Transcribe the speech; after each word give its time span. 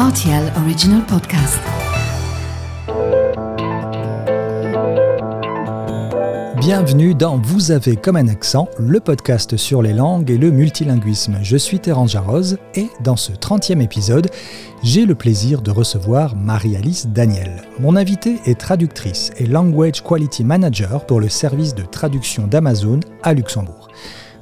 RTL 0.00 0.50
Original 0.64 1.04
Podcast. 1.04 1.60
Bienvenue 6.56 7.14
dans 7.14 7.36
Vous 7.36 7.70
avez 7.70 7.96
comme 7.96 8.16
un 8.16 8.28
accent, 8.28 8.66
le 8.78 8.98
podcast 9.00 9.58
sur 9.58 9.82
les 9.82 9.92
langues 9.92 10.30
et 10.30 10.38
le 10.38 10.50
multilinguisme. 10.50 11.40
Je 11.42 11.58
suis 11.58 11.80
Terence 11.80 12.12
Jarroz 12.12 12.56
et 12.74 12.88
dans 13.04 13.16
ce 13.16 13.32
30e 13.32 13.82
épisode, 13.82 14.30
j'ai 14.82 15.04
le 15.04 15.14
plaisir 15.14 15.60
de 15.60 15.70
recevoir 15.70 16.34
Marie-Alice 16.34 17.08
Daniel. 17.08 17.64
Mon 17.78 17.94
invitée 17.94 18.38
est 18.46 18.58
traductrice 18.58 19.32
et 19.36 19.44
Language 19.44 20.02
Quality 20.02 20.44
Manager 20.44 21.04
pour 21.04 21.20
le 21.20 21.28
service 21.28 21.74
de 21.74 21.82
traduction 21.82 22.46
d'Amazon 22.46 23.00
à 23.22 23.34
Luxembourg. 23.34 23.79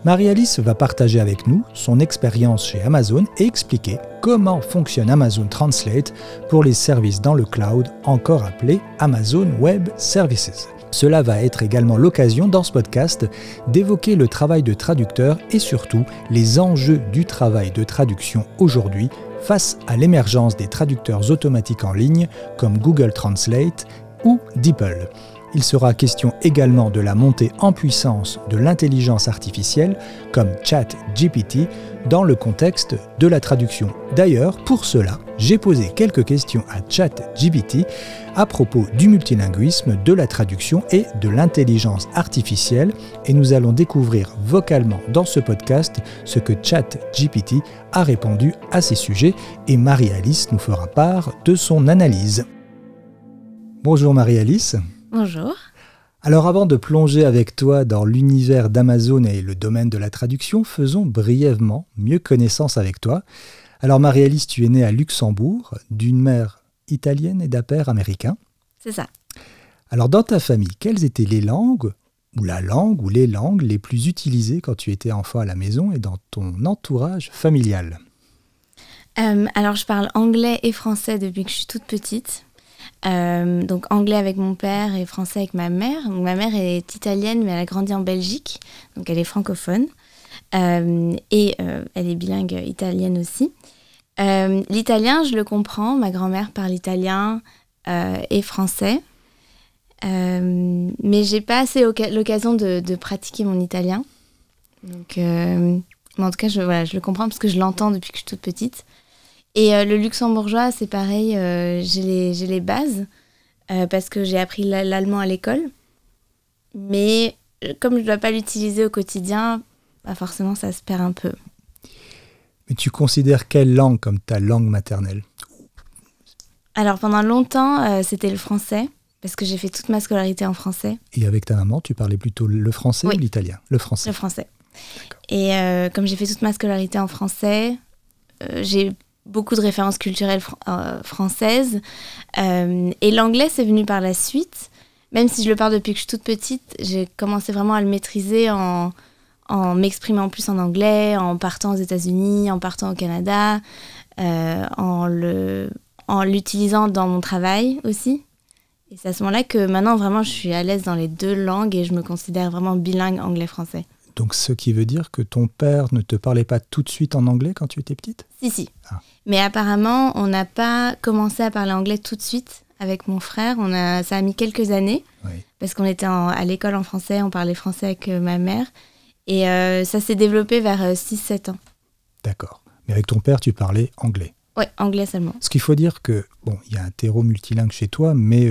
Marie-Alice 0.05 0.61
va 0.61 0.75
partager 0.75 1.19
avec 1.19 1.46
nous 1.49 1.64
son 1.75 1.99
expérience 1.99 2.64
chez 2.64 2.81
Amazon 2.83 3.25
et 3.39 3.46
expliquer 3.46 3.99
comment 4.21 4.61
fonctionne 4.61 5.11
Amazon 5.11 5.46
Translate 5.49 6.14
pour 6.49 6.63
les 6.63 6.73
services 6.73 7.21
dans 7.21 7.35
le 7.35 7.45
cloud, 7.45 7.89
encore 8.05 8.45
appelés 8.45 8.81
Amazon 9.00 9.49
Web 9.58 9.89
Services. 9.96 10.69
Cela 10.93 11.22
va 11.22 11.43
être 11.43 11.63
également 11.63 11.96
l'occasion 11.96 12.46
dans 12.46 12.63
ce 12.63 12.72
podcast 12.72 13.29
d'évoquer 13.67 14.14
le 14.14 14.29
travail 14.29 14.63
de 14.63 14.72
traducteur 14.72 15.36
et 15.50 15.58
surtout 15.58 16.05
les 16.30 16.61
enjeux 16.61 17.00
du 17.13 17.25
travail 17.25 17.72
de 17.72 17.83
traduction 17.83 18.46
aujourd'hui 18.58 19.11
face 19.43 19.79
à 19.89 19.96
l'émergence 19.96 20.57
des 20.57 20.69
traducteurs 20.69 21.30
automatiques 21.30 21.85
en 21.85 21.93
ligne 21.93 22.29
comme 22.57 22.79
Google 22.79 23.13
Translate 23.13 23.86
ou 24.25 24.41
DeepL. 24.57 25.08
Il 25.54 25.62
sera 25.62 25.94
question 25.94 26.32
également 26.43 26.90
de 26.90 27.00
la 27.00 27.14
montée 27.14 27.52
en 27.58 27.72
puissance 27.72 28.38
de 28.50 28.58
l'intelligence 28.58 29.29
artificielle 29.29 29.96
comme 30.32 30.50
ChatGPT 30.62 31.68
dans 32.08 32.22
le 32.22 32.34
contexte 32.34 32.97
de 33.19 33.27
la 33.27 33.41
traduction. 33.41 33.91
D'ailleurs, 34.14 34.62
pour 34.64 34.84
cela, 34.84 35.19
j'ai 35.38 35.56
posé 35.56 35.91
quelques 35.94 36.24
questions 36.24 36.64
à 36.69 36.80
ChatGPT 36.88 37.86
à 38.36 38.47
propos 38.47 38.84
du 38.97 39.08
multilinguisme, 39.08 39.98
de 40.05 40.12
la 40.12 40.27
traduction 40.27 40.82
et 40.90 41.06
de 41.20 41.28
l'intelligence 41.28 42.08
artificielle 42.14 42.92
et 43.24 43.33
nous 43.33 43.52
allons 43.52 43.72
découvrir 43.72 44.36
vocalement 44.44 45.00
dans 45.12 45.24
ce 45.24 45.40
podcast 45.40 45.96
ce 46.24 46.38
que 46.38 46.52
ChatGPT 46.62 47.56
a 47.92 48.05
répondu 48.05 48.55
à 48.70 48.80
ces 48.80 48.94
sujets 48.94 49.34
et 49.66 49.77
Marie-Alice 49.77 50.52
nous 50.52 50.58
fera 50.58 50.86
part 50.86 51.33
de 51.44 51.55
son 51.55 51.88
analyse. 51.88 52.44
Bonjour 53.83 54.12
Marie-Alice. 54.12 54.77
Bonjour. 55.11 55.55
Alors 56.20 56.47
avant 56.47 56.67
de 56.67 56.77
plonger 56.77 57.25
avec 57.25 57.56
toi 57.56 57.84
dans 57.84 58.05
l'univers 58.05 58.69
d'Amazon 58.69 59.25
et 59.25 59.41
le 59.41 59.55
domaine 59.55 59.89
de 59.89 59.97
la 59.97 60.11
traduction, 60.11 60.64
faisons 60.64 61.06
brièvement 61.06 61.87
mieux 61.97 62.19
connaissance 62.19 62.77
avec 62.77 63.01
toi. 63.01 63.23
Alors 63.81 64.01
Marie-Alice, 64.01 64.47
tu 64.47 64.67
es 64.67 64.69
née 64.69 64.84
à 64.84 64.92
Luxembourg, 64.92 65.75
d'une 65.91 66.20
mère 66.20 66.62
italienne 66.89 67.41
et 67.41 67.48
d'un 67.48 67.62
père 67.62 67.89
américain. 67.89 68.36
C'est 68.79 68.92
ça. 68.92 69.06
Alors 69.91 70.11
dans 70.11 70.23
ta 70.23 70.41
famille, 70.41 70.77
quelles 70.79 71.05
étaient 71.05 71.25
les 71.25 71.41
langues, 71.41 71.92
ou 72.36 72.45
la 72.45 72.61
langue, 72.61 73.01
ou 73.03 73.09
les 73.09 73.27
langues 73.27 73.62
les 73.62 73.79
plus 73.79 74.09
utilisées 74.09 74.61
quand 74.61 74.77
tu 74.77 74.91
étais 74.91 75.12
enfant 75.12 75.39
à 75.39 75.47
la 75.47 75.55
maison 75.55 75.92
et 75.92 75.98
dans 75.98 76.19
ton 76.31 76.64
entourage 76.67 77.31
familial? 77.33 77.98
Euh, 79.19 79.47
Alors 79.55 79.77
je 79.77 79.86
parle 79.86 80.11
anglais 80.14 80.61
et 80.62 80.73
français 80.73 81.19
depuis 81.19 81.45
que 81.45 81.51
je 81.51 81.56
suis 81.56 81.67
toute 81.67 81.84
petite. 81.84 82.45
Euh, 83.06 83.62
donc 83.62 83.86
anglais 83.92 84.17
avec 84.17 84.36
mon 84.36 84.55
père 84.55 84.94
et 84.97 85.06
français 85.06 85.41
avec 85.41 85.55
ma 85.55 85.70
mère. 85.70 86.08
ma 86.11 86.34
mère 86.34 86.55
est 86.55 86.95
italienne, 86.95 87.45
mais 87.45 87.53
elle 87.53 87.58
a 87.58 87.64
grandi 87.64 87.95
en 87.95 88.00
Belgique, 88.00 88.61
donc 88.97 89.08
elle 89.08 89.19
est 89.19 89.25
francophone. 89.25 89.86
Euh, 90.55 91.14
et 91.30 91.55
euh, 91.61 91.84
elle 91.95 92.08
est 92.08 92.14
bilingue 92.14 92.62
italienne 92.67 93.19
aussi. 93.19 93.53
L'italien, 94.19 95.22
je 95.22 95.36
le 95.36 95.45
comprends. 95.45 95.95
Ma 95.95 96.11
grand-mère 96.11 96.50
parle 96.50 96.72
italien 96.72 97.41
et 97.86 98.42
français. 98.42 99.00
mais 100.02 101.23
j'ai 101.25 101.41
pas 101.41 101.61
assez 101.61 101.83
l'occasion 101.83 102.55
de, 102.55 102.97
pratiquer 102.97 103.45
mon 103.45 103.61
italien. 103.61 104.05
Donc, 104.83 105.14
mais 105.17 106.24
en 106.24 106.30
tout 106.30 106.36
cas, 106.36 106.48
je, 106.48 106.61
voilà, 106.61 106.85
je 106.85 106.95
le 106.95 107.01
comprends 107.01 107.29
parce 107.29 107.39
que 107.39 107.46
je 107.46 107.61
l'entends 107.61 107.92
depuis 107.92 108.11
que 108.11 108.18
je 108.18 108.23
suis 108.23 108.27
toute 108.27 108.41
petite. 108.41 108.85
Et 109.55 109.75
euh, 109.75 109.85
le 109.85 109.97
luxembourgeois, 109.97 110.70
c'est 110.73 110.86
pareil, 110.86 111.36
euh, 111.36 111.81
j'ai 111.83 112.03
les, 112.03 112.35
les, 112.35 112.61
bases 112.61 113.07
euh, 113.70 113.86
parce 113.86 114.09
que 114.09 114.25
j'ai 114.25 114.39
appris 114.39 114.63
l'allemand 114.63 115.19
à 115.19 115.27
l'école. 115.27 115.63
Mais 116.75 117.36
comme 117.81 117.95
je 117.95 118.01
ne 118.01 118.07
dois 118.07 118.19
pas 118.19 118.31
l'utiliser 118.31 118.85
au 118.85 118.91
quotidien, 118.91 119.63
bah 120.05 120.14
forcément, 120.14 120.55
ça 120.55 120.70
se 120.73 120.83
perd 120.83 121.01
un 121.01 121.13
peu. 121.13 121.33
Mais 122.69 122.77
tu 122.77 122.91
considères 122.91 123.48
quelle 123.48 123.75
langue 123.75 123.98
comme 123.98 124.20
ta 124.20 124.39
langue 124.39 124.69
maternelle? 124.69 125.23
Alors 126.75 126.98
pendant 126.98 127.23
longtemps, 127.23 128.03
c'était 128.05 128.31
le 128.31 128.37
français 128.37 128.89
parce 129.21 129.35
que 129.35 129.45
j'ai 129.45 129.57
fait 129.57 129.71
toute 129.71 129.89
ma 129.89 129.99
scolarité 129.99 130.47
en 130.47 130.55
français. 130.55 130.99
Et 131.15 131.27
avec 131.27 131.47
ta 131.47 131.57
maman, 131.57 131.81
tu 131.81 131.95
parlais 131.95 132.19
plutôt 132.19 132.47
le 132.47 132.71
français 132.71 133.09
ou 133.09 133.11
l'italien? 133.11 133.59
Le 133.71 133.79
français. 133.79 134.11
Le 134.11 134.15
français. 134.15 134.47
Et 135.31 135.51
comme 135.93 136.07
j'ai 136.07 136.15
fait 136.15 136.27
toute 136.27 136.43
ma 136.43 136.53
scolarité 136.53 137.01
en 137.01 137.09
français, 137.09 137.77
j'ai 138.61 138.93
beaucoup 139.28 139.55
de 139.55 139.61
références 139.61 139.99
culturelles 139.99 140.43
euh, 140.69 141.03
françaises. 141.03 141.81
Euh, 142.39 142.91
et 143.00 143.11
l'anglais, 143.11 143.49
c'est 143.50 143.65
venu 143.65 143.84
par 143.84 144.00
la 144.00 144.15
suite. 144.15 144.71
Même 145.12 145.28
si 145.28 145.43
je 145.44 145.49
le 145.49 145.56
parle 145.56 145.72
depuis 145.72 145.93
que 145.93 145.99
je 145.99 146.03
suis 146.03 146.09
toute 146.09 146.22
petite, 146.22 146.75
j'ai 146.81 147.09
commencé 147.16 147.53
vraiment 147.53 147.75
à 147.75 147.81
le 147.81 147.87
maîtriser 147.87 148.50
en, 148.50 148.93
m'exprimant 149.75 150.28
plus 150.28 150.49
en 150.50 150.59
anglais, 150.59 151.17
en 151.17 151.38
partant 151.38 151.72
aux 151.72 151.77
États-Unis, 151.77 152.50
en 152.50 152.59
partant 152.59 152.91
au 152.93 152.94
Canada, 152.94 153.61
euh, 154.21 154.67
en, 154.77 155.09
en 156.09 156.22
l'utilisant 156.25 156.88
dans 156.88 157.09
mon 157.09 157.21
travail 157.21 157.81
aussi. 157.84 158.25
Et 158.91 158.97
c'est 158.97 159.09
à 159.09 159.12
ce 159.15 159.22
moment-là 159.22 159.44
que 159.44 159.67
maintenant, 159.67 159.97
vraiment, 159.97 160.22
je 160.22 160.31
suis 160.31 160.53
à 160.53 160.62
l'aise 160.62 160.83
dans 160.83 160.94
les 160.94 161.09
deux 161.09 161.34
langues 161.34 161.75
et 161.75 161.84
je 161.84 161.94
me 161.94 162.03
considère 162.03 162.50
vraiment 162.50 162.77
bilingue 162.77 163.21
anglais-français. 163.21 163.87
Donc, 164.19 164.34
ce 164.34 164.53
qui 164.53 164.73
veut 164.73 164.84
dire 164.84 165.12
que 165.12 165.23
ton 165.23 165.47
père 165.47 165.95
ne 165.95 166.01
te 166.01 166.17
parlait 166.17 166.43
pas 166.43 166.59
tout 166.59 166.83
de 166.83 166.89
suite 166.89 167.15
en 167.15 167.29
anglais 167.29 167.55
quand 167.55 167.69
tu 167.69 167.79
étais 167.79 167.95
petite? 167.95 168.27
Si, 168.43 168.51
si. 168.51 168.69
Ah. 168.91 169.01
Mais 169.27 169.39
apparemment, 169.39 170.11
on 170.17 170.27
n'a 170.27 170.45
pas 170.45 170.97
commencé 171.01 171.45
à 171.45 171.53
parler 171.53 171.71
anglais 171.71 171.99
tout 171.99 172.17
de 172.17 172.21
suite 172.21 172.65
avec 172.81 173.06
mon 173.06 173.21
frère. 173.21 173.55
On 173.61 173.73
a, 173.73 174.03
ça 174.03 174.17
a 174.17 174.23
mis 174.23 174.34
quelques 174.34 174.73
années. 174.73 175.05
Parce 175.61 175.73
qu'on 175.75 175.84
était 175.84 176.06
à 176.06 176.45
l'école 176.45 176.75
en 176.75 176.83
français, 176.83 177.23
on 177.23 177.31
parlait 177.31 177.55
français 177.55 177.87
avec 177.87 178.09
euh, 178.09 178.19
ma 178.19 178.39
mère. 178.39 178.67
Et 179.29 179.49
euh, 179.49 179.84
ça 179.84 180.01
s'est 180.01 180.17
développé 180.17 180.61
vers 180.61 180.95
6-7 180.95 181.50
euh, 181.50 181.53
ans. 181.53 181.59
D'accord. 182.25 182.65
Mais 182.89 182.95
avec 182.95 183.06
ton 183.06 183.21
père, 183.21 183.39
tu 183.39 183.53
parlais 183.53 183.93
anglais 183.99 184.35
Oui, 184.56 184.65
anglais 184.79 185.06
seulement. 185.06 185.37
Ce 185.41 185.49
qu'il 185.49 185.61
faut 185.61 185.77
dire 185.77 186.03
que, 186.03 186.27
bon, 186.43 186.59
il 186.67 186.75
y 186.75 186.77
a 186.77 186.83
un 186.83 186.91
terreau 186.91 187.23
multilingue 187.23 187.71
chez 187.71 187.87
toi, 187.87 188.15
mais 188.15 188.50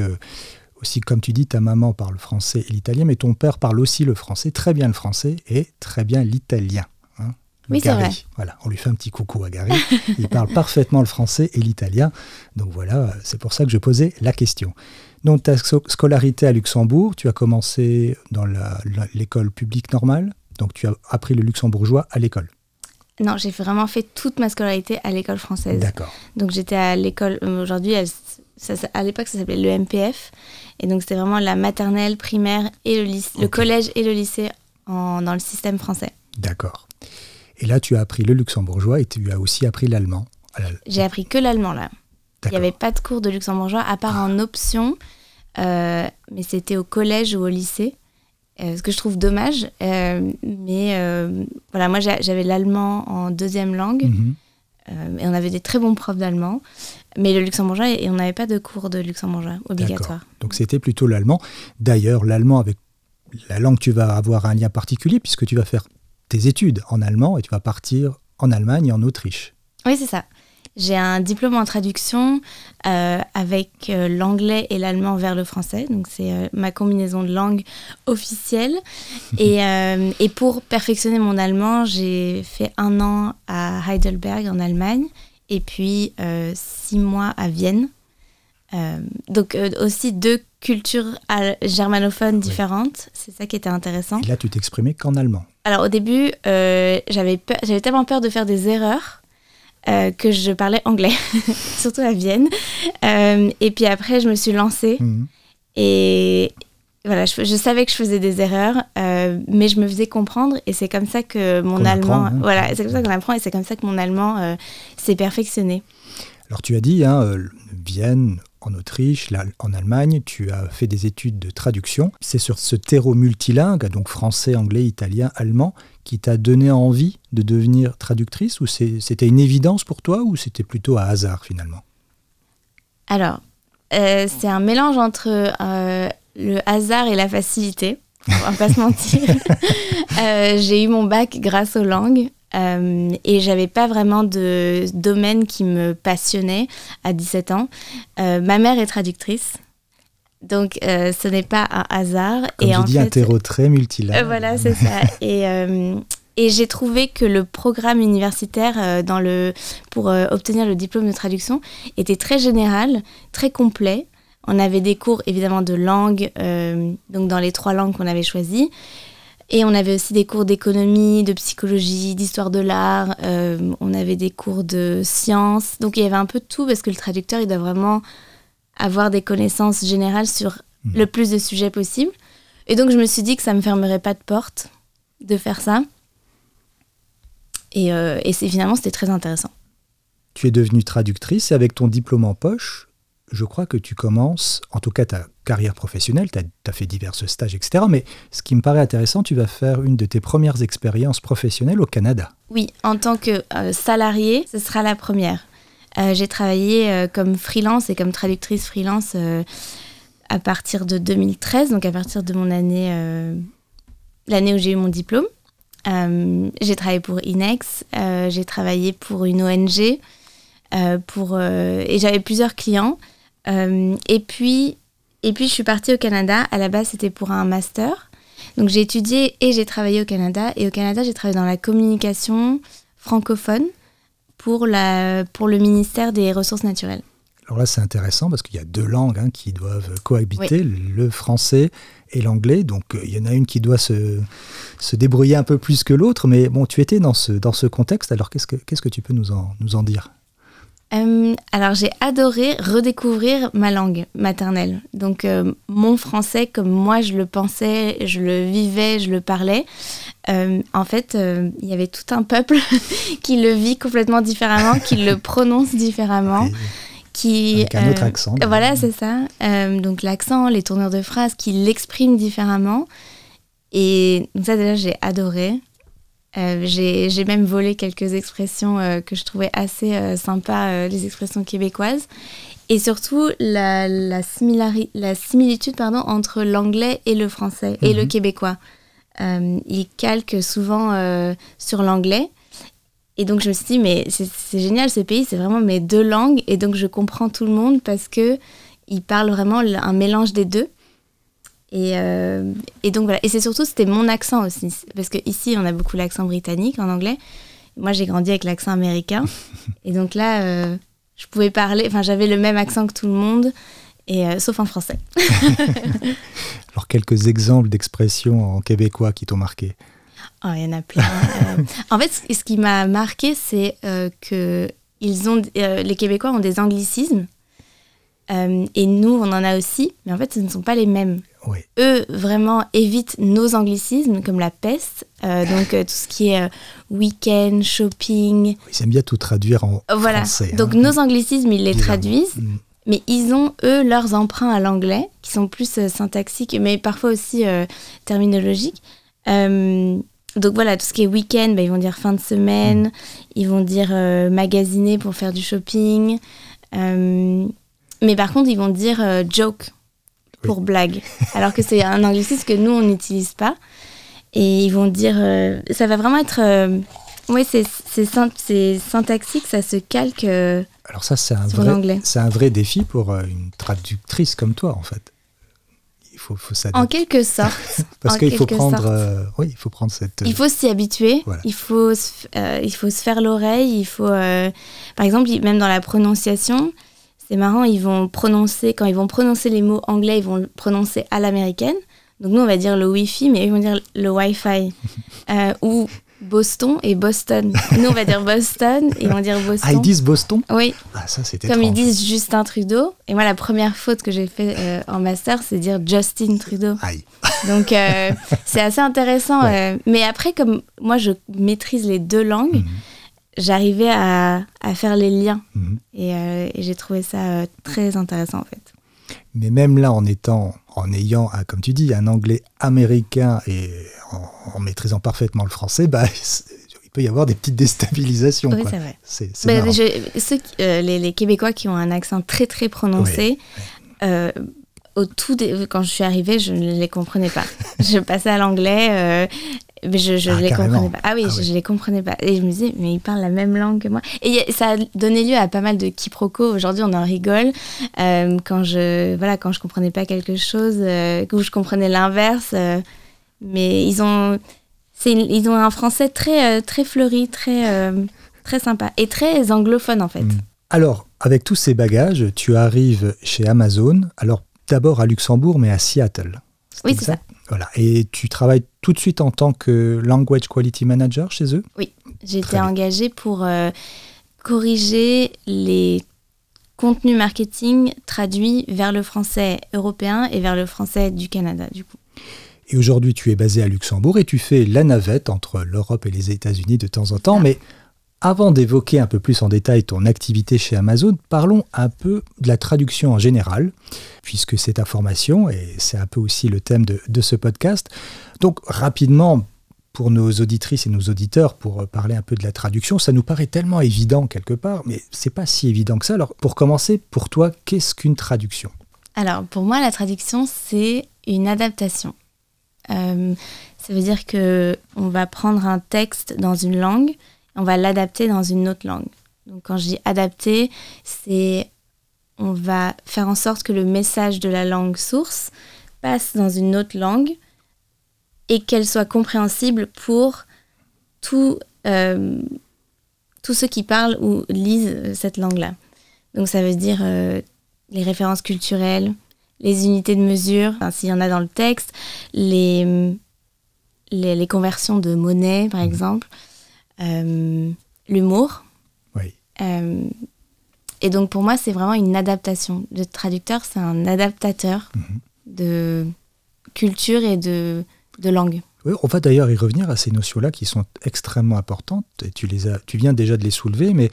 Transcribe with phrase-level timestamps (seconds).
[0.81, 4.05] aussi, comme tu dis, ta maman parle français et l'italien, mais ton père parle aussi
[4.05, 6.85] le français, très bien le français et très bien l'italien.
[7.19, 7.31] Hein.
[7.69, 8.09] oui, c'est vrai.
[8.35, 9.71] Voilà, on lui fait un petit coucou à Gary.
[10.17, 12.11] Il parle parfaitement le français et l'italien.
[12.55, 14.73] Donc voilà, c'est pour ça que je posais la question.
[15.23, 18.45] Donc ta scolarité à Luxembourg, tu as commencé dans
[19.13, 22.49] l'école publique normale, donc tu as appris le luxembourgeois à l'école.
[23.19, 25.79] Non, j'ai vraiment fait toute ma scolarité à l'école française.
[25.79, 26.13] D'accord.
[26.35, 27.65] Donc j'étais à l'école, euh,
[28.93, 30.31] à l'époque ça s'appelait le MPF,
[30.79, 34.49] et donc c'était vraiment la maternelle, primaire et le, lycée, le collège et le lycée
[34.85, 36.11] en, dans le système français.
[36.37, 36.87] D'accord.
[37.59, 40.25] Et là, tu as appris le luxembourgeois et tu as aussi appris l'allemand.
[40.87, 41.89] J'ai appris que l'allemand là.
[42.45, 44.95] Il n'y avait pas de cours de luxembourgeois à part en option,
[45.57, 47.95] euh, mais c'était au collège ou au lycée.
[48.59, 49.69] Euh, ce que je trouve dommage.
[49.81, 50.93] Euh, mais
[51.71, 54.03] voilà, moi j'avais l'allemand en deuxième langue.
[54.03, 54.35] Mhm.
[55.19, 56.61] et on avait des très bons profs d'allemand.
[57.17, 60.25] Mais le luxembourgeois, et on n'avait pas de cours de luxembourgeois obligatoire.
[60.39, 61.41] Donc c'était plutôt l'allemand.
[61.79, 62.77] D'ailleurs, l'allemand avec
[63.49, 65.83] la langue, tu vas avoir un lien particulier puisque tu vas faire
[66.29, 69.53] tes études en allemand et tu vas partir en Allemagne et en Autriche.
[69.85, 70.25] Oui, c'est ça.
[70.75, 72.39] J'ai un diplôme en traduction
[72.85, 75.87] euh, avec euh, l'anglais et l'allemand vers le français.
[75.89, 77.63] Donc, c'est euh, ma combinaison de langues
[78.05, 78.75] officielle.
[79.39, 79.57] et,
[80.19, 85.05] et, pour perfectionner mon allemand, j'ai fait un an à Heidelberg en Allemagne
[85.49, 86.13] et puis
[86.53, 87.89] six mois à Vienne.
[89.27, 91.19] donc aussi deux cultures
[91.61, 94.21] germanophones différentes, c'est ça qui était intéressant.
[94.21, 95.45] Et là, tu t'exprimais qu'en allemand.
[95.63, 97.39] Alors au début, j'avais
[97.81, 99.21] tellement peur de faire des erreurs
[99.85, 101.13] que je parlais anglais,
[101.77, 102.47] surtout à Vienne.
[103.03, 104.97] et puis après, je me suis lancée.
[104.99, 105.27] Mhm.
[105.77, 106.51] Et,
[107.07, 110.73] voilà, je, savais que je faisais des erreurs, euh, mais je me faisais comprendre et
[110.73, 112.39] c'est comme ça que mon allemand, hein.
[112.41, 114.55] voilà, c'est comme ça qu'on apprend et c'est comme ça que mon allemand euh,
[114.97, 115.83] s'est perfectionné.
[116.49, 117.47] Alors tu as dit, hein, euh,
[117.85, 122.11] Vienne, en Autriche, là, en Allemagne, tu as fait des études de traduction.
[122.19, 125.73] C'est sur ce terreau multilingue, donc français, anglais, italien, allemand,
[126.03, 130.63] qui t'a donné envie de devenir traductrice ou c'était une évidence pour toi ou c'était
[130.63, 131.83] plutôt un hasard finalement?
[133.07, 133.39] Alors,
[133.91, 135.29] c'est un mélange entre
[136.37, 137.97] le hasard et la facilité.
[138.29, 139.21] On va pas se mentir.
[140.19, 142.29] Euh, j'ai eu mon bac grâce aux langues.
[142.55, 146.67] Euh, et j'avais pas vraiment de domaine qui me passionnait
[147.03, 147.69] à 17 ans.
[148.19, 149.53] Euh, ma mère est traductrice,
[150.41, 152.47] donc ce n'est pas un hasard.
[152.57, 154.25] Comme et en un terreau très multilingue.
[154.25, 155.01] voilà, c'est ça.
[155.21, 155.43] Et,
[156.37, 159.53] et j'ai trouvé que le programme universitaire dans le,
[159.91, 161.61] pour obtenir le diplôme de traduction
[161.95, 164.07] était très général, très complet.
[164.47, 168.23] On avait des cours évidemment de langue, euh, donc dans les trois langues qu'on avait
[168.23, 168.71] choisies.
[169.49, 173.15] Et on avait aussi des cours d'économie, de psychologie, d'histoire de l'art.
[173.23, 175.77] Euh, on avait des cours de sciences.
[175.79, 178.01] Donc il y avait un peu de tout parce que le traducteur, il doit vraiment
[178.75, 180.97] avoir des connaissances générales sur mmh.
[180.97, 182.11] le plus de sujets possible.
[182.67, 184.69] Et donc je me suis dit que ça ne me fermerait pas de porte
[185.21, 185.83] de faire ça.
[187.71, 189.51] Et, euh, et finalement, c'était très intéressant.
[190.33, 192.86] Tu es devenue traductrice et avec ton diplôme en poche,
[193.31, 197.13] je crois que tu commences, en tout cas ta carrière professionnelle, tu as, fait divers
[197.15, 197.85] stages, etc.
[197.89, 201.81] Mais ce qui me paraît intéressant, tu vas faire une de tes premières expériences professionnelles
[201.81, 202.31] au Canada.
[202.49, 205.45] Oui, en tant que euh, salarié, ce sera la première.
[205.97, 209.15] Euh, j'ai travaillé euh, comme freelance et comme traductrice freelance
[210.29, 212.91] à partir de 2013, donc à partir de mon année,
[214.27, 215.25] l'année où j'ai eu mon diplôme.
[215.85, 219.99] j'ai travaillé pour Inex, j'ai travaillé pour une ONG,
[221.07, 222.97] pour, et j'avais plusieurs clients.
[223.47, 224.77] Euh, et, puis,
[225.23, 226.43] et puis, je suis partie au Canada.
[226.51, 228.11] À la base, c'était pour un master.
[228.57, 230.51] Donc, j'ai étudié et j'ai travaillé au Canada.
[230.55, 232.59] Et au Canada, j'ai travaillé dans la communication
[232.97, 233.63] francophone
[234.37, 237.01] pour, la, pour le ministère des Ressources naturelles.
[237.47, 241.09] Alors là, c'est intéressant parce qu'il y a deux langues hein, qui doivent cohabiter, le
[241.09, 241.71] français
[242.11, 242.65] et l'anglais.
[242.65, 244.19] Donc, euh, il y en a une qui doit se,
[244.79, 246.27] se débrouiller un peu plus que l'autre.
[246.27, 248.11] Mais bon, tu étais dans ce, dans ce contexte.
[248.11, 250.11] Alors, qu'est-ce que, qu'est-ce que tu peux nous en, nous en dire?
[250.93, 254.81] Euh, alors j'ai adoré redécouvrir ma langue maternelle.
[254.93, 259.65] Donc euh, mon français comme moi je le pensais, je le vivais, je le parlais.
[260.29, 261.17] Euh, en fait,
[261.61, 262.57] il y avait tout un peuple
[263.23, 266.47] qui le vit complètement différemment, qui le prononce différemment.
[267.13, 268.35] Qui, Avec un autre accent.
[268.45, 269.21] Voilà, c'est ça.
[269.79, 272.85] donc l'accent, les tournures de phrases, qui l'expriment différemment.
[273.71, 275.59] Et ça déjà j'ai adoré.
[276.37, 281.43] Euh, j'ai même volé quelques expressions euh, que je trouvais assez euh, sympas, les expressions
[281.43, 282.07] québécoises.
[282.69, 284.21] Et surtout, la, la,
[284.93, 288.07] la similitude pardon, entre l'anglais et le français, et le mhm.
[288.09, 288.57] québécois.
[289.19, 290.91] ils calquent souvent
[291.57, 292.29] sur l'anglais.
[293.15, 296.03] Et donc, je me suis dit, mais c'est génial ce pays, c'est vraiment mes deux
[296.03, 296.43] langues.
[296.47, 298.37] Et donc, je comprends tout le monde parce que
[298.89, 300.67] ils parlent vraiment un mélange des deux.
[301.73, 303.19] Euh, et, donc voilà.
[303.23, 304.73] Et c'est surtout, c'était mon accent aussi.
[304.95, 307.17] Parce qu'ici, on a beaucoup l'accent britannique en anglais.
[307.75, 309.25] Moi, j'ai grandi avec l'accent américain.
[309.85, 310.77] et donc là, euh,
[311.15, 313.51] je pouvais parler, enfin, j'avais le même accent que tout le monde,
[314.07, 314.97] et, euh, sauf en français.
[316.71, 319.75] Alors, quelques exemples d'expressions en québécois qui t'ont marqué?
[320.43, 321.03] Oh, Il y en a plein.
[321.89, 323.75] en fait, ce qui m'a marqué, c'est
[324.21, 324.69] que
[324.99, 327.27] ils ont, les Québécois ont des anglicismes.
[328.29, 331.21] et nous, on en a aussi, mais en fait, ce ne sont pas les mêmes.
[331.79, 335.07] Eux, vraiment, évitent nos anglicismes, comme la peste.
[335.23, 336.49] Euh, donc, euh, tout ce qui est euh,
[336.89, 338.55] week-end, shopping.
[338.71, 340.19] Ils aiment bien tout traduire en voilà.
[340.19, 340.53] français.
[340.55, 340.79] Donc, hein.
[340.79, 342.35] nos anglicismes, ils les traduisent.
[342.35, 342.57] Mm.
[342.85, 347.43] Mais ils ont, eux, leurs emprunts à l'anglais, qui sont plus syntaxiques, mais parfois aussi
[348.05, 348.81] terminologiques.
[349.25, 352.91] donc voilà, tout ce qui est week-end, bah, ils vont dire fin de semaine, mm.
[353.35, 353.89] ils vont dire
[354.31, 356.17] magasiner pour faire du shopping.
[356.71, 359.65] mais par contre, ils vont dire joke
[360.41, 361.01] pour blague.
[361.33, 363.55] Alors que c'est un anglicisme que nous, on n'utilise pas.
[364.33, 365.15] Et ils vont dire.
[365.17, 366.39] Euh, ça va vraiment être.
[366.43, 366.79] Euh,
[367.29, 368.05] oui, c'est
[368.79, 370.23] syntaxique, ça se calque.
[370.23, 374.81] Euh, Alors, ça, c'est un, vrai, un vrai défi pour une traductrice comme toi, en
[374.83, 375.11] fait.
[376.13, 376.79] il faut, faut s'adapter.
[376.79, 377.51] En quelque sorte.
[377.99, 380.23] Parce qu'il faut prendre, euh, oui, il faut prendre cette.
[380.25, 381.41] Il faut s'y habituer, Voilà.
[381.43, 384.07] il, faut se, euh, il faut se faire l'oreille, il faut...
[384.07, 384.49] euh,
[384.95, 386.71] par exemple, même dans la prononciation,
[387.27, 390.47] c'est marrant, ils vont prononcer, quand ils vont prononcer les mots anglais, ils vont le
[390.47, 391.75] prononcer à l'américaine.
[392.19, 394.73] Donc nous, on va dire le Wi-Fi, mais eux, ils vont dire le Wi-Fi.
[395.29, 395.89] Euh, ou
[396.21, 397.51] Boston et Boston.
[397.77, 399.59] Nous, on va dire Boston et ils vont dire Boston.
[399.69, 400.41] Ah, ils disent Boston?
[400.49, 402.93] Oui, Ah, ça, comme ils disent Justin Trudeau.
[403.09, 406.75] Et moi, la première faute que j'ai fait euh, en master, c'est dire Justin Trudeau.
[406.81, 407.03] Aïe.
[407.49, 408.11] Donc, euh,
[408.45, 409.43] c'est assez intéressant.
[409.43, 409.77] Ouais.
[409.85, 412.65] mais après, comme moi, je maîtrise les deux langues, Mhm.
[413.37, 415.41] J'arrivais à, à faire les liens.
[415.55, 415.79] Mhm.
[415.93, 418.73] Et, euh, et j'ai trouvé ça euh, très intéressant, en fait.
[419.35, 423.69] Mais même là, en étant, en ayant, un- comme tu dis, un anglais américain et
[424.11, 426.03] en, en maîtrisant parfaitement le français, bah,
[426.83, 428.49] il peut y avoir des petites déstabilisations.
[428.51, 429.61] Oui, c'est vrai.
[429.61, 433.37] Bah, je- ceux euh, les, les Québécois qui ont un accent très, très prononcé,
[434.03, 434.31] euh,
[434.95, 435.37] au tout
[435.69, 437.43] quand je suis arrivée, je ne les comprenais pas.
[437.79, 439.27] je passais à l'anglais, euh,
[439.87, 440.79] mais je ne Ah, les carrément.
[440.81, 440.99] comprenais pas.
[441.03, 442.15] Ah oui, Ah je, je les comprenais pas.
[442.21, 444.01] Et je me disais, mais ils parlent la même langue que moi.
[444.21, 446.53] Et ça a donné lieu à pas mal de quiproquos.
[446.55, 447.51] Aujourd'hui, on en rigole.
[447.99, 452.51] Euh, quand je voilà, quand je comprenais pas quelque chose, euh, ou je comprenais l'inverse.
[452.53, 452.79] euh,
[453.41, 454.39] mais ils ont,
[454.93, 457.91] c'est une- ils ont un français très, euh, très fleuri, très,
[458.43, 460.21] très sympa et très anglophone en fait.
[460.23, 460.39] Mm.
[460.71, 465.77] Alors, avec tous ces bagages, tu arrives chez Amazon, alors d'abord à Luxembourg, mais à
[465.77, 466.41] Seattle.
[466.83, 467.69] Oui, c'est exact Voilà.
[467.75, 471.63] Et tu travailles tout de suite en tant que Language Quality Manager chez eux?
[472.23, 473.71] J'ai Très été engagée pour euh,
[474.43, 476.03] corriger les
[476.75, 481.97] contenus marketing traduits vers le français européen et vers le français du Canada, du coup.
[482.69, 486.11] Et aujourd'hui, tu es basé à Luxembourg et tu fais la navette entre l'Europe et
[486.11, 487.37] les États-Unis de temps en temps.
[487.37, 487.43] Ah.
[487.43, 487.59] Mais
[488.21, 492.47] avant d'évoquer un peu plus en détail ton activité chez Amazon, parlons un peu de
[492.47, 493.71] la traduction en général,
[494.23, 497.89] puisque c'est ta formation et c'est un peu aussi le thème de, ce podcast.
[498.41, 499.45] Donc, rapidement,
[499.93, 503.23] pour nos auditrices et nos auditeurs, pour parler un peu de la traduction, ça nous
[503.23, 506.15] paraît tellement évident quelque part, mais c'est pas si évident que ça.
[506.15, 508.71] Alors, pour commencer, pour toi, qu'est-ce qu'une traduction?
[509.15, 512.13] Alors, pour moi, la traduction, c'est une adaptation.
[512.89, 513.33] Euh,
[513.77, 517.15] ça veut dire que on va prendre un texte dans une langue,
[517.57, 519.07] on va l'adapter dans une autre langue.
[519.47, 520.71] Donc, quand je dis adapter,
[521.03, 521.69] c'est
[522.37, 525.49] on va faire en sorte que le message de la langue source
[526.01, 527.35] passe dans une autre langue
[528.47, 530.45] et qu'elle soit compréhensible pour
[531.19, 532.39] tout, euh,
[533.41, 535.73] tous ceux qui parlent ou lisent cette langue-là.
[536.35, 537.41] Donc, ça veut dire euh,
[537.89, 539.13] les références culturelles,
[539.59, 541.91] les unités de mesure, enfin, s'il y en a dans le texte,
[542.33, 543.17] les,
[544.11, 546.46] les, les conversions de monnaie, par exemple, euh,
[548.09, 548.63] l'humour.
[549.15, 549.33] Oui.
[549.61, 550.07] Euh,
[551.01, 552.85] et donc pour moi, c'est vraiment une adaptation.
[552.95, 555.19] Le traducteur, c'est un adaptateur Mhm.
[555.45, 556.07] de
[556.73, 557.83] culture et de,
[558.19, 558.61] de langue.
[558.85, 562.05] Oui, on va d'ailleurs y revenir à ces notions-là qui sont extrêmement importantes.
[562.23, 564.09] Et tu, les as, tu viens déjà de les soulever, mais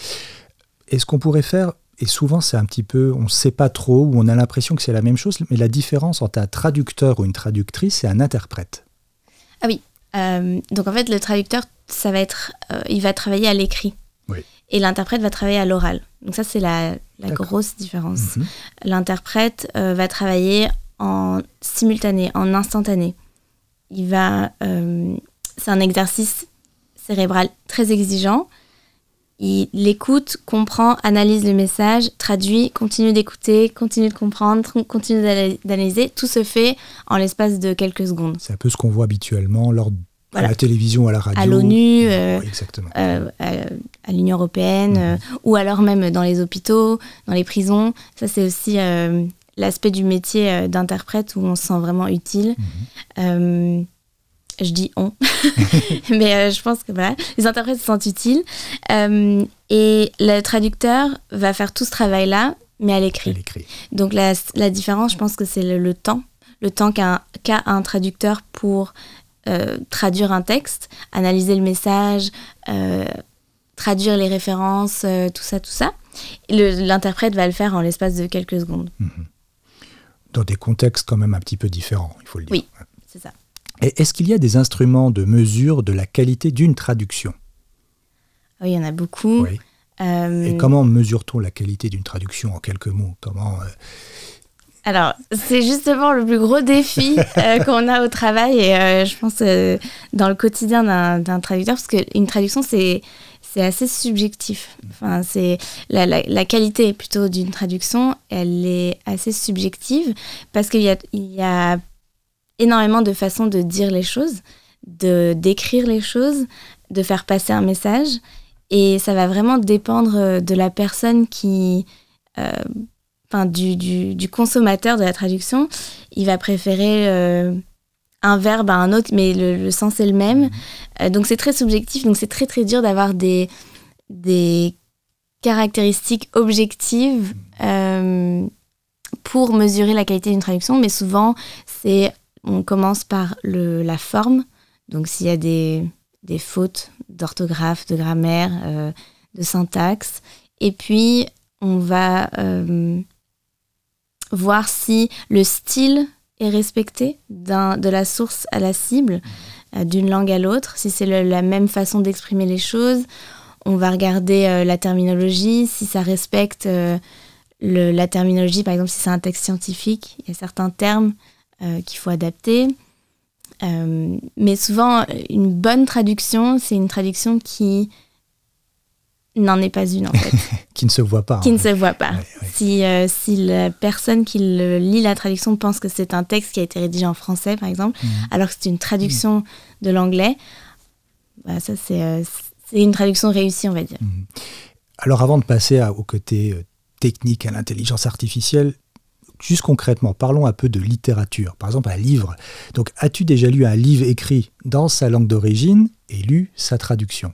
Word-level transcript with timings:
est-ce 0.88 1.06
qu'on 1.06 1.18
pourrait 1.18 1.42
faire, 1.42 1.72
et 1.98 2.06
souvent 2.06 2.40
c'est 2.40 2.56
un 2.56 2.64
petit 2.64 2.82
peu, 2.82 3.12
on 3.14 3.22
ne 3.24 3.28
sait 3.28 3.50
pas 3.52 3.68
trop, 3.68 4.04
ou 4.04 4.12
on 4.16 4.26
a 4.28 4.34
l'impression 4.34 4.74
que 4.74 4.82
c'est 4.82 4.92
la 4.92 5.02
même 5.02 5.16
chose, 5.16 5.38
mais 5.50 5.56
la 5.56 5.68
différence 5.68 6.22
entre 6.22 6.38
un 6.40 6.46
traducteur 6.46 7.20
ou 7.20 7.24
une 7.24 7.32
traductrice 7.32 8.02
et 8.04 8.08
un 8.08 8.20
interprète? 8.20 8.84
Euh, 10.14 10.60
donc 10.70 10.86
en 10.86 10.92
fait, 10.92 11.08
le 11.08 11.18
traducteur, 11.18 11.64
ça 11.86 12.10
va 12.10 12.20
être, 12.20 12.52
euh, 12.72 12.82
il 12.88 13.00
va 13.00 13.12
travailler 13.12 13.48
à 13.48 13.54
l'écrit. 13.54 13.94
Oui. 14.28 14.44
Et 14.70 14.78
l'interprète 14.78 15.20
va 15.20 15.30
travailler 15.30 15.58
à 15.58 15.66
l'oral. 15.66 16.00
Donc 16.22 16.34
ça, 16.34 16.44
c'est 16.44 16.60
la, 16.60 16.96
grosse 17.20 17.76
différence. 17.76 18.36
Mhm. 18.36 18.46
L'interprète 18.84 19.70
euh, 19.76 19.94
va 19.94 20.08
travailler 20.08 20.68
en 20.98 21.40
simultané, 21.60 22.30
en 22.34 22.54
instantané. 22.54 23.14
Il 23.90 24.08
va, 24.08 24.50
c'est 24.60 25.70
un 25.70 25.80
exercice 25.80 26.46
cérébral 26.96 27.48
très 27.68 27.92
exigeant. 27.92 28.48
Il 29.46 29.88
écoute, 29.88 30.38
comprend, 30.46 30.96
analyse 31.02 31.44
le 31.44 31.52
message, 31.52 32.04
traduit, 32.16 32.70
continue 32.70 33.12
d'écouter, 33.12 33.68
continue 33.68 34.08
de 34.08 34.14
comprendre, 34.14 34.62
continue 34.88 35.20
d'ana- 35.20 35.54
d'analyser. 35.66 36.08
Tout 36.08 36.26
se 36.26 36.42
fait 36.44 36.76
en 37.08 37.18
l'espace 37.18 37.58
de 37.60 37.74
quelques 37.74 38.06
secondes. 38.06 38.36
C'est 38.40 38.54
un 38.54 38.56
peu 38.56 38.70
ce 38.70 38.76
qu'on 38.78 38.88
voit 38.88 39.04
habituellement 39.04 39.70
lors 39.70 39.90
de 39.90 39.96
Voilà. 40.32 40.46
à 40.48 40.50
la 40.52 40.56
télévision, 40.56 41.08
à 41.08 41.12
la 41.12 41.18
radio. 41.20 41.42
À 41.42 41.44
l'ONU, 41.46 42.06
euh, 42.08 42.40
euh, 42.96 43.28
à, 43.38 44.12
l'Union 44.12 44.36
européenne, 44.36 44.92
Mhm. 44.92 44.98
euh, 44.98 45.16
ou 45.44 45.56
alors 45.56 45.82
même 45.82 46.08
dans 46.10 46.22
les 46.22 46.40
hôpitaux, 46.40 46.98
dans 47.26 47.34
les 47.34 47.44
prisons. 47.44 47.92
Ça, 48.16 48.26
c'est 48.28 48.44
aussi 48.46 48.78
euh, 48.78 49.24
l'aspect 49.58 49.90
du 49.90 50.04
métier 50.04 50.68
d'interprète 50.68 51.36
où 51.36 51.40
on 51.40 51.54
se 51.54 51.66
sent 51.66 51.78
vraiment 51.78 52.08
utile. 52.08 52.54
Mhm. 53.18 53.84
Je 54.60 54.70
dis 54.70 54.90
on, 54.96 55.12
mais 56.10 56.34
euh, 56.34 56.50
je 56.50 56.62
pense 56.62 56.82
que 56.82 56.92
voilà, 56.92 57.14
les 57.36 57.46
interprètes 57.46 57.78
se 57.78 57.84
sentent 57.84 58.06
utiles. 58.06 58.42
Euh, 58.90 59.44
et 59.70 60.12
le 60.20 60.40
traducteur 60.40 61.10
va 61.30 61.52
faire 61.52 61.72
tout 61.72 61.84
ce 61.84 61.90
travail-là, 61.90 62.54
mais 62.80 62.92
à 62.92 63.00
l'écrit. 63.00 63.34
Donc 63.92 64.12
la, 64.12 64.34
la 64.54 64.70
différence, 64.70 65.12
je 65.12 65.18
pense 65.18 65.36
que 65.36 65.44
c'est 65.44 65.62
le, 65.62 65.78
le 65.78 65.94
temps, 65.94 66.22
le 66.60 66.70
temps 66.70 66.92
qu'a 66.92 67.22
un 67.66 67.82
traducteur 67.82 68.42
pour 68.52 68.94
euh, 69.48 69.78
traduire 69.90 70.32
un 70.32 70.42
texte, 70.42 70.88
analyser 71.12 71.54
le 71.54 71.62
message, 71.62 72.30
traduire 73.76 74.16
les 74.16 74.28
références, 74.28 75.04
tout 75.34 75.42
ça, 75.42 75.60
tout 75.60 75.70
ça. 75.70 75.92
L'interprète 76.48 77.34
va 77.34 77.46
le 77.46 77.52
faire 77.52 77.74
en 77.74 77.80
l'espace 77.80 78.14
de 78.14 78.26
quelques 78.26 78.60
secondes. 78.60 78.90
Dans 80.32 80.44
des 80.44 80.56
contextes 80.56 81.08
quand 81.08 81.16
même 81.16 81.34
un 81.34 81.40
petit 81.40 81.56
peu 81.56 81.68
différents, 81.68 82.16
il 82.22 82.28
faut 82.28 82.38
le 82.38 82.46
dire. 82.46 82.52
Oui. 82.52 82.68
C'est 83.06 83.20
ça. 83.22 83.32
Et 83.82 84.00
Est-ce 84.00 84.14
qu'il 84.14 84.28
y 84.28 84.32
a 84.34 84.38
des 84.38 84.56
instruments 84.56 85.10
de 85.10 85.24
mesure 85.24 85.82
de 85.82 85.92
la 85.92 86.06
qualité 86.06 86.50
d'une 86.50 86.74
traduction? 86.74 87.34
Oui, 88.60 88.70
il 88.70 88.74
y 88.74 88.78
en 88.78 88.84
a 88.84 88.92
beaucoup. 88.92 89.42
Oui. 89.42 89.58
Euh, 90.00 90.44
Et 90.44 90.56
comment 90.56 90.84
mesure-t-on 90.84 91.38
la 91.38 91.50
qualité 91.50 91.88
d'une 91.88 92.02
traduction 92.02 92.54
en 92.54 92.58
quelques 92.58 92.88
mots? 92.88 93.14
Comment 93.20 93.60
euh, 93.60 93.66
Alors, 94.84 95.14
c'est 95.32 95.62
justement 95.62 96.12
le 96.12 96.24
plus 96.24 96.38
gros 96.38 96.60
défi 96.60 97.16
euh, 97.38 97.58
qu'on 97.60 97.88
a 97.88 98.04
au 98.04 98.08
travail 98.08 98.58
et 98.58 98.76
euh, 98.76 99.04
je 99.04 99.16
pense 99.16 99.36
euh, 99.40 99.78
dans 100.12 100.28
le 100.28 100.34
quotidien 100.34 100.82
d'un 101.20 101.40
traducteur, 101.40 101.76
parce 101.76 101.86
qu'une 101.86 102.26
traduction, 102.26 102.62
c'est 102.62 103.02
c'est 103.40 103.62
assez 103.62 103.86
subjectif. 103.86 104.76
Enfin, 104.90 105.22
c'est 105.22 105.58
la, 105.88 106.06
la, 106.06 106.22
la 106.22 106.44
qualité 106.44 106.92
plutôt 106.92 107.28
d'une 107.28 107.50
traduction, 107.52 108.16
elle 108.28 108.66
est 108.66 108.98
assez 109.06 109.30
subjective 109.30 110.12
parce 110.52 110.68
qu'il 110.68 110.82
y 110.82 110.88
a, 110.88 110.96
il 111.12 111.26
y 111.32 111.40
a 111.40 111.78
énormément 112.58 113.02
de 113.02 113.12
façons 113.12 113.46
de 113.46 113.62
dire 113.62 113.90
les 113.90 114.02
choses, 114.02 114.42
de 114.86 115.34
d'écrire 115.36 115.86
les 115.86 116.00
choses, 116.00 116.46
de 116.90 117.02
faire 117.02 117.24
passer 117.24 117.52
un 117.52 117.62
message. 117.62 118.08
Et 118.70 118.98
ça 118.98 119.14
va 119.14 119.26
vraiment 119.26 119.58
dépendre 119.58 120.40
de 120.40 120.54
la 120.54 120.70
personne 120.70 121.28
qui, 121.28 121.86
euh, 122.38 122.50
enfin, 123.28 123.46
du, 123.46 123.76
du, 123.76 124.28
consommateur 124.28 124.96
de 124.96 125.04
la 125.04 125.12
traduction. 125.12 125.68
Il 126.12 126.26
va 126.26 126.38
préférer 126.38 127.08
euh, 127.08 127.54
un 128.22 128.38
verbe 128.38 128.70
à 128.70 128.74
un 128.74 128.92
autre, 128.92 129.10
mais 129.12 129.34
le, 129.34 129.70
sens 129.70 130.00
est 130.00 130.06
le 130.06 130.12
même. 130.12 130.50
Euh, 131.00 131.10
donc 131.10 131.26
c'est 131.26 131.36
très 131.36 131.52
subjectif, 131.52 132.04
donc 132.04 132.16
c'est 132.16 132.26
très 132.26 132.46
très 132.46 132.64
dur 132.64 132.82
d'avoir 132.82 133.14
des, 133.14 133.48
des 134.10 134.74
caractéristiques 135.42 136.30
objectives 136.32 137.34
pour 139.22 139.52
mesurer 139.52 139.94
la 139.94 140.04
qualité 140.04 140.30
d'une 140.30 140.40
traduction, 140.40 140.78
mais 140.78 140.88
souvent 140.88 141.34
c'est 141.66 142.12
on 142.44 142.62
commence 142.62 143.04
par 143.04 143.36
la 143.42 143.98
forme. 143.98 144.44
Donc 144.88 145.08
s'il 145.08 145.26
y 145.26 145.30
a 145.30 145.36
des, 145.36 145.88
des 146.24 146.38
fautes 146.38 146.90
d'orthographe, 147.08 147.86
de 147.86 147.96
grammaire, 147.96 148.50
euh, 148.64 148.92
de 149.34 149.42
syntaxe. 149.42 150.22
Et 150.60 150.72
puis, 150.72 151.26
on 151.60 151.78
va 151.78 152.30
euh, 152.38 153.00
voir 154.32 154.68
si 154.68 155.10
le 155.28 155.44
style 155.44 156.06
est 156.40 156.48
respecté 156.48 157.20
de 157.28 157.88
la 157.88 158.04
source 158.04 158.46
à 158.50 158.58
la 158.58 158.72
cible, 158.72 159.20
euh, 159.76 159.84
d'une 159.84 160.10
langue 160.10 160.30
à 160.30 160.38
l'autre, 160.38 160.76
si 160.76 160.90
c'est 160.90 161.06
la 161.06 161.42
même 161.42 161.68
façon 161.68 162.00
d'exprimer 162.00 162.46
les 162.46 162.58
choses. 162.58 163.04
On 163.66 163.76
va 163.76 163.90
regarder 163.90 164.62
la 164.66 164.76
terminologie, 164.76 165.66
si 165.66 165.86
ça 165.86 166.02
respecte 166.02 166.68
la 167.60 168.08
terminologie, 168.08 168.62
par 168.62 168.74
exemple 168.74 168.90
si 168.90 169.00
c'est 169.00 169.08
un 169.08 169.18
texte 169.18 169.42
scientifique, 169.42 170.16
il 170.18 170.28
y 170.28 170.30
a 170.32 170.34
certains 170.34 170.68
termes 170.68 171.14
qu'il 171.86 171.98
faut 171.98 172.10
adapter. 172.10 172.68
Euh, 173.62 174.16
mais 174.36 174.56
souvent, 174.56 175.04
une 175.30 175.52
bonne 175.52 175.86
traduction, 175.86 176.58
c'est 176.58 176.74
une 176.74 176.88
traduction 176.88 177.38
qui 177.38 177.90
n'en 179.36 179.60
est 179.60 179.70
pas 179.70 179.86
une 179.86 180.08
en 180.08 180.12
fait. 180.12 180.36
qui 180.74 180.84
ne 180.84 180.90
se 180.90 181.02
voit 181.02 181.24
pas. 181.24 181.40
Qui 181.40 181.52
ne 181.52 181.58
se 181.58 181.68
voit 181.68 181.94
pas. 181.94 182.12
Si, 182.52 182.84
euh, 182.84 183.06
si 183.08 183.36
la 183.36 183.70
personne 183.70 184.24
qui 184.24 184.38
lit 184.38 185.02
la 185.02 185.14
traduction 185.14 185.56
pense 185.56 185.80
que 185.80 185.88
c'est 185.88 186.14
un 186.14 186.24
texte 186.24 186.52
qui 186.52 186.60
a 186.60 186.62
été 186.62 186.80
rédigé 186.80 187.06
en 187.06 187.14
français, 187.14 187.56
par 187.56 187.68
exemple, 187.68 187.98
mhm. 188.02 188.10
alors 188.30 188.48
que 188.48 188.54
c'est 188.58 188.68
une 188.68 188.78
traduction 188.78 189.36
mhm. 189.36 189.44
de 189.82 189.90
l'anglais, 189.90 190.36
bah, 191.44 191.60
ça 191.60 191.72
euh, 191.90 192.24
c'est 192.70 192.80
une 192.80 192.92
traduction 192.92 193.30
réussie, 193.30 193.68
on 193.68 193.72
va 193.72 193.82
dire. 193.82 193.98
Mhm. 194.00 194.26
Alors 194.98 195.22
avant 195.22 195.38
de 195.38 195.44
passer 195.44 195.82
au 195.82 196.02
côté 196.02 196.54
technique, 197.00 197.46
à 197.46 197.50
l'intelligence 197.50 198.06
artificielle, 198.06 198.74
Juste 199.42 199.62
concrètement, 199.62 200.14
parlons 200.14 200.46
un 200.46 200.52
peu 200.52 200.68
de 200.68 200.80
littérature. 200.80 201.56
Par 201.56 201.68
exemple, 201.68 201.90
un 201.90 201.96
livre. 201.96 202.36
Donc, 202.74 202.90
as-tu 202.98 203.24
déjà 203.24 203.48
lu 203.48 203.66
un 203.66 203.76
livre 203.76 204.06
écrit 204.06 204.52
dans 204.64 204.88
sa 204.88 205.08
langue 205.08 205.26
d'origine 205.26 205.88
et 206.08 206.18
lu 206.18 206.52
sa 206.54 206.78
traduction? 206.78 207.32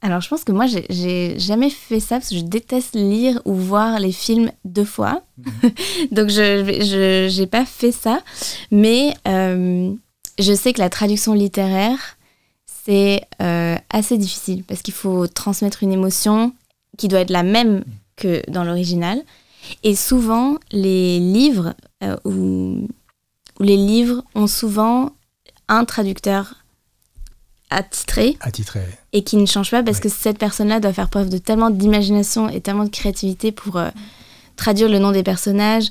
Alors, 0.00 0.20
je 0.20 0.28
pense 0.28 0.44
que 0.44 0.52
moi, 0.52 0.66
j'ai 0.66 1.38
jamais 1.38 1.70
fait 1.70 2.00
ça 2.00 2.16
parce 2.16 2.30
que 2.30 2.36
je 2.36 2.42
déteste 2.42 2.94
lire 2.94 3.40
ou 3.44 3.54
voir 3.54 3.98
les 3.98 4.12
films 4.12 4.50
deux 4.64 4.84
fois. 4.84 5.22
Donc, 6.12 6.30
je 6.30 7.38
n'ai 7.38 7.46
pas 7.46 7.64
fait 7.64 7.92
ça. 7.92 8.20
Mais 8.70 9.12
euh, 9.26 9.92
je 10.38 10.52
sais 10.52 10.72
que 10.72 10.80
la 10.80 10.88
traduction 10.88 11.34
littéraire, 11.34 12.16
c'est 12.66 13.22
euh, 13.42 13.76
assez 13.90 14.18
difficile 14.18 14.64
parce 14.64 14.82
qu'il 14.82 14.94
faut 14.94 15.26
transmettre 15.26 15.82
une 15.82 15.92
émotion 15.92 16.52
qui 16.96 17.08
doit 17.08 17.20
être 17.20 17.30
la 17.30 17.42
même 17.42 17.84
que 18.16 18.42
dans 18.50 18.64
l'original. 18.64 19.22
Et 19.82 19.94
souvent, 19.94 20.56
les 20.72 21.18
livres 21.18 21.74
euh, 22.02 22.16
ou, 22.24 22.88
les 23.60 23.76
livres 23.76 24.22
ont 24.34 24.46
souvent 24.46 25.12
un 25.68 25.84
traducteur 25.84 26.54
attitré, 27.70 28.36
attitré 28.40 28.80
et 29.12 29.22
qui 29.22 29.36
ne 29.36 29.46
change 29.46 29.70
pas 29.70 29.82
parce 29.82 30.00
que 30.00 30.08
cette 30.08 30.38
personne-là 30.38 30.80
doit 30.80 30.92
faire 30.92 31.10
preuve 31.10 31.28
de 31.28 31.38
tellement 31.38 31.70
d'imagination 31.70 32.48
et 32.48 32.60
tellement 32.60 32.84
de 32.84 32.90
créativité 32.90 33.52
pour 33.52 33.76
euh, 33.76 33.90
traduire 34.56 34.88
le 34.88 34.98
nom 34.98 35.12
des 35.12 35.22
personnages. 35.22 35.90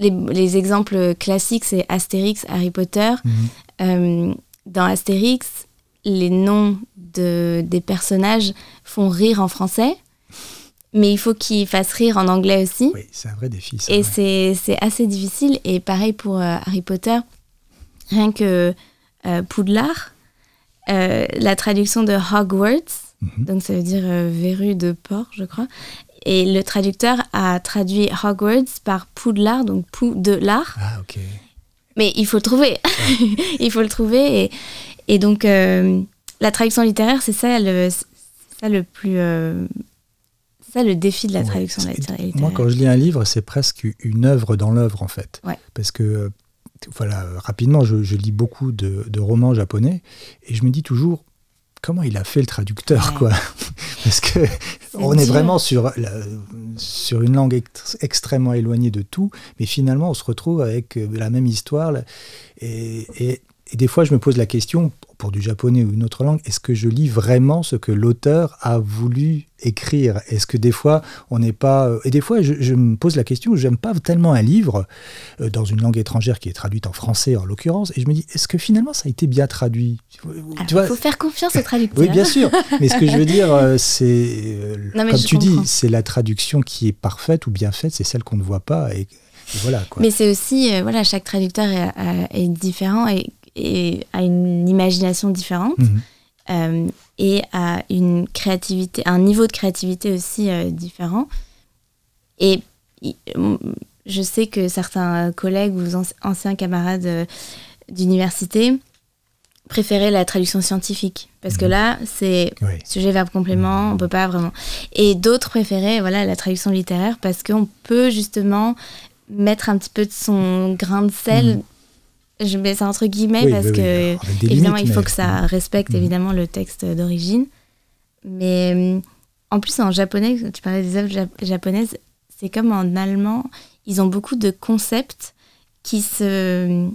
Mm. 0.00 0.30
Les, 0.30 0.56
exemples 0.56 1.14
classiques, 1.14 1.64
c'est 1.64 1.86
Astérix, 1.88 2.44
Harry 2.48 2.70
Potter. 2.70 3.12
Mm. 3.22 3.30
Euh, 3.80 4.34
dans 4.66 4.84
Astérix, 4.84 5.66
les 6.04 6.30
noms 6.30 6.78
de, 6.96 7.62
des 7.64 7.80
personnages 7.80 8.52
font 8.82 9.08
rire 9.08 9.40
en 9.40 9.48
français, 9.48 9.96
mais 10.94 11.12
il 11.12 11.18
faut 11.18 11.34
qu'il 11.34 11.66
fasse 11.66 11.92
rire 11.92 12.16
en 12.16 12.28
anglais 12.28 12.62
aussi. 12.62 12.92
Oui, 12.94 13.06
c'est 13.10 13.28
un 13.28 13.34
vrai 13.34 13.48
défi. 13.48 13.78
Et 13.88 14.04
c'est 14.04 14.78
assez 14.80 15.06
difficile. 15.08 15.58
Et 15.64 15.80
pareil 15.80 16.12
pour 16.12 16.38
euh, 16.38 16.56
Harry 16.64 16.82
Potter, 16.82 17.18
rien 18.10 18.30
que 18.30 18.72
euh, 19.26 19.42
Poudlard, 19.42 20.12
euh, 20.88 21.26
la 21.34 21.56
traduction 21.56 22.04
de 22.04 22.12
Hogwarts, 22.12 23.12
mhm. 23.20 23.44
donc 23.44 23.62
ça 23.62 23.74
veut 23.74 23.82
dire 23.82 24.04
verrue 24.04 24.76
de 24.76 24.92
porc, 24.92 25.26
je 25.32 25.44
crois. 25.44 25.66
Et 26.26 26.50
le 26.50 26.62
traducteur 26.62 27.18
a 27.32 27.58
traduit 27.58 28.08
Hogwarts 28.22 28.80
par 28.84 29.06
Poudlard, 29.06 29.64
donc 29.64 29.86
Poudlard. 29.90 30.76
Ah, 30.80 31.00
ok. 31.00 31.18
Mais 31.96 32.12
il 32.14 32.24
faut 32.24 32.36
le 32.36 32.42
trouver. 32.42 32.78
il 33.58 33.70
faut 33.72 33.82
le 33.82 33.88
trouver. 33.88 34.44
Et, 34.44 34.50
et 35.08 35.18
donc, 35.18 35.42
la 35.44 36.50
traduction 36.50 36.82
littéraire, 36.82 37.20
c'est 37.20 37.32
ça 37.32 37.58
le, 37.60 37.88
ça 37.90 38.68
le 38.68 38.82
plus 38.82 39.18
ça 40.74 40.82
le 40.82 40.96
défi 40.96 41.28
de 41.28 41.32
la 41.32 41.44
traduction 41.44 41.88
littéraire. 41.88 42.32
Moi, 42.34 42.50
quand 42.52 42.68
je 42.68 42.74
lis 42.74 42.88
un 42.88 42.96
livre, 42.96 43.24
c'est 43.24 43.42
presque 43.42 43.86
une 44.00 44.24
œuvre 44.24 44.56
dans 44.56 44.72
l'œuvre, 44.72 45.02
en 45.02 45.08
fait. 45.08 45.40
Parce 45.72 45.92
que, 45.92 46.02
euh, 46.02 46.28
voilà, 46.96 47.24
rapidement, 47.36 47.84
je, 47.84 48.16
lis 48.16 48.32
beaucoup 48.32 48.72
de, 48.72 49.20
romans 49.20 49.54
japonais 49.54 50.02
et 50.42 50.54
je 50.54 50.64
me 50.64 50.70
dis 50.70 50.82
toujours, 50.82 51.24
comment 51.80 52.02
il 52.02 52.16
a 52.16 52.24
fait 52.24 52.40
le 52.40 52.46
traducteur, 52.46 53.14
quoi? 53.14 53.30
Parce 54.04 54.20
que 54.20 54.40
on 54.94 55.16
est 55.16 55.24
vraiment 55.24 55.58
sur, 55.58 55.92
sur 56.76 57.22
une 57.22 57.36
langue 57.36 57.62
extrêmement 58.00 58.52
éloignée 58.52 58.90
de 58.90 59.02
tout, 59.02 59.30
mais 59.60 59.66
finalement, 59.66 60.10
on 60.10 60.14
se 60.14 60.24
retrouve 60.24 60.60
avec 60.60 60.98
euh, 60.98 61.08
la 61.12 61.30
même 61.30 61.46
histoire. 61.46 61.92
et, 62.60 63.06
et 63.72 63.76
des 63.76 63.86
fois, 63.86 64.04
je 64.04 64.12
me 64.12 64.18
pose 64.18 64.36
la 64.36 64.46
question, 64.46 64.92
pour 65.24 65.32
du 65.32 65.40
japonais 65.40 65.82
ou 65.84 65.94
une 65.94 66.04
autre 66.04 66.22
langue, 66.22 66.40
est-ce 66.44 66.60
que 66.60 66.74
je 66.74 66.86
lis 66.86 67.08
vraiment 67.08 67.62
ce 67.62 67.76
que 67.76 67.92
l'auteur 67.92 68.58
a 68.60 68.76
voulu 68.78 69.46
écrire? 69.62 70.20
Est-ce 70.28 70.46
que 70.46 70.58
des 70.58 70.70
fois, 70.70 71.00
on 71.30 71.38
n'est 71.38 71.54
pas... 71.54 71.88
Euh, 71.88 71.98
et 72.04 72.10
des 72.10 72.20
fois, 72.20 72.42
je, 72.42 72.74
me 72.74 72.96
pose 72.96 73.16
la 73.16 73.24
question, 73.24 73.56
j'aime 73.56 73.78
pas 73.78 73.94
tellement 73.94 74.34
un 74.34 74.42
livre 74.42 74.86
euh, 75.40 75.48
dans 75.48 75.64
une 75.64 75.80
langue 75.80 75.96
étrangère 75.96 76.38
qui 76.40 76.50
est 76.50 76.52
traduite 76.52 76.86
en 76.86 76.92
français 76.92 77.36
en 77.36 77.46
l'occurrence, 77.46 77.90
et 77.96 78.02
je 78.02 78.06
me 78.06 78.12
dis, 78.12 78.26
est-ce 78.34 78.46
que 78.46 78.58
finalement 78.58 78.92
ça 78.92 79.04
a 79.06 79.08
été 79.08 79.26
bien 79.26 79.46
traduit? 79.46 79.98
Il 80.26 80.86
faut 80.86 80.94
faire 80.94 81.16
confiance 81.16 81.56
au 81.56 81.62
traducteur. 81.62 82.04
oui, 82.04 82.10
bien 82.10 82.26
sûr. 82.26 82.50
Mais 82.78 82.90
ce 82.90 82.98
que 82.98 83.06
je 83.06 83.16
veux 83.16 83.24
dire, 83.24 83.50
euh, 83.50 83.78
c'est... 83.78 84.58
comme 84.92 85.14
tu 85.14 85.38
dis, 85.38 85.56
c'est 85.64 85.88
la 85.88 86.02
traduction 86.02 86.60
qui 86.60 86.88
est 86.88 86.92
parfaite 86.92 87.46
ou 87.46 87.50
bien 87.50 87.72
faite, 87.72 87.94
c'est 87.94 88.04
celle 88.04 88.24
qu'on 88.24 88.36
ne 88.36 88.42
voit 88.42 88.60
pas. 88.60 88.94
Et, 88.94 89.08
voilà, 89.62 89.82
quoi. 89.88 90.02
Mais 90.02 90.10
c'est 90.10 90.30
aussi, 90.30 90.82
voilà, 90.82 91.02
chaque 91.02 91.24
traducteur 91.24 91.64
est, 91.64 92.42
est 92.42 92.48
différent 92.48 93.08
et 93.08 93.30
et 93.56 94.06
a 94.12 94.22
une 94.22 94.68
imagination 94.68 95.30
différente 95.30 95.78
mhm. 95.78 96.00
euh, 96.50 96.88
et 97.18 97.42
a 97.52 97.82
une 97.90 98.26
créativité, 98.28 99.02
un 99.06 99.18
niveau 99.18 99.46
de 99.46 99.52
créativité 99.52 100.12
aussi 100.12 100.50
euh, 100.50 100.70
différent. 100.70 101.28
Et 102.38 102.62
je 104.06 104.22
sais 104.22 104.46
que 104.46 104.68
certains 104.68 105.30
collègues 105.32 105.74
ou 105.76 105.84
anciens 106.22 106.54
camarades 106.56 107.06
euh, 107.06 107.24
d'université 107.90 108.78
préféraient 109.68 110.10
la 110.10 110.24
traduction 110.24 110.60
scientifique 110.60 111.30
parce 111.40 111.56
que 111.56 111.64
mhm. 111.64 111.70
là 111.70 111.98
c'est 112.04 112.52
sujet 112.84 113.12
verbe 113.12 113.30
complément 113.30 113.92
on 113.92 113.96
peut 113.96 114.08
pas 114.08 114.26
vraiment 114.28 114.52
et 114.92 115.14
d'autres 115.14 115.48
préféraient 115.48 116.00
voilà 116.00 116.26
la 116.26 116.36
traduction 116.36 116.70
littéraire 116.70 117.16
parce 117.20 117.42
qu'on 117.42 117.66
peut 117.82 118.10
justement 118.10 118.74
mettre 119.30 119.70
un 119.70 119.78
petit 119.78 119.88
peu 119.88 120.04
de 120.04 120.12
son 120.12 120.74
grain 120.74 121.02
de 121.02 121.12
sel 121.12 121.56
mhm 121.56 121.62
je 122.40 122.58
mets 122.58 122.74
ça 122.74 122.88
entre 122.88 123.06
guillemets 123.06 123.48
parce 123.48 123.70
que 123.70 124.16
évidemment 124.44 124.76
il 124.76 124.92
faut 124.92 125.02
que 125.02 125.10
ça 125.10 125.42
respecte 125.42 125.90
mhm. 125.90 125.96
évidemment 125.96 126.32
le 126.32 126.46
texte 126.46 126.84
d'origine. 126.84 127.46
Mais 128.24 128.72
euh, 128.74 129.00
en 129.50 129.60
plus 129.60 129.78
en 129.80 129.90
japonais, 129.90 130.38
tu 130.52 130.62
parlais 130.62 130.82
des 130.82 130.96
œuvres 130.96 131.28
japonaises, 131.42 131.98
c'est 132.36 132.48
comme 132.48 132.72
en 132.72 132.96
allemand, 132.96 133.44
ils 133.86 134.00
ont 134.00 134.06
beaucoup 134.06 134.36
de 134.36 134.50
concepts 134.50 135.34
qui 135.82 136.02
se... 136.02 136.24
Euh, 136.24 136.90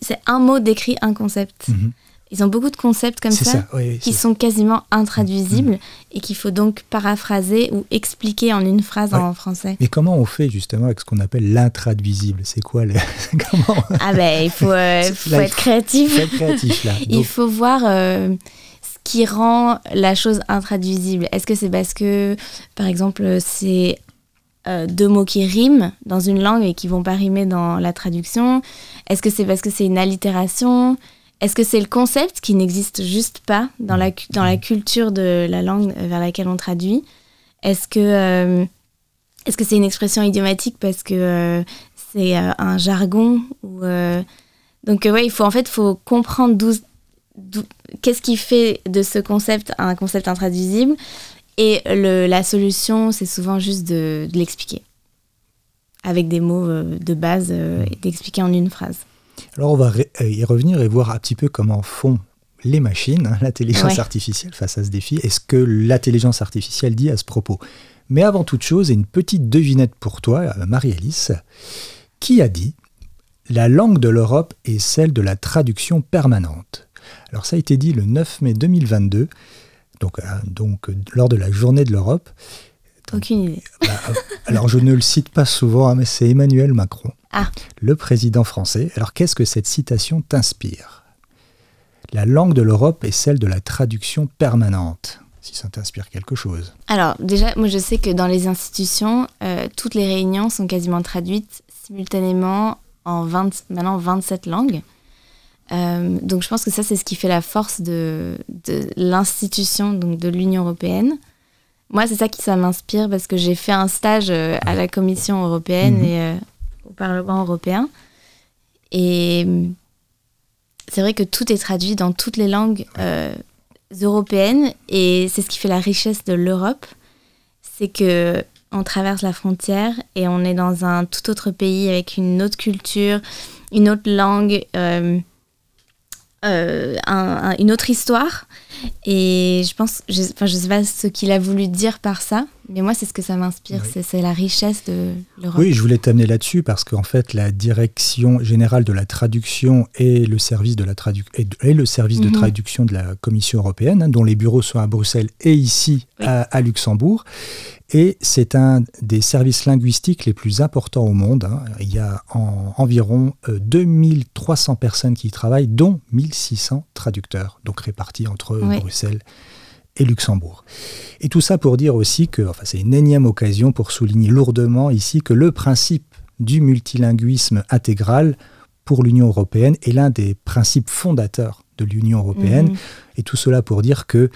c'est 0.00 0.20
un 0.26 0.38
mot 0.38 0.60
décrit 0.60 0.96
un 1.02 1.12
concept. 1.12 1.68
Mhm. 1.68 1.92
Ils 2.32 2.44
ont 2.44 2.46
beaucoup 2.46 2.70
de 2.70 2.76
concepts 2.76 3.18
comme 3.18 3.32
ça, 3.32 3.66
qui 4.00 4.12
sont 4.12 4.34
quasiment 4.34 4.84
intraduisibles 4.92 5.72
mm. 5.72 5.78
et 6.12 6.20
qu'il 6.20 6.36
faut 6.36 6.52
donc 6.52 6.84
paraphraser 6.88 7.70
ou 7.72 7.84
expliquer 7.90 8.52
en 8.52 8.60
une 8.60 8.82
phrase 8.82 9.14
en 9.14 9.34
français. 9.34 9.76
Mais 9.80 9.88
comment 9.88 10.16
on 10.16 10.24
fait 10.24 10.48
justement 10.48 10.86
avec 10.86 11.00
ce 11.00 11.04
qu'on 11.04 11.18
appelle 11.18 11.52
l'intraduisible? 11.52 12.42
C'est 12.44 12.62
quoi 12.62 12.84
le... 12.84 12.94
comment 13.50 13.82
Ah 13.98 14.12
ben 14.12 14.44
il 14.44 14.50
faut, 14.50 14.70
euh, 14.70 15.02
être 15.32 15.56
créatif. 15.56 16.12
Il 16.12 16.20
faut 16.20 16.22
être 16.22 16.30
créatif 16.30 16.84
là. 16.84 16.92
il 17.08 17.24
faut 17.24 17.48
voir 17.48 17.82
euh, 17.84 18.36
ce 18.80 18.98
qui 19.02 19.26
rend 19.26 19.80
la 19.92 20.14
chose 20.14 20.40
intraduisible. 20.46 21.26
Est-ce 21.32 21.46
que 21.46 21.56
c'est 21.56 21.70
parce 21.70 21.94
que, 21.94 22.36
par 22.76 22.86
exemple, 22.86 23.38
c'est 23.40 23.98
euh, 24.68 24.86
deux 24.86 25.08
mots 25.08 25.24
qui 25.24 25.46
riment 25.46 25.90
dans 26.06 26.20
une 26.20 26.40
langue 26.40 26.62
et 26.62 26.74
qui 26.74 26.86
vont 26.86 27.02
pas 27.02 27.14
rimer 27.14 27.44
dans 27.44 27.78
la 27.78 27.92
traduction? 27.92 28.62
Est-ce 29.08 29.20
que 29.20 29.30
c'est 29.30 29.44
parce 29.44 29.62
que 29.62 29.70
c'est 29.70 29.86
une 29.86 29.98
allitération? 29.98 30.96
Est-ce 31.40 31.54
que 31.54 31.64
c'est 31.64 31.80
le 31.80 31.86
concept 31.86 32.40
qui 32.40 32.54
n'existe 32.54 33.02
juste 33.02 33.40
pas 33.46 33.68
dans 33.78 33.96
la, 33.96 34.10
dans 34.30 34.44
la 34.44 34.56
culture 34.56 35.10
de 35.10 35.46
la 35.48 35.62
langue 35.62 35.92
vers 35.96 36.20
laquelle 36.20 36.48
on 36.48 36.56
traduit? 36.56 37.04
Est-ce 37.62 37.88
que 37.88 38.00
euh, 38.00 38.64
est-ce 39.46 39.56
que 39.56 39.64
c'est 39.64 39.76
une 39.76 39.84
expression 39.84 40.22
idiomatique 40.22 40.76
parce 40.78 41.02
que 41.02 41.14
euh, 41.14 41.62
c'est 42.12 42.36
un 42.36 42.76
jargon 42.76 43.40
ou, 43.62 43.80
Donc 44.84 45.04
ouais, 45.04 45.24
il 45.24 45.30
faut 45.30 45.44
en 45.44 45.50
fait 45.50 45.68
faut 45.68 45.94
comprendre 46.04 46.56
qu'est-ce 48.02 48.22
qui 48.22 48.36
fait 48.36 48.80
de 48.88 49.02
ce 49.02 49.18
concept 49.18 49.72
un 49.78 49.94
concept 49.94 50.28
intraduisible? 50.28 50.96
Et 51.56 51.82
la 51.84 52.42
solution, 52.42 53.12
c'est 53.12 53.26
souvent 53.26 53.58
juste 53.58 53.86
de, 53.86 54.26
l'expliquer. 54.32 54.82
Avec 56.02 56.28
des 56.28 56.40
mots 56.40 56.66
euh, 56.66 56.98
de 56.98 57.12
base 57.12 57.48
euh, 57.50 57.84
et 57.90 57.96
d'expliquer 57.96 58.42
en 58.42 58.50
une 58.50 58.70
phrase. 58.70 59.00
Alors 59.56 59.72
on 59.72 59.76
va 59.76 59.92
euh, 60.20 60.28
y 60.28 60.44
revenir 60.44 60.80
et 60.80 60.88
voir 60.88 61.10
un 61.10 61.18
petit 61.18 61.34
peu 61.34 61.48
comment 61.48 61.82
font 61.82 62.18
les 62.64 62.80
machines, 62.80 63.26
hein, 63.26 63.38
l'intelligence 63.40 63.98
artificielle 63.98 64.54
face 64.54 64.78
à 64.78 64.84
ce 64.84 64.90
défi, 64.90 65.18
et 65.22 65.30
ce 65.30 65.40
que 65.40 65.56
l'intelligence 65.56 66.42
artificielle 66.42 66.94
dit 66.94 67.10
à 67.10 67.16
ce 67.16 67.24
propos? 67.24 67.58
Mais 68.08 68.22
avant 68.22 68.44
toute 68.44 68.62
chose, 68.62 68.90
une 68.90 69.06
petite 69.06 69.48
devinette 69.48 69.94
pour 69.94 70.20
toi, 70.20 70.52
Marie-Alice, 70.66 71.32
qui 72.18 72.42
a 72.42 72.48
dit 72.48 72.74
La 73.48 73.68
langue 73.68 73.98
de 73.98 74.08
l'Europe 74.08 74.52
est 74.64 74.80
celle 74.80 75.12
de 75.12 75.22
la 75.22 75.36
traduction 75.36 76.02
permanente. 76.02 76.88
Alors 77.30 77.46
ça 77.46 77.56
a 77.56 77.58
été 77.58 77.76
dit 77.76 77.92
le 77.92 78.04
9 78.04 78.42
mai 78.42 78.54
2022 78.54 79.28
donc, 80.00 80.18
euh, 80.18 80.22
donc 80.46 80.90
lors 81.14 81.28
de 81.28 81.36
la 81.36 81.50
journée 81.50 81.84
de 81.84 81.92
l'Europe. 81.92 82.28
Aucune 83.12 83.42
idée. 83.42 83.62
Bah, 83.82 83.88
euh, 84.08 84.14
alors 84.46 84.68
je 84.68 84.78
ne 84.78 84.92
le 84.92 85.00
cite 85.00 85.28
pas 85.28 85.44
souvent, 85.44 85.88
hein, 85.88 85.94
mais 85.94 86.04
c'est 86.04 86.28
Emmanuel 86.28 86.72
Macron, 86.72 87.12
ah. 87.32 87.50
le 87.80 87.96
président 87.96 88.44
français. 88.44 88.90
Alors 88.96 89.12
qu'est-ce 89.12 89.34
que 89.34 89.44
cette 89.44 89.66
citation 89.66 90.22
t'inspire? 90.22 91.04
La 92.12 92.26
langue 92.26 92.54
de 92.54 92.62
l'Europe 92.62 93.04
est 93.04 93.12
celle 93.12 93.38
de 93.38 93.46
la 93.46 93.60
traduction 93.60 94.26
permanente 94.26 95.20
si 95.42 95.54
ça 95.54 95.68
t'inspire 95.68 96.10
quelque 96.10 96.34
chose. 96.34 96.74
Alors 96.86 97.14
déjà, 97.18 97.54
moi 97.56 97.66
je 97.66 97.78
sais 97.78 97.96
que 97.96 98.10
dans 98.10 98.26
les 98.26 98.46
institutions, 98.46 99.26
euh, 99.42 99.68
toutes 99.74 99.94
les 99.94 100.06
réunions 100.06 100.50
sont 100.50 100.66
quasiment 100.66 101.00
traduites 101.00 101.62
simultanément 101.86 102.76
en 103.04 103.24
20, 103.24 103.64
maintenant 103.70 103.96
27 103.96 104.46
langues. 104.46 104.82
Euh, 105.72 106.18
donc 106.22 106.42
je 106.42 106.48
pense 106.48 106.64
que 106.64 106.70
ça, 106.70 106.82
c'est 106.82 106.96
ce 106.96 107.04
qui 107.04 107.14
fait 107.14 107.28
la 107.28 107.40
force 107.40 107.80
de, 107.80 108.36
de 108.48 108.88
l'institution, 108.96 109.92
donc 109.92 110.18
de 110.18 110.28
l'Union 110.28 110.62
européenne. 110.62 111.18
Moi, 111.92 112.06
c'est 112.06 112.16
ça 112.16 112.28
qui 112.28 112.42
ça 112.42 112.56
m'inspire 112.56 113.08
parce 113.08 113.26
que 113.26 113.36
j'ai 113.36 113.54
fait 113.54 113.72
un 113.72 113.88
stage 113.88 114.30
euh, 114.30 114.58
à 114.64 114.74
la 114.74 114.88
Commission 114.88 115.44
européenne 115.44 115.98
mhm. 115.98 116.04
et 116.04 116.20
euh, 116.20 116.34
au 116.88 116.92
Parlement 116.92 117.40
européen. 117.40 117.88
Et 118.92 119.46
c'est 120.88 121.00
vrai 121.00 121.14
que 121.14 121.22
tout 121.22 121.52
est 121.52 121.58
traduit 121.58 121.96
dans 121.96 122.12
toutes 122.12 122.36
les 122.36 122.48
langues 122.48 122.86
européennes 124.00 124.72
et 124.88 125.28
c'est 125.28 125.42
ce 125.42 125.48
qui 125.48 125.58
fait 125.58 125.68
la 125.68 125.80
richesse 125.80 126.24
de 126.24 126.32
l'Europe. 126.32 126.86
C'est 127.62 127.88
que 127.88 128.44
on 128.72 128.84
traverse 128.84 129.22
la 129.22 129.32
frontière 129.32 129.94
et 130.14 130.28
on 130.28 130.44
est 130.44 130.54
dans 130.54 130.84
un 130.84 131.04
tout 131.04 131.28
autre 131.30 131.50
pays 131.50 131.88
avec 131.88 132.16
une 132.16 132.40
autre 132.42 132.56
culture, 132.56 133.20
une 133.72 133.88
autre 133.88 134.10
langue. 134.10 134.64
Euh, 134.74 135.20
une 137.58 137.70
autre 137.70 137.90
histoire. 137.90 138.46
Et 139.04 139.62
je 139.68 139.74
pense, 139.74 140.02
je, 140.08 140.22
enfin, 140.22 140.46
je 140.46 140.56
sais 140.56 140.68
pas 140.68 140.84
ce 140.84 141.06
qu'il 141.06 141.32
a 141.32 141.38
voulu 141.38 141.68
dire 141.68 141.98
par 141.98 142.22
ça, 142.22 142.46
mais 142.70 142.82
moi, 142.82 142.94
c'est 142.94 143.04
ce 143.04 143.12
que 143.12 143.22
ça 143.22 143.36
m'inspire, 143.36 143.82
c'est 143.84 144.22
la 144.22 144.32
richesse 144.32 144.84
de 144.86 145.14
l'Europe. 145.42 145.58
Oui, 145.58 145.72
je 145.72 145.80
voulais 145.80 145.98
t'amener 145.98 146.26
là-dessus 146.26 146.62
parce 146.62 146.84
qu'en 146.84 147.02
fait, 147.02 147.34
la 147.34 147.50
direction 147.50 148.38
générale 148.40 148.84
de 148.84 148.92
la 148.92 149.06
traduction 149.06 149.88
et 149.96 150.24
le 150.24 150.38
service 150.38 150.76
de, 150.76 150.84
la 150.84 150.94
et 151.62 151.74
le 151.74 151.86
service 151.86 152.20
de 152.20 152.28
mhm. 152.28 152.32
traduction 152.32 152.84
de 152.84 152.94
la 152.94 153.16
Commission 153.16 153.58
européenne, 153.58 154.02
hein, 154.02 154.08
dont 154.08 154.22
les 154.22 154.36
bureaux 154.36 154.62
sont 154.62 154.78
à 154.78 154.86
Bruxelles 154.86 155.30
et 155.40 155.52
ici 155.52 156.06
à, 156.20 156.60
Luxembourg, 156.60 157.24
et 157.92 158.16
c'est 158.20 158.54
un 158.54 158.84
des 159.02 159.20
services 159.20 159.64
linguistiques 159.64 160.24
les 160.26 160.34
plus 160.34 160.60
importants 160.60 161.04
au 161.04 161.12
monde. 161.12 161.44
Hein. 161.44 161.64
Il 161.80 161.92
y 161.92 161.98
a 161.98 162.22
environ 162.30 163.32
2300 163.48 164.72
euh, 164.72 164.76
personnes 164.76 165.14
qui 165.14 165.28
y 165.28 165.30
travaillent, 165.32 165.66
dont 165.66 166.00
1600 166.12 166.86
traducteurs, 166.94 167.60
donc 167.64 167.80
répartis 167.80 168.28
entre 168.28 168.58
Bruxelles 168.58 169.20
et 169.22 169.59
Luxembourg. 169.98 170.64
Et 171.20 171.28
tout 171.28 171.40
ça 171.40 171.58
pour 171.58 171.76
dire 171.76 171.94
aussi 171.94 172.28
que, 172.28 172.42
enfin 172.42 172.62
c'est 172.64 172.80
une 172.80 172.94
énième 172.94 173.26
occasion 173.26 173.72
pour 173.72 173.90
souligner 173.90 174.28
lourdement 174.28 174.90
ici 174.90 175.20
que 175.20 175.34
le 175.34 175.52
principe 175.52 176.14
du 176.38 176.60
multilinguisme 176.60 177.64
intégral 177.70 178.36
pour 178.84 179.04
l'Union 179.04 179.28
européenne 179.28 179.76
est 179.82 179.92
l'un 179.92 180.10
des 180.10 180.34
principes 180.34 180.88
fondateurs 180.88 181.62
de 181.78 181.84
l'Union 181.84 182.18
européenne. 182.18 182.70
Mhm. 182.70 182.76
Et 183.16 183.22
tout 183.22 183.36
cela 183.36 183.62
pour 183.62 183.82
dire 183.82 184.06
que 184.06 184.30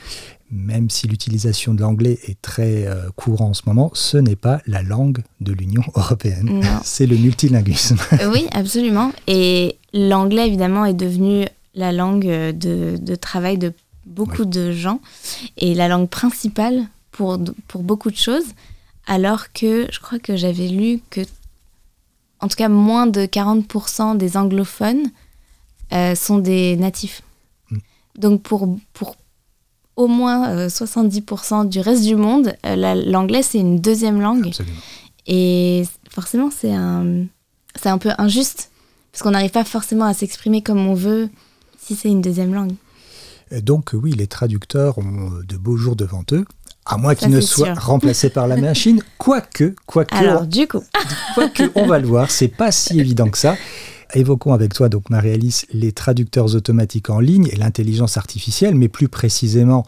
même 0.51 0.91
si 0.91 1.09
l'utilisation 1.09 1.75
de 1.75 1.81
l'anglais 1.81 2.19
est 2.29 2.41
très 2.41 2.87
euh, 2.87 3.09
courant 3.17 3.49
en 3.49 3.55
ce 3.55 3.63
moment, 3.67 3.91
ce 3.95 4.17
n'est 4.17 4.37
pas 4.37 4.61
la 4.67 4.83
langue 4.83 5.23
de 5.41 5.53
l'Union 5.53 5.83
européenne. 5.95 6.63
C'est 6.85 7.07
le 7.07 7.17
multilinguisme. 7.17 7.97
Euh, 8.13 8.31
oui, 8.31 8.47
absolument. 8.53 9.13
Et 9.27 9.79
l'anglais, 9.93 10.47
évidemment, 10.47 10.85
est 10.85 10.95
devenu 10.95 11.47
la 11.75 11.91
langue 11.91 12.27
de, 12.27 12.97
de 12.97 13.15
travail 13.17 13.59
de 13.59 13.73
beaucoup 14.07 14.45
de 14.45 14.73
gens 14.73 15.01
et 15.57 15.75
la 15.75 15.89
langue 15.89 16.09
principale 16.09 16.87
pour, 17.11 17.39
pour 17.69 17.83
beaucoup 17.83 18.11
de 18.11 18.17
choses, 18.17 18.47
alors 19.07 19.53
que 19.53 19.87
je 19.91 20.01
crois 20.01 20.19
que 20.19 20.37
j'avais 20.37 20.69
lu 20.69 21.01
que, 21.11 21.21
en 22.41 22.49
tout 22.49 22.57
cas, 22.57 22.69
moins 22.69 23.07
de 23.07 23.23
40% 23.23 24.17
des 24.17 24.37
anglophones 24.37 25.11
euh, 25.93 26.15
sont 26.15 26.39
des 26.39 26.77
natifs. 26.77 27.23
Mm. 27.71 27.79
Donc 28.19 28.43
pour, 28.43 28.79
pour 28.93 29.17
au 29.97 30.09
moins 30.09 30.67
70% 30.67 31.67
euh, 31.67 31.69
du 31.69 31.81
reste 31.81 32.05
du 32.05 32.17
monde, 32.17 32.55
euh, 32.67 32.95
l'anglais 33.07 33.43
c'est 33.43 33.59
une 33.59 33.79
deuxième 33.79 34.21
langue. 34.21 34.51
Et 35.27 35.85
forcément 36.11 36.51
c'est 36.51 36.73
un, 36.73 37.27
c'est 37.77 37.89
un 37.89 37.99
peu 37.99 38.11
injuste, 38.19 38.71
parce 39.13 39.23
qu'on 39.23 39.31
n'arrive 39.31 39.51
pas 39.53 39.65
forcément 39.65 40.05
à 40.05 40.15
s'exprimer 40.15 40.63
comme 40.63 40.87
on 40.87 40.95
veut 40.95 41.29
si 41.79 41.95
c'est 41.95 42.09
une 42.09 42.23
deuxième 42.23 42.55
langue. 42.55 42.75
Donc 43.63 43.91
oui, 43.95 44.13
les 44.13 44.27
traducteurs 44.27 44.99
ont 44.99 45.31
de 45.47 45.57
beaux 45.57 45.77
jours 45.77 45.97
devant 45.97 46.25
eux, 46.33 46.45
à 46.87 46.97
moins 46.97 47.15
qu'ils 47.15 47.31
ne 47.31 47.41
soient 47.41 47.75
remplacés 47.75 48.31
par 48.31 48.47
la 48.47 48.57
machine. 48.57 49.03
Quoique, 49.19 49.75
quoique. 49.87 50.15
Alors 50.15 50.47
du 50.47 50.67
coup. 50.67 50.83
quoique, 51.35 51.71
on 51.75 51.87
va 51.87 51.99
le 51.99 52.07
voir, 52.07 52.31
c'est 52.31 52.49
pas 52.49 52.73
si 52.73 53.01
évident 53.01 53.29
que 53.29 53.39
ça. 53.39 53.57
Évoquons 54.15 54.53
avec 54.53 54.75
toi, 54.75 54.89
donc 54.89 55.11
Marie-Alice, 55.11 55.67
les 55.73 55.93
traducteurs 55.93 56.55
automatiques 56.55 57.11
en 57.11 57.21
ligne 57.21 57.49
et 57.51 57.57
l'intelligence 57.57 58.17
artificielle, 58.17 58.75
mais 58.75 58.89
plus 58.89 59.09
précisément 59.09 59.85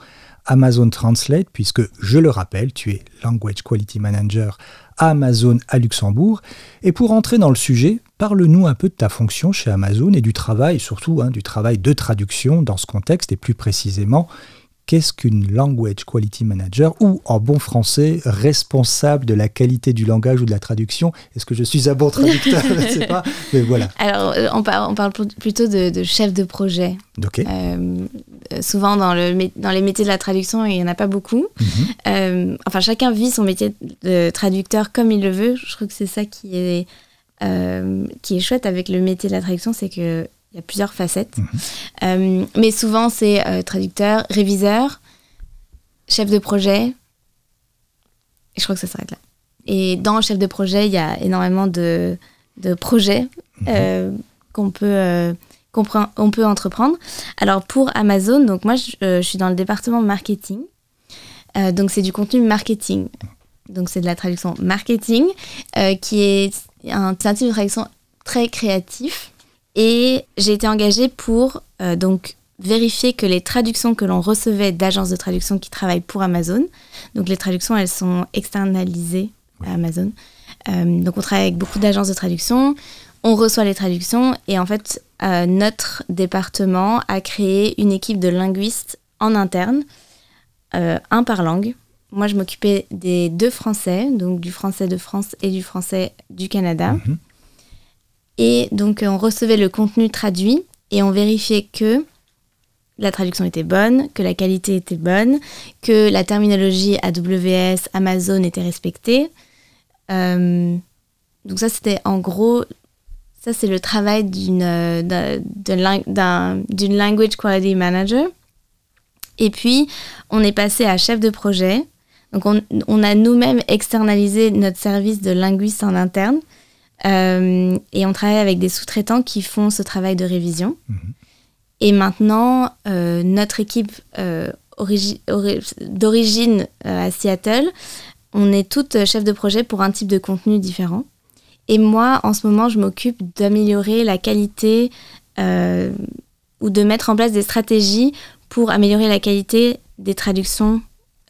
Amazon 0.46 0.90
Translate, 0.90 1.48
puisque, 1.52 1.82
je 2.00 2.18
le 2.18 2.30
rappelle, 2.30 2.72
tu 2.72 2.92
es 2.92 3.04
Language 3.22 3.62
Quality 3.62 4.00
Manager 4.00 4.58
à 4.96 5.10
Amazon 5.10 5.58
à 5.68 5.78
Luxembourg. 5.78 6.40
Et 6.82 6.92
pour 6.92 7.12
entrer 7.12 7.38
dans 7.38 7.50
le 7.50 7.56
sujet, 7.56 8.00
parle-nous 8.18 8.66
un 8.66 8.74
peu 8.74 8.88
de 8.88 8.94
ta 8.94 9.08
fonction 9.08 9.52
chez 9.52 9.70
Amazon 9.70 10.12
et 10.12 10.20
du 10.20 10.32
travail, 10.32 10.80
surtout 10.80 11.20
hein, 11.22 11.30
du 11.30 11.42
travail 11.42 11.78
de 11.78 11.92
traduction 11.92 12.62
dans 12.62 12.76
ce 12.76 12.86
contexte, 12.86 13.32
et 13.32 13.36
plus 13.36 13.54
précisément, 13.54 14.28
qu'est-ce 14.86 15.12
qu'une 15.12 15.50
Language 15.52 16.04
Quality 16.06 16.44
Manager 16.44 16.94
ou 17.00 17.20
en 17.24 17.40
bon 17.40 17.58
français 17.58 18.20
responsable 18.24 19.26
de 19.26 19.34
la 19.34 19.48
qualité 19.48 19.92
du 19.92 20.04
langage 20.04 20.40
ou 20.40 20.46
de 20.46 20.50
la 20.50 20.60
traduction? 20.60 21.12
Est-ce 21.34 21.44
que 21.44 21.54
je 21.54 21.64
suis 21.64 21.90
un 21.90 21.94
bon 21.94 22.08
traducteur? 22.08 22.62
Je 22.66 22.74
ne 22.74 22.88
sais 22.88 23.06
pas, 23.06 23.22
mais 23.52 23.62
voilà. 23.62 23.88
Alors, 23.98 24.32
euh, 24.32 24.48
on 24.52 24.62
parle, 24.62 24.90
on 24.90 24.94
parle 24.94 25.12
plutôt 25.12 25.66
de, 25.66 26.02
chef 26.04 26.32
de 26.32 26.44
projet. 26.44 26.96
Ok. 27.24 27.40
Euh, 27.40 28.06
souvent, 28.62 28.96
dans, 28.96 29.12
le, 29.12 29.50
dans 29.56 29.70
les 29.70 29.82
métiers 29.82 30.04
de 30.04 30.10
la 30.10 30.18
traduction, 30.18 30.64
il 30.64 30.76
n'y 30.76 30.82
en 30.82 30.88
a 30.88 30.94
pas 30.94 31.08
beaucoup. 31.08 31.46
Mhm. 31.60 31.66
Euh, 32.06 32.56
enfin, 32.66 32.80
chacun 32.80 33.10
vit 33.10 33.30
son 33.30 33.42
métier 33.42 33.74
de 34.02 34.30
traducteur 34.30 34.92
comme 34.92 35.10
il 35.10 35.20
le 35.20 35.30
veut. 35.30 35.56
Je 35.56 35.74
trouve 35.74 35.88
que 35.88 35.94
c'est 35.94 36.06
ça 36.06 36.24
qui 36.24 36.56
est, 36.56 36.86
qui 37.40 38.36
est 38.36 38.40
chouette 38.40 38.66
avec 38.66 38.88
le 38.88 39.00
métier 39.00 39.28
de 39.28 39.34
la 39.34 39.40
traduction, 39.40 39.72
c'est 39.72 39.88
que 39.88 40.28
il 40.56 40.56
y 40.56 40.58
a 40.60 40.62
plusieurs 40.62 40.94
facettes. 40.94 41.36
Mhm. 41.36 41.48
Euh, 42.02 42.44
mais 42.56 42.70
souvent, 42.70 43.10
c'est 43.10 43.46
euh, 43.46 43.60
traducteur, 43.60 44.26
réviseur, 44.30 45.02
chef 46.08 46.30
de 46.30 46.38
projet. 46.38 46.94
Et 48.54 48.60
je 48.60 48.62
crois 48.62 48.74
que 48.74 48.80
ça 48.80 48.86
s'arrête 48.86 49.10
là. 49.10 49.18
Et 49.66 49.96
dans 49.96 50.20
chef 50.22 50.38
de 50.38 50.46
projet, 50.46 50.86
il 50.86 50.92
y 50.92 50.98
a 50.98 51.20
énormément 51.20 51.66
de, 51.66 52.16
de 52.56 52.72
projets 52.72 53.28
mhm. 53.60 53.66
euh, 53.68 54.12
qu'on 54.54 54.70
peut, 54.70 55.34
on 56.16 56.30
peut 56.30 56.46
entreprendre. 56.46 56.96
Alors 57.36 57.62
pour 57.66 57.94
Amazon, 57.94 58.40
donc 58.42 58.64
moi, 58.64 58.76
je, 58.76 59.20
suis 59.20 59.36
dans 59.36 59.50
le 59.50 59.54
département 59.54 60.00
marketing. 60.00 60.60
donc 61.72 61.90
c'est 61.90 62.00
du 62.00 62.12
contenu 62.14 62.40
marketing. 62.40 63.08
Donc 63.68 63.90
c'est 63.90 64.00
de 64.00 64.06
la 64.06 64.14
traduction 64.14 64.54
marketing, 64.58 65.26
qui 66.00 66.22
est 66.22 66.54
un, 66.92 67.08
un 67.08 67.14
type 67.14 67.46
de 67.46 67.52
traduction 67.52 67.86
très 68.24 68.48
créatif 68.48 69.32
et 69.76 70.24
j'ai 70.38 70.54
été 70.54 70.66
engagée 70.66 71.08
pour 71.08 71.62
euh, 71.80 71.96
donc 71.96 72.36
vérifier 72.58 73.12
que 73.12 73.26
les 73.26 73.42
traductions 73.42 73.94
que 73.94 74.06
l'on 74.06 74.22
recevait 74.22 74.72
d'agences 74.72 75.10
de 75.10 75.16
traduction 75.16 75.58
qui 75.58 75.70
travaillent 75.70 76.00
pour 76.00 76.22
Amazon, 76.22 76.66
donc 77.14 77.28
les 77.28 77.36
traductions, 77.36 77.76
elles 77.76 77.88
sont 77.88 78.26
externalisées 78.32 79.30
à 79.64 79.74
Amazon. 79.74 80.10
Euh, 80.68 81.00
donc 81.00 81.18
on 81.18 81.20
travaille 81.20 81.48
avec 81.48 81.58
beaucoup 81.58 81.78
d'agences 81.78 82.08
de 82.08 82.14
traduction, 82.14 82.74
on 83.22 83.36
reçoit 83.36 83.64
les 83.64 83.74
traductions 83.74 84.34
et 84.48 84.58
en 84.58 84.64
fait 84.64 85.02
euh, 85.22 85.44
notre 85.44 86.02
département 86.08 87.00
a 87.08 87.20
créé 87.20 87.80
une 87.80 87.92
équipe 87.92 88.18
de 88.18 88.28
linguistes 88.28 88.98
en 89.20 89.34
interne, 89.34 89.84
un 90.72 91.24
par 91.24 91.42
langue. 91.42 91.74
Moi 92.12 92.28
je 92.28 92.36
m'occupais 92.36 92.86
des 92.90 93.28
deux 93.28 93.50
français, 93.50 94.08
donc 94.10 94.40
du 94.40 94.52
français 94.52 94.88
de 94.88 94.96
France 94.96 95.36
et 95.42 95.50
du 95.50 95.62
français 95.62 96.12
du 96.30 96.48
Canada. 96.48 96.92
Mhm. 96.92 97.18
Et 98.38 98.68
donc 98.72 99.04
on 99.06 99.18
recevait 99.18 99.56
le 99.56 99.68
contenu 99.68 100.10
traduit 100.10 100.62
et 100.90 101.02
on 101.02 101.10
vérifiait 101.10 101.62
que 101.72 102.04
la 102.98 103.12
traduction 103.12 103.44
était 103.44 103.62
bonne, 103.62 104.08
que 104.14 104.22
la 104.22 104.34
qualité 104.34 104.76
était 104.76 104.96
bonne, 104.96 105.38
que 105.82 106.10
la 106.10 106.24
terminologie 106.24 106.96
AWS, 107.02 107.88
Amazon 107.92 108.42
était 108.42 108.62
respectée. 108.62 109.30
Euh, 110.10 110.76
donc 111.44 111.58
ça, 111.58 111.68
c'était 111.68 112.00
en 112.04 112.18
gros, 112.18 112.64
ça 113.40 113.52
c'est 113.52 113.66
le 113.66 113.80
travail 113.80 114.24
d'une 114.24 114.62
euh, 114.62 115.40
d'une 115.48 116.96
language 116.96 117.36
quality 117.36 117.74
manager. 117.74 118.28
Et 119.38 119.50
puis, 119.50 119.88
on 120.30 120.42
est 120.42 120.52
passé 120.52 120.86
à 120.86 120.96
chef 120.96 121.20
de 121.20 121.28
projet. 121.28 121.84
Donc, 122.32 122.46
on, 122.46 122.60
on 122.88 123.02
a 123.02 123.14
nous-mêmes 123.14 123.60
externalisé 123.68 124.50
notre 124.50 124.78
service 124.78 125.20
de 125.22 125.30
linguiste 125.30 125.82
en 125.84 125.94
interne. 125.94 126.40
Euh, 127.04 127.78
et 127.92 128.06
on 128.06 128.12
travaille 128.12 128.38
avec 128.38 128.58
des 128.58 128.68
sous-traitants 128.68 129.22
qui 129.22 129.42
font 129.42 129.70
ce 129.70 129.82
travail 129.82 130.16
de 130.16 130.24
révision. 130.24 130.76
Et 131.80 131.92
maintenant, 131.92 132.70
euh, 132.88 133.22
notre 133.22 133.60
équipe 133.60 133.92
euh, 134.18 134.50
origi- 134.78 135.20
ori- 135.30 135.60
d'origine 135.80 136.66
à 136.84 137.10
Seattle, 137.10 137.70
on 138.32 138.50
est 138.52 138.68
toutes 138.68 139.04
chefs 139.04 139.24
de 139.24 139.32
projet 139.32 139.62
pour 139.62 139.82
un 139.82 139.90
type 139.90 140.08
de 140.08 140.18
contenu 140.18 140.58
différent. 140.58 141.04
Et 141.68 141.78
moi, 141.78 142.20
en 142.22 142.32
ce 142.32 142.46
moment, 142.46 142.68
je 142.68 142.78
m'occupe 142.78 143.18
d'améliorer 143.36 144.04
la 144.04 144.18
qualité 144.18 144.90
ou 145.38 146.70
de 146.70 146.82
mettre 146.82 147.10
en 147.10 147.16
place 147.16 147.32
des 147.32 147.42
stratégies 147.42 148.12
pour 148.48 148.70
améliorer 148.70 149.08
la 149.08 149.20
qualité 149.20 149.78
des 149.98 150.14
traductions 150.14 150.80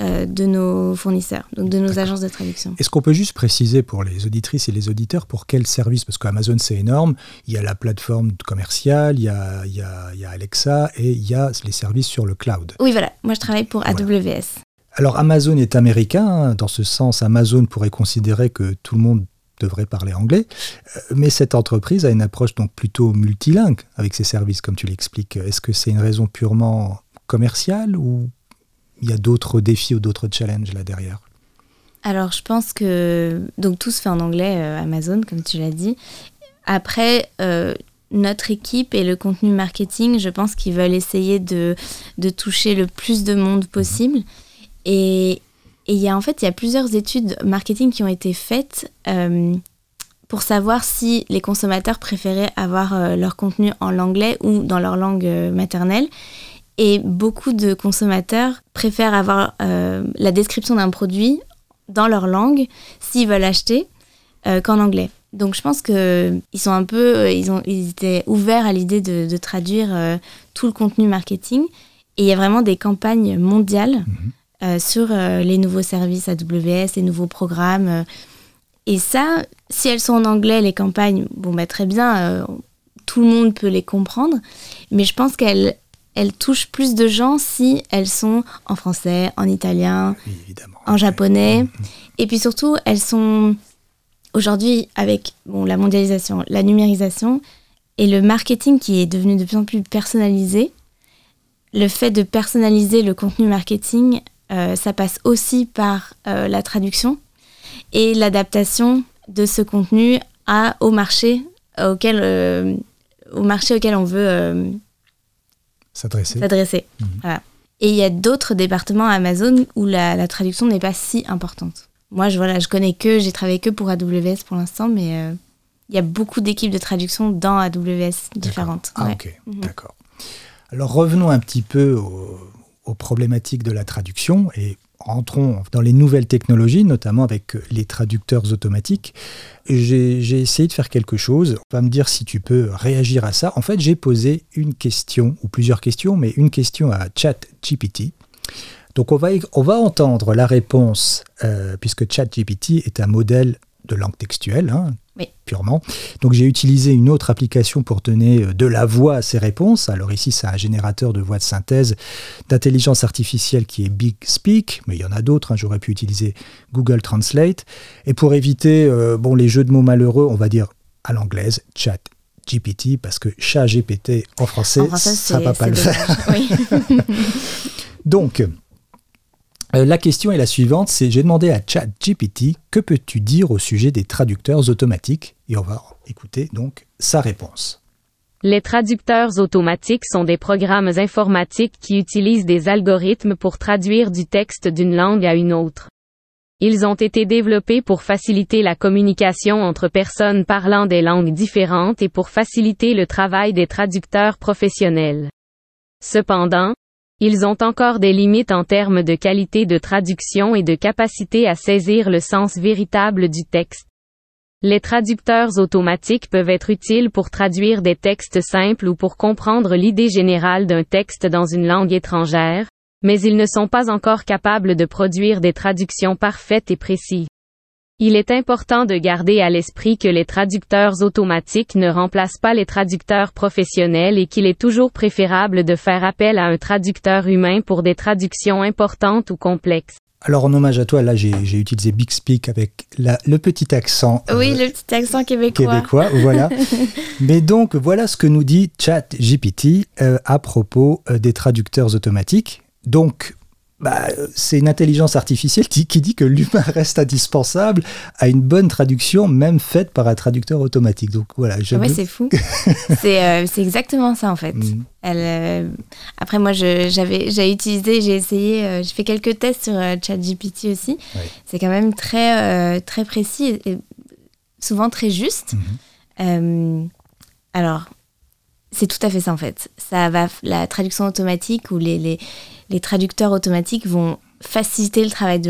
euh, 0.00 0.26
de 0.26 0.44
nos 0.46 0.94
fournisseurs, 0.94 1.48
donc 1.56 1.70
de 1.70 1.78
nos 1.78 1.98
agences 1.98 2.20
de 2.20 2.28
traduction. 2.28 2.74
Est-ce 2.78 2.90
qu'on 2.90 3.00
peut 3.02 3.12
juste 3.14 3.32
préciser 3.32 3.82
pour 3.82 4.04
les 4.04 4.26
auditrices 4.26 4.68
et 4.68 4.72
les 4.72 4.88
auditeurs 4.88 5.26
pour 5.26 5.46
quel 5.46 5.66
service? 5.66 6.04
Parce 6.04 6.18
qu'Amazon, 6.18 6.59
c'est 6.59 6.76
énorme. 6.76 7.14
Il 7.46 7.54
y 7.54 7.56
a 7.56 7.62
la 7.62 7.74
plateforme 7.74 8.32
commerciale, 8.46 9.18
il 9.18 9.22
y 9.24 9.28
a, 9.28 9.64
il 9.66 9.72
y 9.74 9.80
a- 9.82 10.11
il 10.14 10.20
y 10.20 10.24
a 10.24 10.30
Alexa 10.30 10.90
et 10.96 11.11
il 11.11 11.28
y 11.30 11.35
a 11.35 11.50
les 11.64 11.72
services 11.72 12.06
sur 12.06 12.26
le 12.26 12.35
cloud. 12.35 12.72
Oui, 12.80 12.92
voilà. 12.92 13.12
Moi, 13.24 13.35
je 13.35 13.40
travaille 13.40 13.64
pour 13.64 13.82
Voilà. 13.85 13.98
AWS. 13.98 14.61
Alors 14.98 15.18
Amazon 15.18 15.56
est 15.59 15.76
américain, 15.76 16.26
hein. 16.26 16.54
dans 16.54 16.68
ce 16.68 16.82
sens 16.82 17.22
Amazon 17.22 17.66
pourrait 17.66 17.90
considérer 17.90 18.48
que 18.50 18.74
tout 18.82 18.94
le 18.94 19.02
monde 19.02 19.26
devrait 19.61 19.87
parler 19.87 20.12
anglais, 20.14 20.46
Euh, 20.96 21.00
mais 21.14 21.30
cette 21.30 21.54
entreprise 21.54 22.04
a 22.04 22.11
une 22.11 22.20
approche 22.22 22.54
donc 22.54 22.70
plutôt 22.74 23.12
multilingue 23.14 23.80
avec 23.96 24.14
ses 24.14 24.24
services 24.24 24.61
comme 24.61 24.76
tu 24.76 24.87
l'expliques. 24.87 25.37
Est-ce 25.37 25.61
que 25.62 25.72
c'est 25.72 25.90
une 25.90 25.98
raison 26.00 26.26
purement 26.26 27.00
commerciale 27.26 27.96
ou 27.96 28.30
il 29.02 29.11
y 29.11 29.12
a 29.12 29.18
d'autres 29.18 29.61
défis 29.61 29.94
ou 29.94 30.00
d'autres 30.00 30.28
challenges 30.30 30.72
là 30.72 30.82
derrière 30.82 31.20
Alors, 32.02 32.32
je 32.32 32.42
pense 32.42 32.72
que 32.72 33.42
donc 33.59 33.78
tout 33.78 33.90
se 33.90 34.00
fait 34.00 34.09
en 34.09 34.20
anglais, 34.20 34.56
euh, 34.59 34.80
Amazon, 34.80 35.20
comme 35.26 35.42
tu 35.42 35.59
l'as 35.59 35.70
dit. 35.70 35.96
Après, 36.64 37.30
euh, 37.40 37.74
notre 38.11 38.50
équipe 38.50 38.94
et 38.94 39.04
le 39.04 39.16
contenu 39.16 39.50
marketing, 39.50 40.18
je 40.18 40.28
pense 40.28 40.54
qu'ils 40.54 40.74
veulent 40.74 40.94
essayer 40.94 41.38
de, 41.38 41.76
de 42.18 42.30
toucher 42.30 42.74
le 42.74 42.87
plus 42.87 43.24
de 43.24 43.35
monde 43.35 43.66
possible. 43.66 44.20
Et 44.85 45.42
et 45.88 45.92
il 45.92 46.00
y 46.00 46.09
a 46.09 46.16
en 46.16 46.20
fait, 46.20 46.42
il 46.42 46.46
y 46.46 46.48
a 46.48 46.52
plusieurs 46.52 46.96
études 46.96 47.37
marketing 47.44 47.92
qui 47.92 48.02
ont 48.02 48.09
été 48.09 48.32
faites 48.32 48.90
euh, 49.06 49.54
pour 50.26 50.42
savoir 50.42 50.82
si 50.82 51.24
les 51.28 51.40
consommateurs 51.40 52.00
préféraient 52.00 52.50
avoir 52.56 53.16
leur 53.16 53.37
contenu 53.37 53.70
en 53.78 53.96
anglais 54.00 54.37
ou 54.42 54.64
dans 54.64 54.80
leur 54.80 54.96
langue 54.96 55.24
maternelle. 55.52 56.09
Et 56.78 56.98
beaucoup 56.98 57.52
de 57.52 57.74
consommateurs 57.74 58.62
préfèrent 58.74 59.14
avoir 59.14 59.54
euh, 59.62 60.04
la 60.16 60.32
description 60.32 60.74
d'un 60.74 60.90
produit 60.90 61.40
dans 61.88 62.08
leur 62.08 62.26
langue 62.26 62.66
s'ils 63.00 63.28
veulent 63.28 63.44
acheter 63.44 63.86
euh, 64.46 64.60
qu'en 64.60 64.78
anglais. 64.80 65.10
Donc 65.36 65.54
je 65.54 65.60
pense 65.60 65.82
que 65.82 66.40
ils 66.52 66.58
sont 66.58 66.70
un 66.70 66.84
peu, 66.84 67.16
euh, 67.16 67.30
ils 67.30 67.50
ont, 67.50 67.62
ils 67.66 67.90
étaient 67.90 68.22
ouverts 68.26 68.66
à 68.66 68.72
l'idée 68.72 69.02
de, 69.02 69.28
de 69.30 69.36
traduire 69.36 69.88
euh, 69.90 70.16
tout 70.54 70.66
le 70.66 70.72
contenu 70.72 71.06
marketing. 71.06 71.64
Et 72.16 72.22
il 72.22 72.26
y 72.26 72.32
a 72.32 72.36
vraiment 72.36 72.62
des 72.62 72.78
campagnes 72.78 73.38
mondiales 73.38 74.06
euh, 74.62 74.78
sur 74.78 75.08
les 75.08 75.58
nouveaux 75.58 75.82
services 75.82 76.28
AWS, 76.28 76.96
les 76.96 77.02
nouveaux 77.02 77.26
programmes. 77.26 78.06
et 78.86 78.98
ça, 78.98 79.42
si 79.68 79.88
elles 79.88 80.00
sont 80.00 80.14
en 80.14 80.24
anglais, 80.24 80.62
les 80.62 80.72
campagnes, 80.72 81.26
bon 81.36 81.52
bah 81.52 81.66
très 81.66 81.84
bien, 81.84 82.46
tout 83.04 83.20
le 83.20 83.26
monde 83.26 83.54
peut 83.54 83.66
les 83.66 83.82
comprendre. 83.82 84.38
Mais 84.90 85.04
je 85.04 85.12
pense 85.12 85.36
qu'elles 85.36 85.76
elles 86.16 86.33
touchent 86.33 86.66
plus 86.66 86.94
de 86.94 87.07
gens 87.07 87.38
si 87.38 87.83
elles 87.90 88.09
sont 88.09 88.42
en 88.64 88.74
français, 88.74 89.31
en 89.37 89.46
italien, 89.46 90.16
Oui, 90.26 90.55
en 90.87 90.96
japonais. 90.96 91.66
Et 92.18 92.26
puis 92.26 92.38
surtout, 92.38 92.76
elles 92.87 93.00
sont 93.00 93.55
aujourd'hui 94.35 94.88
avec 94.96 95.35
bon, 95.44 95.64
la 95.64 95.76
mondialisation, 95.76 96.42
la 96.48 96.62
numérisation 96.62 97.40
et 97.98 98.07
le 98.07 98.22
marketing 98.22 98.79
qui 98.79 99.00
est 99.00 99.07
devenu 99.07 99.37
de 99.37 99.44
plus 99.44 99.57
en 99.57 99.64
plus 99.64 99.83
personnalisé. 99.83 100.72
Le 101.74 101.88
fait 101.88 102.11
de 102.11 102.22
personnaliser 102.22 103.02
le 103.02 103.12
contenu 103.12 103.46
marketing, 103.46 104.20
euh, 104.50 104.74
ça 104.74 104.94
passe 104.94 105.18
aussi 105.24 105.66
par 105.66 106.14
euh, 106.26 106.48
la 106.48 106.62
traduction 106.62 107.18
et 107.92 108.14
l'adaptation 108.14 109.05
de 109.29 109.44
ce 109.44 109.61
contenu 109.61 110.18
à, 110.46 110.76
au 110.81 110.90
marché 110.90 111.42
auquel, 111.79 112.20
euh, 112.22 112.74
au 113.33 113.42
marché 113.42 113.74
auquel 113.74 113.94
on 113.94 114.05
veut 114.05 114.72
S'adresser. 115.96 116.38
s'adresser. 116.38 116.85
Mhm. 117.00 117.09
Voilà. 117.22 117.42
Et 117.80 117.88
il 117.90 117.94
y 117.94 118.02
a 118.02 118.11
d'autres 118.11 118.54
départements 118.54 119.06
Amazon 119.06 119.66
où 119.76 119.85
la, 119.87 120.16
la 120.16 120.28
traduction 120.28 120.66
n'est 120.66 120.78
pas 120.78 120.92
si 120.94 121.24
importante. 121.28 121.88
Moi, 122.11 122.28
je, 122.28 122.37
voilà, 122.37 122.59
je 122.59 122.68
connais 122.68 122.92
que, 122.94 123.18
j'ai 123.18 123.32
travaillé 123.32 123.59
que 123.59 123.70
pour 123.70 123.88
AWS 123.90 124.44
pour 124.46 124.56
l'instant, 124.56 124.88
mais 124.88 125.16
euh, 125.16 125.32
il 125.88 125.94
y 125.94 125.98
a 125.98 126.02
beaucoup 126.02 126.40
d'équipes 126.40 126.70
de 126.70 126.78
traduction 126.78 127.30
dans 127.30 127.59
AWS 127.59 128.30
différentes. 128.37 128.92
Ah 128.94 129.06
Ouais. 129.06 129.12
ok, 129.12 129.40
Mhm. 129.46 129.61
d'accord. 129.61 129.94
Alors 130.70 130.92
revenons 130.92 131.30
un 131.30 131.38
petit 131.38 131.62
peu 131.62 131.94
au- 131.94 132.38
aux 132.85 132.94
problématiques 132.94 133.62
de 133.62 133.72
la 133.72 133.85
traduction 133.85 134.48
et 134.56 134.76
entrons 135.09 135.62
dans 135.73 135.81
les 135.81 135.92
nouvelles 135.92 136.27
technologies, 136.27 136.85
notamment 136.85 137.25
avec 137.25 137.57
les 137.71 137.85
traducteurs 137.85 138.53
automatiques. 138.53 139.14
J'ai 139.69 140.21
j'ai 140.21 140.40
essayé 140.40 140.69
de 140.69 140.73
faire 140.73 140.88
quelque 140.88 141.16
chose. 141.16 141.57
On 141.73 141.77
va 141.77 141.83
me 141.83 141.88
dire 141.88 142.09
si 142.09 142.25
tu 142.25 142.40
peux 142.40 142.71
réagir 142.73 143.25
à 143.25 143.33
ça. 143.33 143.53
En 143.57 143.62
fait, 143.62 143.81
j'ai 143.81 143.97
posé 143.97 144.45
une 144.55 144.75
question, 144.75 145.37
ou 145.42 145.49
plusieurs 145.49 145.81
questions, 145.81 146.16
mais 146.16 146.31
une 146.31 146.51
question 146.51 146.92
à 146.92 147.09
ChatGPT. 147.14 148.12
Donc 148.95 149.12
on 149.12 149.16
va, 149.16 149.29
on 149.53 149.62
va 149.62 149.75
entendre 149.75 150.35
la 150.35 150.47
réponse, 150.47 151.23
euh, 151.45 151.77
puisque 151.79 152.11
ChatGPT 152.11 152.87
est 152.87 153.01
un 153.01 153.07
modèle 153.07 153.59
de 153.85 153.95
langue 153.95 154.16
textuelle, 154.16 154.71
hein, 154.71 154.95
Oui. 155.18 155.29
purement. 155.46 155.81
Donc 156.20 156.33
j'ai 156.35 156.44
utilisé 156.44 156.92
une 156.92 157.09
autre 157.09 157.31
application 157.31 157.83
pour 157.83 158.00
donner 158.02 158.42
euh, 158.42 158.52
de 158.52 158.66
la 158.66 158.85
voix 158.85 159.16
à 159.16 159.22
ces 159.22 159.38
réponses. 159.38 159.88
Alors 159.88 160.12
ici, 160.12 160.31
c'est 160.33 160.46
un 160.46 160.57
générateur 160.57 161.12
de 161.12 161.20
voix 161.20 161.38
de 161.38 161.42
synthèse 161.42 161.96
d'intelligence 162.48 163.02
artificielle 163.05 163.64
qui 163.66 163.85
est 163.85 163.88
Big 163.88 164.16
Speak, 164.24 164.83
mais 164.87 164.96
il 164.96 165.00
y 165.00 165.05
en 165.05 165.12
a 165.12 165.22
d'autres. 165.22 165.52
hein. 165.52 165.57
J'aurais 165.57 165.79
pu 165.79 165.90
utiliser 165.90 166.35
Google 166.72 167.00
Translate. 167.00 167.64
Et 168.05 168.12
pour 168.14 168.35
éviter 168.35 168.85
euh, 168.85 169.16
bon, 169.16 169.35
les 169.35 169.48
jeux 169.48 169.64
de 169.64 169.72
mots 169.72 169.83
malheureux, 169.83 170.26
on 170.31 170.35
va 170.35 170.48
dire 170.48 170.68
à 171.05 171.12
l'anglaise 171.12 171.62
Chat 171.74 171.98
GPT, 172.48 172.96
parce 173.00 173.18
que 173.18 173.31
chat 173.38 173.66
GPT 173.66 174.24
en 174.38 174.46
français, 174.46 174.81
En 174.81 174.87
français, 174.87 175.14
ça 175.14 175.40
va 175.40 175.52
pas 175.55 175.68
le 175.68 175.74
faire. 175.74 176.16
Oui. 176.33 176.48
Donc, 178.05 178.46
la 179.72 179.98
question 179.98 180.31
est 180.31 180.37
la 180.37 180.46
suivante, 180.46 180.88
c'est 180.88 181.11
j'ai 181.11 181.22
demandé 181.22 181.50
à 181.50 181.61
ChatGPT 181.66 182.57
que 182.70 182.81
peux-tu 182.81 183.20
dire 183.20 183.50
au 183.50 183.59
sujet 183.59 183.90
des 183.90 184.05
traducteurs 184.05 184.68
automatiques? 184.68 185.37
Et 185.48 185.57
on 185.57 185.62
va 185.62 185.83
écouter 186.07 186.48
donc 186.52 186.87
sa 186.98 187.20
réponse. 187.20 187.83
Les 188.42 188.61
traducteurs 188.61 189.38
automatiques 189.38 190.05
sont 190.05 190.24
des 190.24 190.37
programmes 190.37 190.92
informatiques 190.96 191.74
qui 191.81 191.98
utilisent 191.98 192.46
des 192.46 192.68
algorithmes 192.68 193.35
pour 193.35 193.59
traduire 193.59 194.11
du 194.11 194.26
texte 194.26 194.68
d'une 194.68 194.94
langue 194.94 195.24
à 195.24 195.35
une 195.35 195.52
autre. 195.52 195.88
Ils 196.61 196.87
ont 196.87 196.94
été 196.94 197.26
développés 197.26 197.83
pour 197.83 198.02
faciliter 198.02 198.62
la 198.62 198.74
communication 198.74 199.57
entre 199.57 199.88
personnes 199.88 200.44
parlant 200.44 200.87
des 200.87 201.02
langues 201.02 201.35
différentes 201.35 202.02
et 202.02 202.09
pour 202.09 202.29
faciliter 202.29 202.94
le 202.94 203.07
travail 203.07 203.52
des 203.52 203.66
traducteurs 203.66 204.38
professionnels. 204.38 205.29
Cependant, 206.02 206.74
ils 207.20 207.46
ont 207.46 207.57
encore 207.62 207.98
des 207.98 208.12
limites 208.12 208.52
en 208.52 208.64
termes 208.64 209.02
de 209.02 209.14
qualité 209.14 209.64
de 209.64 209.79
traduction 209.79 210.55
et 210.55 210.62
de 210.62 210.74
capacité 210.74 211.48
à 211.48 211.55
saisir 211.55 212.11
le 212.11 212.20
sens 212.20 212.59
véritable 212.59 213.31
du 213.31 213.44
texte. 213.44 213.87
Les 214.62 214.81
traducteurs 214.81 215.59
automatiques 215.59 216.29
peuvent 216.29 216.50
être 216.50 216.70
utiles 216.70 217.11
pour 217.11 217.31
traduire 217.31 217.83
des 217.83 217.96
textes 217.96 218.40
simples 218.40 218.88
ou 218.88 218.94
pour 218.94 219.16
comprendre 219.16 219.76
l'idée 219.76 220.09
générale 220.09 220.66
d'un 220.66 220.83
texte 220.83 221.26
dans 221.26 221.46
une 221.46 221.66
langue 221.66 221.92
étrangère, 221.92 222.66
mais 223.02 223.20
ils 223.20 223.37
ne 223.37 223.46
sont 223.46 223.68
pas 223.68 223.90
encore 223.90 224.24
capables 224.24 224.76
de 224.76 224.85
produire 224.85 225.40
des 225.40 225.52
traductions 225.52 226.16
parfaites 226.16 226.70
et 226.70 226.76
précises. 226.76 227.29
Il 227.98 228.14
est 228.14 228.30
important 228.30 228.85
de 228.85 228.98
garder 228.98 229.40
à 229.40 229.48
l'esprit 229.48 229.96
que 229.96 230.06
les 230.06 230.26
traducteurs 230.26 231.00
automatiques 231.00 231.76
ne 231.76 231.88
remplacent 231.88 232.37
pas 232.37 232.52
les 232.52 232.66
traducteurs 232.66 233.32
professionnels 233.32 234.18
et 234.18 234.26
qu'il 234.26 234.44
est 234.44 234.59
toujours 234.59 234.92
préférable 234.92 235.64
de 235.64 235.76
faire 235.76 236.04
appel 236.04 236.37
à 236.37 236.44
un 236.44 236.59
traducteur 236.59 237.26
humain 237.26 237.62
pour 237.62 237.82
des 237.82 237.94
traductions 237.94 238.61
importantes 238.61 239.30
ou 239.30 239.38
complexes. 239.38 239.96
Alors 240.20 240.44
en 240.44 240.52
hommage 240.52 240.78
à 240.78 240.85
toi, 240.85 241.00
là 241.00 241.16
j'ai 241.16 241.30
utilisé 241.30 241.90
Bixpeak 241.90 242.50
avec 242.50 242.87
le 242.98 243.37
petit 243.38 243.74
accent. 243.74 244.22
Oui, 244.28 244.52
euh, 244.52 244.66
le 244.66 244.70
petit 244.70 244.94
accent 244.94 245.24
québécois. 245.24 245.76
Québécois, 245.76 246.11
voilà. 246.20 246.50
Mais 247.20 247.40
donc 247.40 247.76
voilà 247.76 248.06
ce 248.06 248.18
que 248.18 248.26
nous 248.26 248.44
dit 248.44 248.70
ChatGPT 248.78 249.87
euh, 250.02 250.18
à 250.26 250.38
propos 250.38 251.02
euh, 251.09 251.18
des 251.18 251.32
traducteurs 251.32 251.94
automatiques. 251.94 252.61
Donc 252.85 253.37
bah, 253.78 254.08
c'est 254.34 254.58
une 254.58 254.68
intelligence 254.68 255.16
artificielle 255.16 255.68
qui, 255.68 255.84
dit 255.84 256.14
que 256.14 256.24
l'humain 256.24 256.60
reste 256.74 256.98
indispensable 256.98 257.82
à 258.16 258.28
une 258.28 258.40
bonne 258.40 258.68
traduction, 258.68 259.28
même 259.28 259.60
faite 259.60 259.90
par 259.90 260.08
un 260.08 260.14
traducteur 260.14 260.60
automatique. 260.60 261.10
Donc 261.10 261.26
voilà. 261.36 261.60
Je 261.60 261.76
ouais, 261.76 261.88
c'est 261.88 262.06
fou. 262.06 262.28
Euh, 263.04 263.46
c'est 263.50 263.62
exactement 263.62 264.14
ça 264.14 264.32
en 264.32 264.36
fait. 264.36 264.52
Mm. 264.52 264.84
Elle, 265.02 265.16
euh, 265.18 265.68
après 266.18 266.38
moi, 266.38 266.52
j'avais 266.52 267.30
j'ai 267.30 267.52
utilisé, 267.52 268.00
j'ai 268.00 268.16
essayé, 268.16 268.64
euh, 268.64 268.82
j'ai 268.82 268.92
fait 268.92 269.04
quelques 269.04 269.38
tests 269.38 269.64
sur 269.64 269.74
ChatGPT 269.74 270.66
aussi. 270.72 270.98
C'est 271.44 271.58
quand 271.58 271.68
même 271.68 271.94
très 271.94 272.80
très 272.80 273.04
précis 273.04 273.60
et, 273.64 273.78
souvent 274.58 274.90
très 274.90 275.10
juste. 275.10 275.54
Mm-hmm. 276.18 276.88
alors, 277.52 277.84
c'est 278.72 278.86
tout 278.86 279.04
à 279.06 279.10
fait 279.10 279.20
ça 279.20 279.32
en 279.32 279.36
fait. 279.36 279.70
Ça 279.76 280.10
va 280.10 280.28
la 280.42 280.66
traduction 280.66 281.06
automatique 281.06 281.70
ou 281.70 281.78
les, 281.78 281.98
les 281.98 282.18
les 282.70 282.81
traducteurs 282.81 283.33
automatiques 283.33 283.87
vont 283.87 284.18
faciliter 284.40 285.05
le 285.05 285.11
travail 285.11 285.40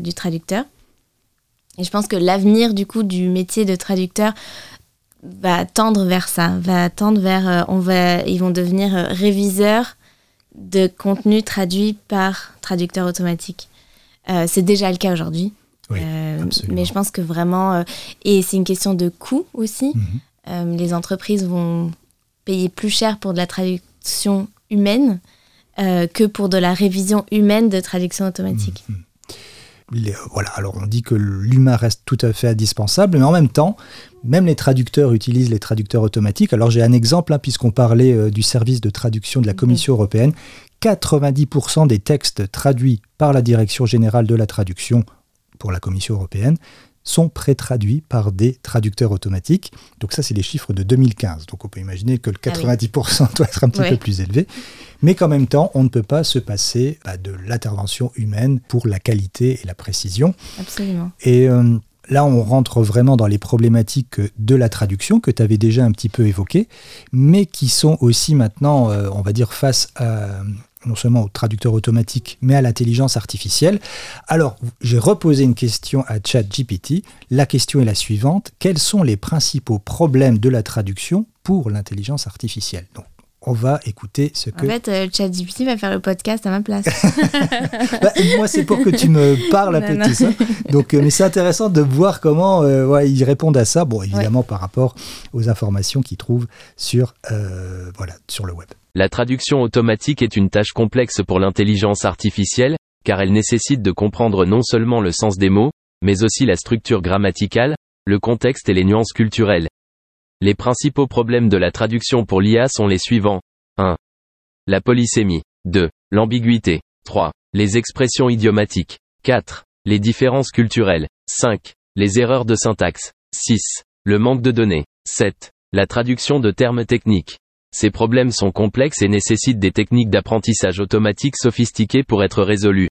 du 0.00 0.14
traducteur. 0.14 0.64
Et 1.78 1.84
je 1.84 1.90
pense 1.90 2.06
que 2.06 2.16
l'avenir 2.16 2.74
du 2.74 2.86
coup 2.86 3.02
du 3.02 3.28
métier 3.28 3.64
de 3.64 3.76
traducteur 3.76 4.32
va 5.22 5.64
tendre 5.64 6.04
vers 6.04 6.28
ça, 6.28 6.52
va 6.60 6.90
tendre 6.90 7.20
vers, 7.20 7.48
euh, 7.48 7.62
on 7.68 7.78
va, 7.78 8.22
ils 8.22 8.38
vont 8.38 8.50
devenir 8.50 8.96
euh, 8.96 9.04
réviseurs 9.08 9.96
de 10.54 10.86
contenu 10.86 11.42
traduit 11.42 11.94
par 12.08 12.52
traducteur 12.60 13.06
automatique. 13.06 13.68
Euh, 14.28 14.46
c'est 14.48 14.62
déjà 14.62 14.90
le 14.90 14.96
cas 14.96 15.12
aujourd'hui. 15.12 15.52
mais 15.90 16.84
je 16.84 16.92
pense 16.92 17.10
que 17.10 17.20
vraiment, 17.20 17.84
et 18.24 18.42
c'est 18.42 18.56
une 18.56 18.64
question 18.64 18.94
de 18.94 19.08
coût 19.08 19.46
aussi. 19.54 19.92
Mhm. 20.46 20.76
les 20.76 20.94
entreprises 20.94 21.44
vont 21.44 21.92
payer 22.44 22.68
plus 22.68 22.90
cher 22.90 23.18
pour 23.18 23.32
de 23.32 23.38
la 23.38 23.46
traduction 23.46 24.48
humaine 24.70 25.20
euh, 25.78 26.06
que 26.06 26.24
pour 26.24 26.48
de 26.48 26.58
la 26.58 26.74
révision 26.74 27.24
humaine 27.30 27.68
de 27.68 27.80
traduction 27.80 28.26
automatique. 28.26 28.84
Mmh, 28.88 28.94
mmh. 29.92 30.10
voilà, 30.32 30.48
alors 30.50 30.76
on 30.80 30.86
dit 30.86 31.02
que 31.02 31.14
l'humain 31.14 31.76
reste 31.76 32.02
tout 32.04 32.18
à 32.22 32.32
fait 32.32 32.48
indispensable, 32.48 33.18
mais 33.18 33.24
en 33.24 33.32
même 33.32 33.48
temps, 33.48 33.76
même 34.24 34.46
les 34.46 34.54
traducteurs 34.54 35.12
utilisent 35.12 35.50
les 35.50 35.58
traducteurs 35.58 36.02
automatiques. 36.02 36.52
Alors 36.52 36.70
j'ai 36.70 36.82
un 36.82 36.92
exemple, 36.92 37.32
hein, 37.32 37.38
puisqu'on 37.38 37.70
parlait 37.70 38.12
euh, 38.12 38.30
du 38.30 38.42
service 38.42 38.80
de 38.80 38.90
traduction 38.90 39.40
de 39.40 39.46
la 39.46 39.54
Commission 39.54 39.94
européenne. 39.94 40.32
90% 40.82 41.86
des 41.86 41.98
textes 41.98 42.50
traduits 42.52 43.00
par 43.18 43.32
la 43.32 43.42
Direction 43.42 43.86
générale 43.86 44.26
de 44.26 44.34
la 44.34 44.46
traduction 44.46 45.04
pour 45.58 45.72
la 45.72 45.80
Commission 45.80 46.14
européenne 46.14 46.58
sont 47.06 47.30
pré-traduits 47.30 48.02
par 48.06 48.32
des 48.32 48.54
traducteurs 48.56 49.12
automatiques. 49.12 49.72
Donc 50.00 50.12
ça, 50.12 50.22
c'est 50.22 50.34
les 50.34 50.42
chiffres 50.42 50.74
de 50.74 50.82
2015. 50.82 51.46
Donc 51.46 51.64
on 51.64 51.68
peut 51.68 51.80
imaginer 51.80 52.18
que 52.18 52.30
le 52.30 52.36
90% 52.36 53.16
ah 53.20 53.30
doit 53.36 53.46
être 53.46 53.64
un 53.64 53.70
petit 53.70 53.88
peu 53.88 53.96
plus 53.96 54.20
élevé. 54.20 54.46
Mais 55.02 55.14
qu'en 55.14 55.28
même 55.28 55.46
temps, 55.46 55.70
on 55.74 55.84
ne 55.84 55.88
peut 55.88 56.02
pas 56.02 56.24
se 56.24 56.38
passer 56.38 56.98
bah, 57.04 57.16
de 57.16 57.32
l'intervention 57.46 58.12
humaine 58.16 58.60
pour 58.60 58.86
la 58.86 58.98
qualité 58.98 59.60
et 59.62 59.66
la 59.66 59.74
précision. 59.74 60.34
Absolument. 60.58 61.12
Et 61.20 61.48
euh, 61.48 61.78
là, 62.08 62.24
on 62.24 62.42
rentre 62.42 62.82
vraiment 62.82 63.16
dans 63.16 63.26
les 63.26 63.38
problématiques 63.38 64.20
de 64.38 64.54
la 64.54 64.68
traduction 64.68 65.20
que 65.20 65.30
tu 65.30 65.42
avais 65.42 65.58
déjà 65.58 65.84
un 65.84 65.92
petit 65.92 66.08
peu 66.08 66.26
évoquées, 66.26 66.68
mais 67.12 67.46
qui 67.46 67.68
sont 67.68 67.98
aussi 68.00 68.34
maintenant, 68.34 68.90
euh, 68.90 69.08
on 69.12 69.22
va 69.22 69.32
dire, 69.32 69.52
face 69.52 69.88
à 69.96 70.42
non 70.86 70.94
seulement 70.94 71.22
au 71.22 71.28
traducteur 71.28 71.72
automatique, 71.72 72.38
mais 72.40 72.54
à 72.54 72.62
l'intelligence 72.62 73.16
artificielle. 73.16 73.80
Alors, 74.28 74.56
j'ai 74.80 74.98
reposé 74.98 75.44
une 75.44 75.54
question 75.54 76.04
à 76.06 76.16
ChatGPT. 76.24 77.02
La 77.30 77.46
question 77.46 77.80
est 77.80 77.84
la 77.84 77.94
suivante. 77.94 78.52
Quels 78.58 78.78
sont 78.78 79.02
les 79.02 79.16
principaux 79.16 79.78
problèmes 79.78 80.38
de 80.38 80.48
la 80.48 80.62
traduction 80.62 81.26
pour 81.42 81.70
l'intelligence 81.70 82.26
artificielle? 82.26 82.86
Donc, 82.94 83.04
on 83.48 83.52
va 83.52 83.78
écouter 83.86 84.32
ce 84.34 84.50
que... 84.50 84.66
En 84.66 84.68
fait, 84.68 84.88
euh, 84.88 85.06
ChatGPT 85.12 85.64
va 85.64 85.76
faire 85.76 85.92
le 85.92 86.00
podcast 86.00 86.44
à 86.46 86.50
ma 86.50 86.60
place. 86.60 86.86
Bah, 88.02 88.12
moi, 88.36 88.48
c'est 88.48 88.64
pour 88.64 88.82
que 88.82 88.90
tu 88.90 89.08
me 89.08 89.50
parles 89.50 89.76
un 89.76 89.80
peu 89.80 89.96
de 89.96 90.02
tout 90.02 90.14
ça. 90.14 90.30
Donc, 90.70 90.94
euh, 90.94 91.00
mais 91.00 91.10
c'est 91.10 91.22
intéressant 91.22 91.68
de 91.68 91.80
voir 91.80 92.20
comment 92.20 92.62
euh, 92.62 93.04
ils 93.04 93.22
répondent 93.24 93.56
à 93.56 93.64
ça. 93.64 93.84
Bon, 93.84 94.02
évidemment, 94.02 94.42
par 94.42 94.60
rapport 94.60 94.94
aux 95.32 95.48
informations 95.48 96.02
qu'ils 96.02 96.16
trouvent 96.16 96.46
sur, 96.76 97.14
voilà, 97.96 98.14
sur 98.28 98.46
le 98.46 98.52
web. 98.52 98.68
La 98.96 99.10
traduction 99.10 99.60
automatique 99.60 100.22
est 100.22 100.36
une 100.36 100.48
tâche 100.48 100.72
complexe 100.72 101.20
pour 101.20 101.38
l'intelligence 101.38 102.06
artificielle, 102.06 102.78
car 103.04 103.20
elle 103.20 103.30
nécessite 103.30 103.82
de 103.82 103.90
comprendre 103.92 104.46
non 104.46 104.62
seulement 104.62 105.02
le 105.02 105.12
sens 105.12 105.36
des 105.36 105.50
mots, 105.50 105.70
mais 106.00 106.24
aussi 106.24 106.46
la 106.46 106.56
structure 106.56 107.02
grammaticale, 107.02 107.76
le 108.06 108.18
contexte 108.18 108.70
et 108.70 108.72
les 108.72 108.84
nuances 108.84 109.12
culturelles. 109.12 109.68
Les 110.40 110.54
principaux 110.54 111.06
problèmes 111.06 111.50
de 111.50 111.58
la 111.58 111.72
traduction 111.72 112.24
pour 112.24 112.40
l'IA 112.40 112.68
sont 112.68 112.86
les 112.86 112.96
suivants. 112.96 113.42
1. 113.76 113.98
La 114.66 114.80
polysémie. 114.80 115.42
2. 115.66 115.90
L'ambiguïté. 116.10 116.80
3. 117.04 117.32
Les 117.52 117.76
expressions 117.76 118.30
idiomatiques. 118.30 118.98
4. 119.24 119.64
Les 119.84 119.98
différences 119.98 120.50
culturelles. 120.50 121.06
5. 121.28 121.74
Les 121.96 122.18
erreurs 122.18 122.46
de 122.46 122.54
syntaxe. 122.54 123.12
6. 123.34 123.82
Le 124.04 124.18
manque 124.18 124.40
de 124.40 124.52
données. 124.52 124.86
7. 125.06 125.50
La 125.74 125.86
traduction 125.86 126.40
de 126.40 126.50
termes 126.50 126.86
techniques. 126.86 127.36
Ces 127.78 127.90
problèmes 127.90 128.30
sont 128.30 128.52
complexes 128.52 129.02
et 129.02 129.08
nécessitent 129.08 129.58
des 129.58 129.70
techniques 129.70 130.08
d'apprentissage 130.08 130.80
automatique 130.80 131.36
sophistiquées 131.36 132.04
pour 132.04 132.24
être 132.24 132.42
résolus. 132.42 132.88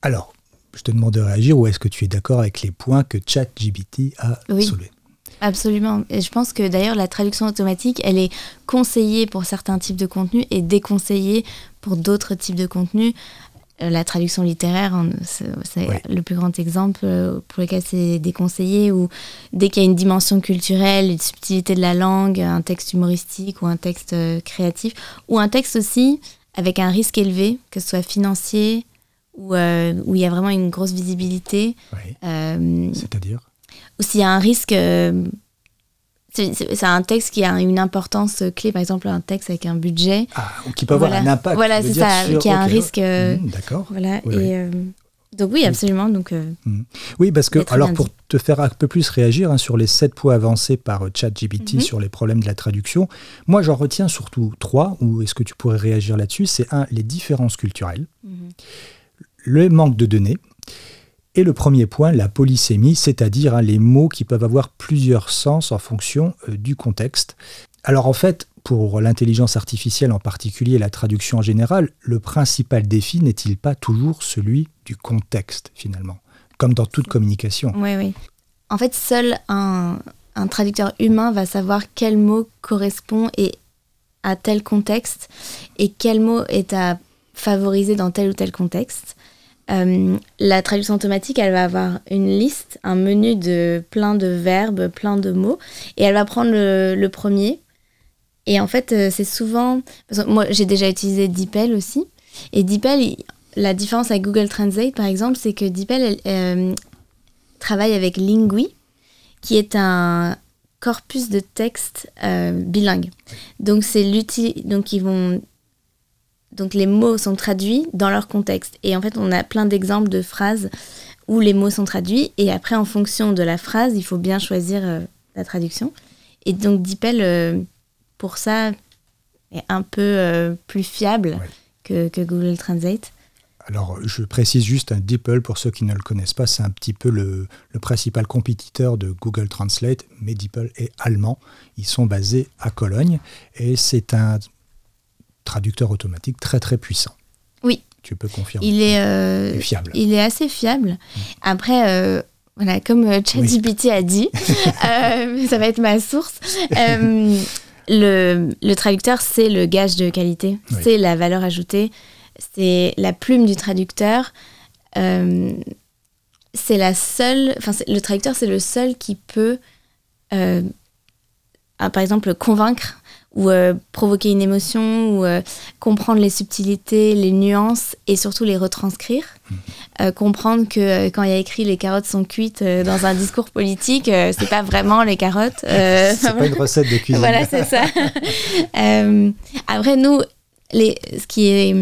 Alors, 0.00 0.32
je 0.76 0.82
te 0.82 0.92
demande 0.92 1.14
de 1.14 1.20
réagir 1.20 1.58
ou 1.58 1.66
est-ce 1.66 1.80
que 1.80 1.88
tu 1.88 2.04
es 2.04 2.06
d'accord 2.06 2.38
avec 2.38 2.62
les 2.62 2.70
points 2.70 3.02
que 3.02 3.18
ChatGPT 3.26 4.14
a 4.18 4.38
soulevés? 4.60 4.92
Absolument. 5.40 6.04
Et 6.08 6.20
je 6.20 6.30
pense 6.30 6.52
que 6.52 6.68
d'ailleurs 6.68 6.94
la 6.94 7.08
traduction 7.08 7.46
automatique, 7.46 8.00
elle 8.04 8.16
est 8.16 8.32
conseillée 8.66 9.26
pour 9.26 9.44
certains 9.44 9.80
types 9.80 9.96
de 9.96 10.06
contenus 10.06 10.46
et 10.52 10.62
déconseillée 10.62 11.44
pour 11.80 11.96
d'autres 11.96 12.36
types 12.36 12.54
de 12.54 12.68
contenus. 12.68 13.14
Euh, 13.80 13.90
la 13.90 14.02
traduction 14.04 14.42
littéraire, 14.42 15.04
c'est 15.22 15.46
le 16.08 16.22
plus 16.22 16.34
grand 16.34 16.58
exemple 16.58 17.00
euh, 17.04 17.40
pour 17.46 17.62
lequel 17.62 17.80
c'est 17.80 18.18
déconseillé, 18.18 18.90
ou 18.90 19.08
dès 19.52 19.68
qu'il 19.68 19.82
y 19.82 19.86
a 19.86 19.88
une 19.88 19.94
dimension 19.94 20.40
culturelle, 20.40 21.12
une 21.12 21.20
subtilité 21.20 21.76
de 21.76 21.80
la 21.80 21.94
langue, 21.94 22.40
un 22.40 22.60
texte 22.60 22.92
humoristique 22.92 23.62
ou 23.62 23.66
un 23.66 23.76
texte 23.76 24.14
euh, 24.14 24.40
créatif, 24.40 24.94
ou 25.28 25.38
un 25.38 25.48
texte 25.48 25.76
aussi 25.76 26.20
avec 26.54 26.80
un 26.80 26.90
risque 26.90 27.18
élevé, 27.18 27.58
que 27.70 27.78
ce 27.78 27.88
soit 27.88 28.02
financier, 28.02 28.84
ou 29.36 29.54
où 29.54 30.14
il 30.16 30.20
y 30.20 30.24
a 30.24 30.30
vraiment 30.30 30.48
une 30.48 30.70
grosse 30.70 30.90
visibilité. 30.90 31.76
C'est-à-dire? 32.92 33.38
Ou 34.00 34.02
s'il 34.02 34.20
y 34.20 34.24
a 34.24 34.30
un 34.30 34.40
risque 34.40 34.74
c'est 36.38 36.84
un 36.84 37.02
texte 37.02 37.32
qui 37.32 37.44
a 37.44 37.60
une 37.60 37.78
importance 37.78 38.42
clé, 38.54 38.72
par 38.72 38.80
exemple 38.80 39.08
un 39.08 39.20
texte 39.20 39.50
avec 39.50 39.66
un 39.66 39.74
budget. 39.74 40.26
Ah, 40.34 40.50
qui 40.76 40.86
peut 40.86 40.94
avoir 40.94 41.12
un 41.12 41.26
impact. 41.26 41.56
Voilà, 41.56 41.82
c'est 41.82 41.94
ça, 41.94 42.24
qui 42.40 42.48
a 42.48 42.60
un 42.60 42.66
risque. 42.66 42.98
Euh, 42.98 43.36
mmh, 43.36 43.50
d'accord. 43.50 43.86
Voilà, 43.90 44.18
et, 44.18 44.56
euh, 44.56 44.70
donc 45.36 45.52
oui, 45.52 45.64
absolument. 45.64 46.08
Donc, 46.08 46.32
euh, 46.32 46.52
mmh. 46.64 46.82
Oui, 47.18 47.32
parce 47.32 47.50
que, 47.50 47.60
alors 47.72 47.92
pour 47.92 48.08
te 48.28 48.38
faire 48.38 48.60
un 48.60 48.68
peu 48.68 48.88
plus 48.88 49.08
réagir 49.08 49.50
hein, 49.50 49.58
sur 49.58 49.76
les 49.76 49.86
sept 49.86 50.14
points 50.14 50.34
avancés 50.34 50.76
par 50.76 51.02
ChatGPT 51.14 51.74
mmh. 51.74 51.80
sur 51.80 52.00
les 52.00 52.08
problèmes 52.08 52.40
de 52.40 52.46
la 52.46 52.54
traduction, 52.54 53.08
moi 53.46 53.62
j'en 53.62 53.74
retiens 53.74 54.08
surtout 54.08 54.52
trois, 54.58 54.96
ou 55.00 55.22
est-ce 55.22 55.34
que 55.34 55.42
tu 55.42 55.54
pourrais 55.54 55.78
réagir 55.78 56.16
là-dessus? 56.16 56.46
C'est 56.46 56.72
un, 56.72 56.86
les 56.90 57.02
différences 57.02 57.56
culturelles, 57.56 58.06
le 59.44 59.68
manque 59.68 59.96
de 59.96 60.06
données, 60.06 60.36
et 61.38 61.44
le 61.44 61.52
premier 61.52 61.86
point, 61.86 62.10
la 62.10 62.28
polysémie, 62.28 62.96
c'est-à-dire 62.96 63.54
hein, 63.54 63.62
les 63.62 63.78
mots 63.78 64.08
qui 64.08 64.24
peuvent 64.24 64.42
avoir 64.42 64.70
plusieurs 64.70 65.30
sens 65.30 65.70
en 65.70 65.78
fonction 65.78 66.34
euh, 66.48 66.56
du 66.56 66.74
contexte. 66.74 67.36
Alors 67.84 68.08
en 68.08 68.12
fait, 68.12 68.48
pour 68.64 69.00
l'intelligence 69.00 69.56
artificielle 69.56 70.10
en 70.10 70.18
particulier, 70.18 70.78
la 70.78 70.90
traduction 70.90 71.38
en 71.38 71.42
général, 71.42 71.90
le 72.00 72.18
principal 72.18 72.88
défi 72.88 73.22
n'est-il 73.22 73.56
pas 73.56 73.76
toujours 73.76 74.24
celui 74.24 74.66
du 74.84 74.96
contexte 74.96 75.70
finalement, 75.76 76.18
comme 76.58 76.74
dans 76.74 76.86
toute 76.86 77.06
communication 77.06 77.72
Oui, 77.76 77.94
oui. 77.94 78.14
En 78.68 78.76
fait, 78.76 78.92
seul 78.92 79.38
un, 79.48 79.98
traducteur 80.50 80.92
humain 80.98 81.30
va 81.30 81.46
savoir 81.46 81.82
quel 81.94 82.18
mot 82.18 82.48
correspond 82.62 83.30
et 83.36 83.54
à 84.24 84.34
tel 84.34 84.64
contexte 84.64 85.28
et 85.78 85.88
quel 85.88 86.20
mot 86.20 86.44
est 86.48 86.72
à 86.72 86.98
favoriser 87.32 87.94
dans 87.94 88.10
tel 88.10 88.30
ou 88.30 88.32
tel 88.32 88.50
contexte. 88.50 89.14
Euh, 89.70 90.16
la 90.38 90.62
traduction 90.62 90.94
automatique, 90.94 91.38
elle 91.38 91.52
va 91.52 91.64
avoir 91.64 92.00
une 92.10 92.38
liste, 92.38 92.78
un 92.84 92.94
menu 92.94 93.36
de 93.36 93.82
plein 93.90 94.14
de 94.14 94.26
verbes, 94.26 94.88
plein 94.88 95.16
de 95.16 95.30
mots, 95.30 95.58
et 95.96 96.04
elle 96.04 96.14
va 96.14 96.24
prendre 96.24 96.50
le, 96.52 97.06
premier. 97.08 97.60
Et 98.46 98.60
en 98.60 98.66
fait, 98.66 98.92
euh, 98.92 99.10
c'est 99.10 99.24
souvent. 99.24 99.82
moi, 100.26 100.46
j'ai 100.50 100.64
déjà 100.64 100.88
utilisé 100.88 101.28
DeepL 101.28 101.74
aussi. 101.74 102.06
Et 102.52 102.62
DeepL, 102.62 103.16
la 103.56 103.74
différence 103.74 104.10
avec 104.10 104.22
Google 104.22 104.48
Translate, 104.48 104.94
par 104.94 105.06
exemple, 105.06 105.36
c'est 105.36 105.52
que 105.52 105.66
DeepL, 105.66 106.16
euh, 106.26 106.74
travaille 107.58 107.92
avec 107.92 108.16
Lingui, 108.16 108.74
qui 109.42 109.56
est 109.56 109.74
un 109.76 110.36
corpus 110.80 111.28
de 111.28 111.40
texte 111.40 112.10
euh, 112.22 112.52
bilingue. 112.52 113.10
Donc 113.58 113.84
c'est 113.84 114.04
donc 114.64 114.92
ils 114.92 115.02
vont, 115.02 115.42
donc 116.52 116.74
les 116.74 116.86
mots 116.86 117.18
sont 117.18 117.36
traduits 117.36 117.86
dans 117.92 118.10
leur 118.10 118.28
contexte. 118.28 118.78
Et 118.82 118.96
en 118.96 119.02
fait, 119.02 119.16
on 119.16 119.30
a 119.32 119.44
plein 119.44 119.66
d'exemples 119.66 120.08
de 120.08 120.22
phrases 120.22 120.70
où 121.26 121.40
les 121.40 121.54
mots 121.54 121.70
sont 121.70 121.84
traduits. 121.84 122.32
Et 122.38 122.50
après, 122.50 122.74
en 122.74 122.84
fonction 122.84 123.32
de 123.32 123.42
la 123.42 123.58
phrase, 123.58 123.94
il 123.96 124.02
faut 124.02 124.18
bien 124.18 124.38
choisir 124.38 124.80
euh, 124.82 125.00
la 125.36 125.44
traduction. 125.44 125.92
Et 126.46 126.52
donc 126.52 126.82
DeepL, 126.82 127.20
euh, 127.20 127.60
pour 128.16 128.38
ça, 128.38 128.72
est 129.52 129.64
un 129.68 129.82
peu 129.82 130.56
plus 130.66 130.82
fiable 130.82 131.38
que, 131.84 132.08
que 132.08 132.20
Google 132.20 132.58
Translate. 132.58 133.12
Alors, 133.68 133.98
je 134.02 134.22
précise 134.22 134.64
juste, 134.64 134.92
un 134.92 135.00
DeepL, 135.00 135.42
pour 135.42 135.58
ceux 135.58 135.70
qui 135.70 135.84
ne 135.84 135.92
le 135.92 136.00
connaissent 136.00 136.32
pas, 136.32 136.46
c'est 136.46 136.62
un 136.62 136.70
petit 136.70 136.94
peu 136.94 137.10
le, 137.10 137.46
principal 137.82 138.26
compétiteur 138.26 138.96
de 138.96 139.10
Google 139.10 139.48
Translate, 139.48 140.06
mais 140.22 140.34
DeepL 140.34 140.70
est 140.76 140.90
allemand. 140.98 141.38
Ils 141.76 141.84
sont 141.84 142.06
basés 142.06 142.48
à 142.58 142.70
Cologne 142.70 143.20
et 143.56 143.76
c'est 143.76 144.14
un 144.14 144.38
traducteur 145.48 145.90
automatique 145.90 146.38
très 146.38 146.60
très 146.60 146.76
puissant. 146.76 147.14
Oui. 147.62 147.82
Tu 148.02 148.14
peux 148.16 148.28
confirmer. 148.28 148.66
Il 148.66 148.82
est, 148.82 149.00
euh, 149.00 149.58
fiable. 149.58 149.90
Il 149.94 150.12
est 150.12 150.20
assez 150.20 150.48
fiable. 150.48 150.90
Mm. 150.90 151.20
Après, 151.42 151.88
euh, 151.88 152.22
voilà, 152.56 152.80
comme 152.80 153.04
euh, 153.06 153.20
ChatGPT 153.24 153.86
a 153.86 154.02
dit, 154.02 154.28
ça 155.48 155.58
va 155.58 155.66
être 155.66 155.78
ma 155.78 155.98
source. 156.00 156.38
le, 156.70 158.50
le, 158.62 158.74
traducteur, 158.74 159.22
c'est 159.22 159.48
le 159.48 159.64
gage 159.64 159.96
de 159.96 160.10
qualité, 160.10 160.58
c'est 160.82 160.98
la 160.98 161.16
valeur 161.16 161.42
ajoutée 161.42 161.90
c'est 162.54 162.94
la 162.96 163.12
plume 163.12 163.46
du 163.46 163.56
traducteur. 163.56 164.32
C'est 164.94 166.76
la 166.76 166.94
seule, 166.94 167.54
enfin 167.58 167.72
le 167.86 167.98
traducteur 168.00 168.34
c'est 168.36 168.46
le 168.46 168.60
seul 168.60 168.96
qui 168.96 169.16
peut, 169.16 169.58
euh, 170.32 170.62
par 171.76 172.02
exemple, 172.02 172.34
convaincre 172.34 173.00
ou 173.34 173.50
euh, 173.50 173.74
provoquer 173.92 174.30
une 174.30 174.42
émotion 174.42 175.18
ou 175.18 175.26
comprendre 175.78 176.20
les 176.20 176.30
subtilités, 176.30 177.14
les 177.14 177.30
nuances 177.30 177.96
et 178.06 178.16
surtout 178.16 178.44
les 178.44 178.56
retranscrire. 178.56 179.24
Mmh. 179.50 180.10
comprendre 180.12 180.68
que 180.68 181.08
quand 181.08 181.22
il 181.22 181.30
y 181.30 181.32
a 181.32 181.38
écrit 181.38 181.64
les 181.64 181.78
carottes 181.78 182.04
sont 182.04 182.24
cuites 182.24 182.62
dans 182.62 183.06
un 183.06 183.14
discours 183.14 183.48
politique, 183.48 184.06
c'est 184.06 184.48
pas 184.50 184.62
vraiment 184.62 185.02
les 185.04 185.16
carottes. 185.16 185.52
c'est 185.62 186.36
pas 186.36 186.46
une 186.46 186.54
recette 186.54 186.90
de 186.90 186.96
cuisine. 186.98 187.18
voilà, 187.18 187.46
c'est 187.46 187.64
ça. 187.64 187.82
après, 189.66 189.96
nous, 189.96 190.20
les, 190.72 190.98
ce 191.18 191.26
qui 191.26 191.46
est 191.46 191.74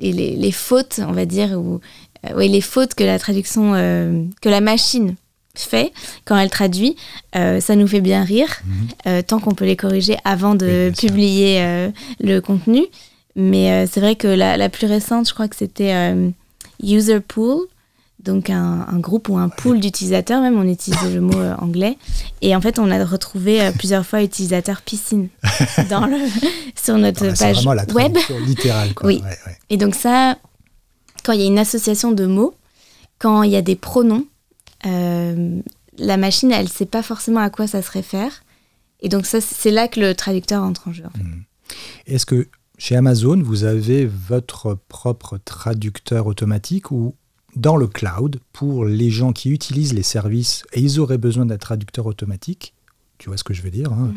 les, 0.00 0.52
fautes, 0.52 1.00
on 1.06 1.12
va 1.12 1.26
dire, 1.26 1.52
ou 1.58 1.80
euh, 2.26 2.32
oui, 2.34 2.48
les 2.48 2.60
fautes 2.60 2.94
que 2.94 3.04
la 3.04 3.18
traduction, 3.18 3.74
euh, 3.74 4.24
que 4.40 4.48
la 4.48 4.60
machine 4.60 5.14
fait 5.66 5.92
quand 6.24 6.36
elle 6.36 6.50
traduit, 6.50 6.96
euh, 7.36 7.60
ça 7.60 7.76
nous 7.76 7.86
fait 7.86 8.00
bien 8.00 8.24
rire, 8.24 8.48
mhm. 9.04 9.22
tant 9.24 9.38
qu'on 9.38 9.54
peut 9.54 9.64
les 9.64 9.76
corriger 9.76 10.16
avant 10.24 10.54
de 10.54 10.92
publier 10.96 11.90
le 12.20 12.40
contenu. 12.40 12.84
Mais 13.36 13.86
c'est 13.86 14.00
vrai 14.00 14.16
que 14.16 14.28
la, 14.28 14.68
plus 14.68 14.86
récente, 14.86 15.28
je 15.28 15.34
crois 15.34 15.48
que 15.48 15.56
c'était 15.56 16.14
User 16.82 17.20
Pool, 17.20 17.66
donc 18.18 18.50
un, 18.50 18.84
groupe 18.98 19.28
ou 19.28 19.38
un 19.38 19.48
pool 19.48 19.78
d'utilisateurs, 19.78 20.40
même 20.42 20.58
on 20.58 20.68
utilise 20.68 21.14
le 21.14 21.20
mot 21.20 21.40
anglais. 21.58 21.96
Et 22.42 22.56
en 22.56 22.60
fait, 22.60 22.78
on 22.78 22.90
a 22.90 23.04
retrouvé 23.04 23.70
plusieurs 23.78 24.04
fois 24.04 24.22
utilisateur 24.22 24.82
piscine 24.82 25.28
dans 25.90 26.06
le, 26.06 26.16
sur 26.74 26.98
notre 26.98 27.36
page 27.38 27.64
la 27.64 27.84
web. 27.94 28.16
littérale. 28.46 28.94
Quoi. 28.94 29.08
Oui. 29.08 29.22
Et 29.70 29.76
donc 29.76 29.94
ça, 29.94 30.36
quand 31.24 31.32
il 31.32 31.40
y 31.40 31.44
a 31.44 31.46
une 31.46 31.58
association 31.58 32.12
de 32.12 32.26
mots, 32.26 32.54
quand 33.18 33.42
il 33.42 33.50
y 33.50 33.56
a 33.56 33.62
des 33.62 33.76
pronoms, 33.76 34.24
euh, 34.24 34.37
la 34.84 36.16
machine, 36.16 36.52
elle 36.52 36.64
ne 36.64 36.70
sait 36.70 36.86
pas 36.86 37.02
forcément 37.02 37.40
à 37.40 37.50
quoi 37.50 37.66
ça 37.66 37.82
se 37.82 37.90
réfère. 37.90 38.44
Et 39.00 39.08
donc 39.08 39.26
ça, 39.26 39.40
c'est 39.40 39.70
là 39.70 39.88
que 39.88 40.00
le 40.00 40.14
traducteur 40.14 40.62
entre 40.62 40.88
en 40.88 40.92
jeu. 40.92 41.04
Hmm. 41.16 41.42
Est-ce 42.06 42.26
que 42.26 42.48
chez 42.78 42.96
Amazon, 42.96 43.40
vous 43.42 43.64
avez 43.64 44.06
votre 44.06 44.78
propre 44.88 45.38
traducteur 45.44 46.26
automatique 46.26 46.90
ou 46.90 47.14
dans 47.56 47.76
le 47.76 47.86
cloud, 47.88 48.40
pour 48.52 48.84
les 48.84 49.10
gens 49.10 49.32
qui 49.32 49.50
utilisent 49.50 49.94
les 49.94 50.02
services 50.02 50.64
et 50.72 50.80
ils 50.80 51.00
auraient 51.00 51.18
besoin 51.18 51.46
d'un 51.46 51.56
traducteur 51.56 52.06
automatique, 52.06 52.74
tu 53.18 53.28
vois 53.28 53.36
ce 53.36 53.42
que 53.42 53.52
je 53.52 53.62
veux 53.62 53.70
dire 53.70 53.92
hein? 53.92 54.12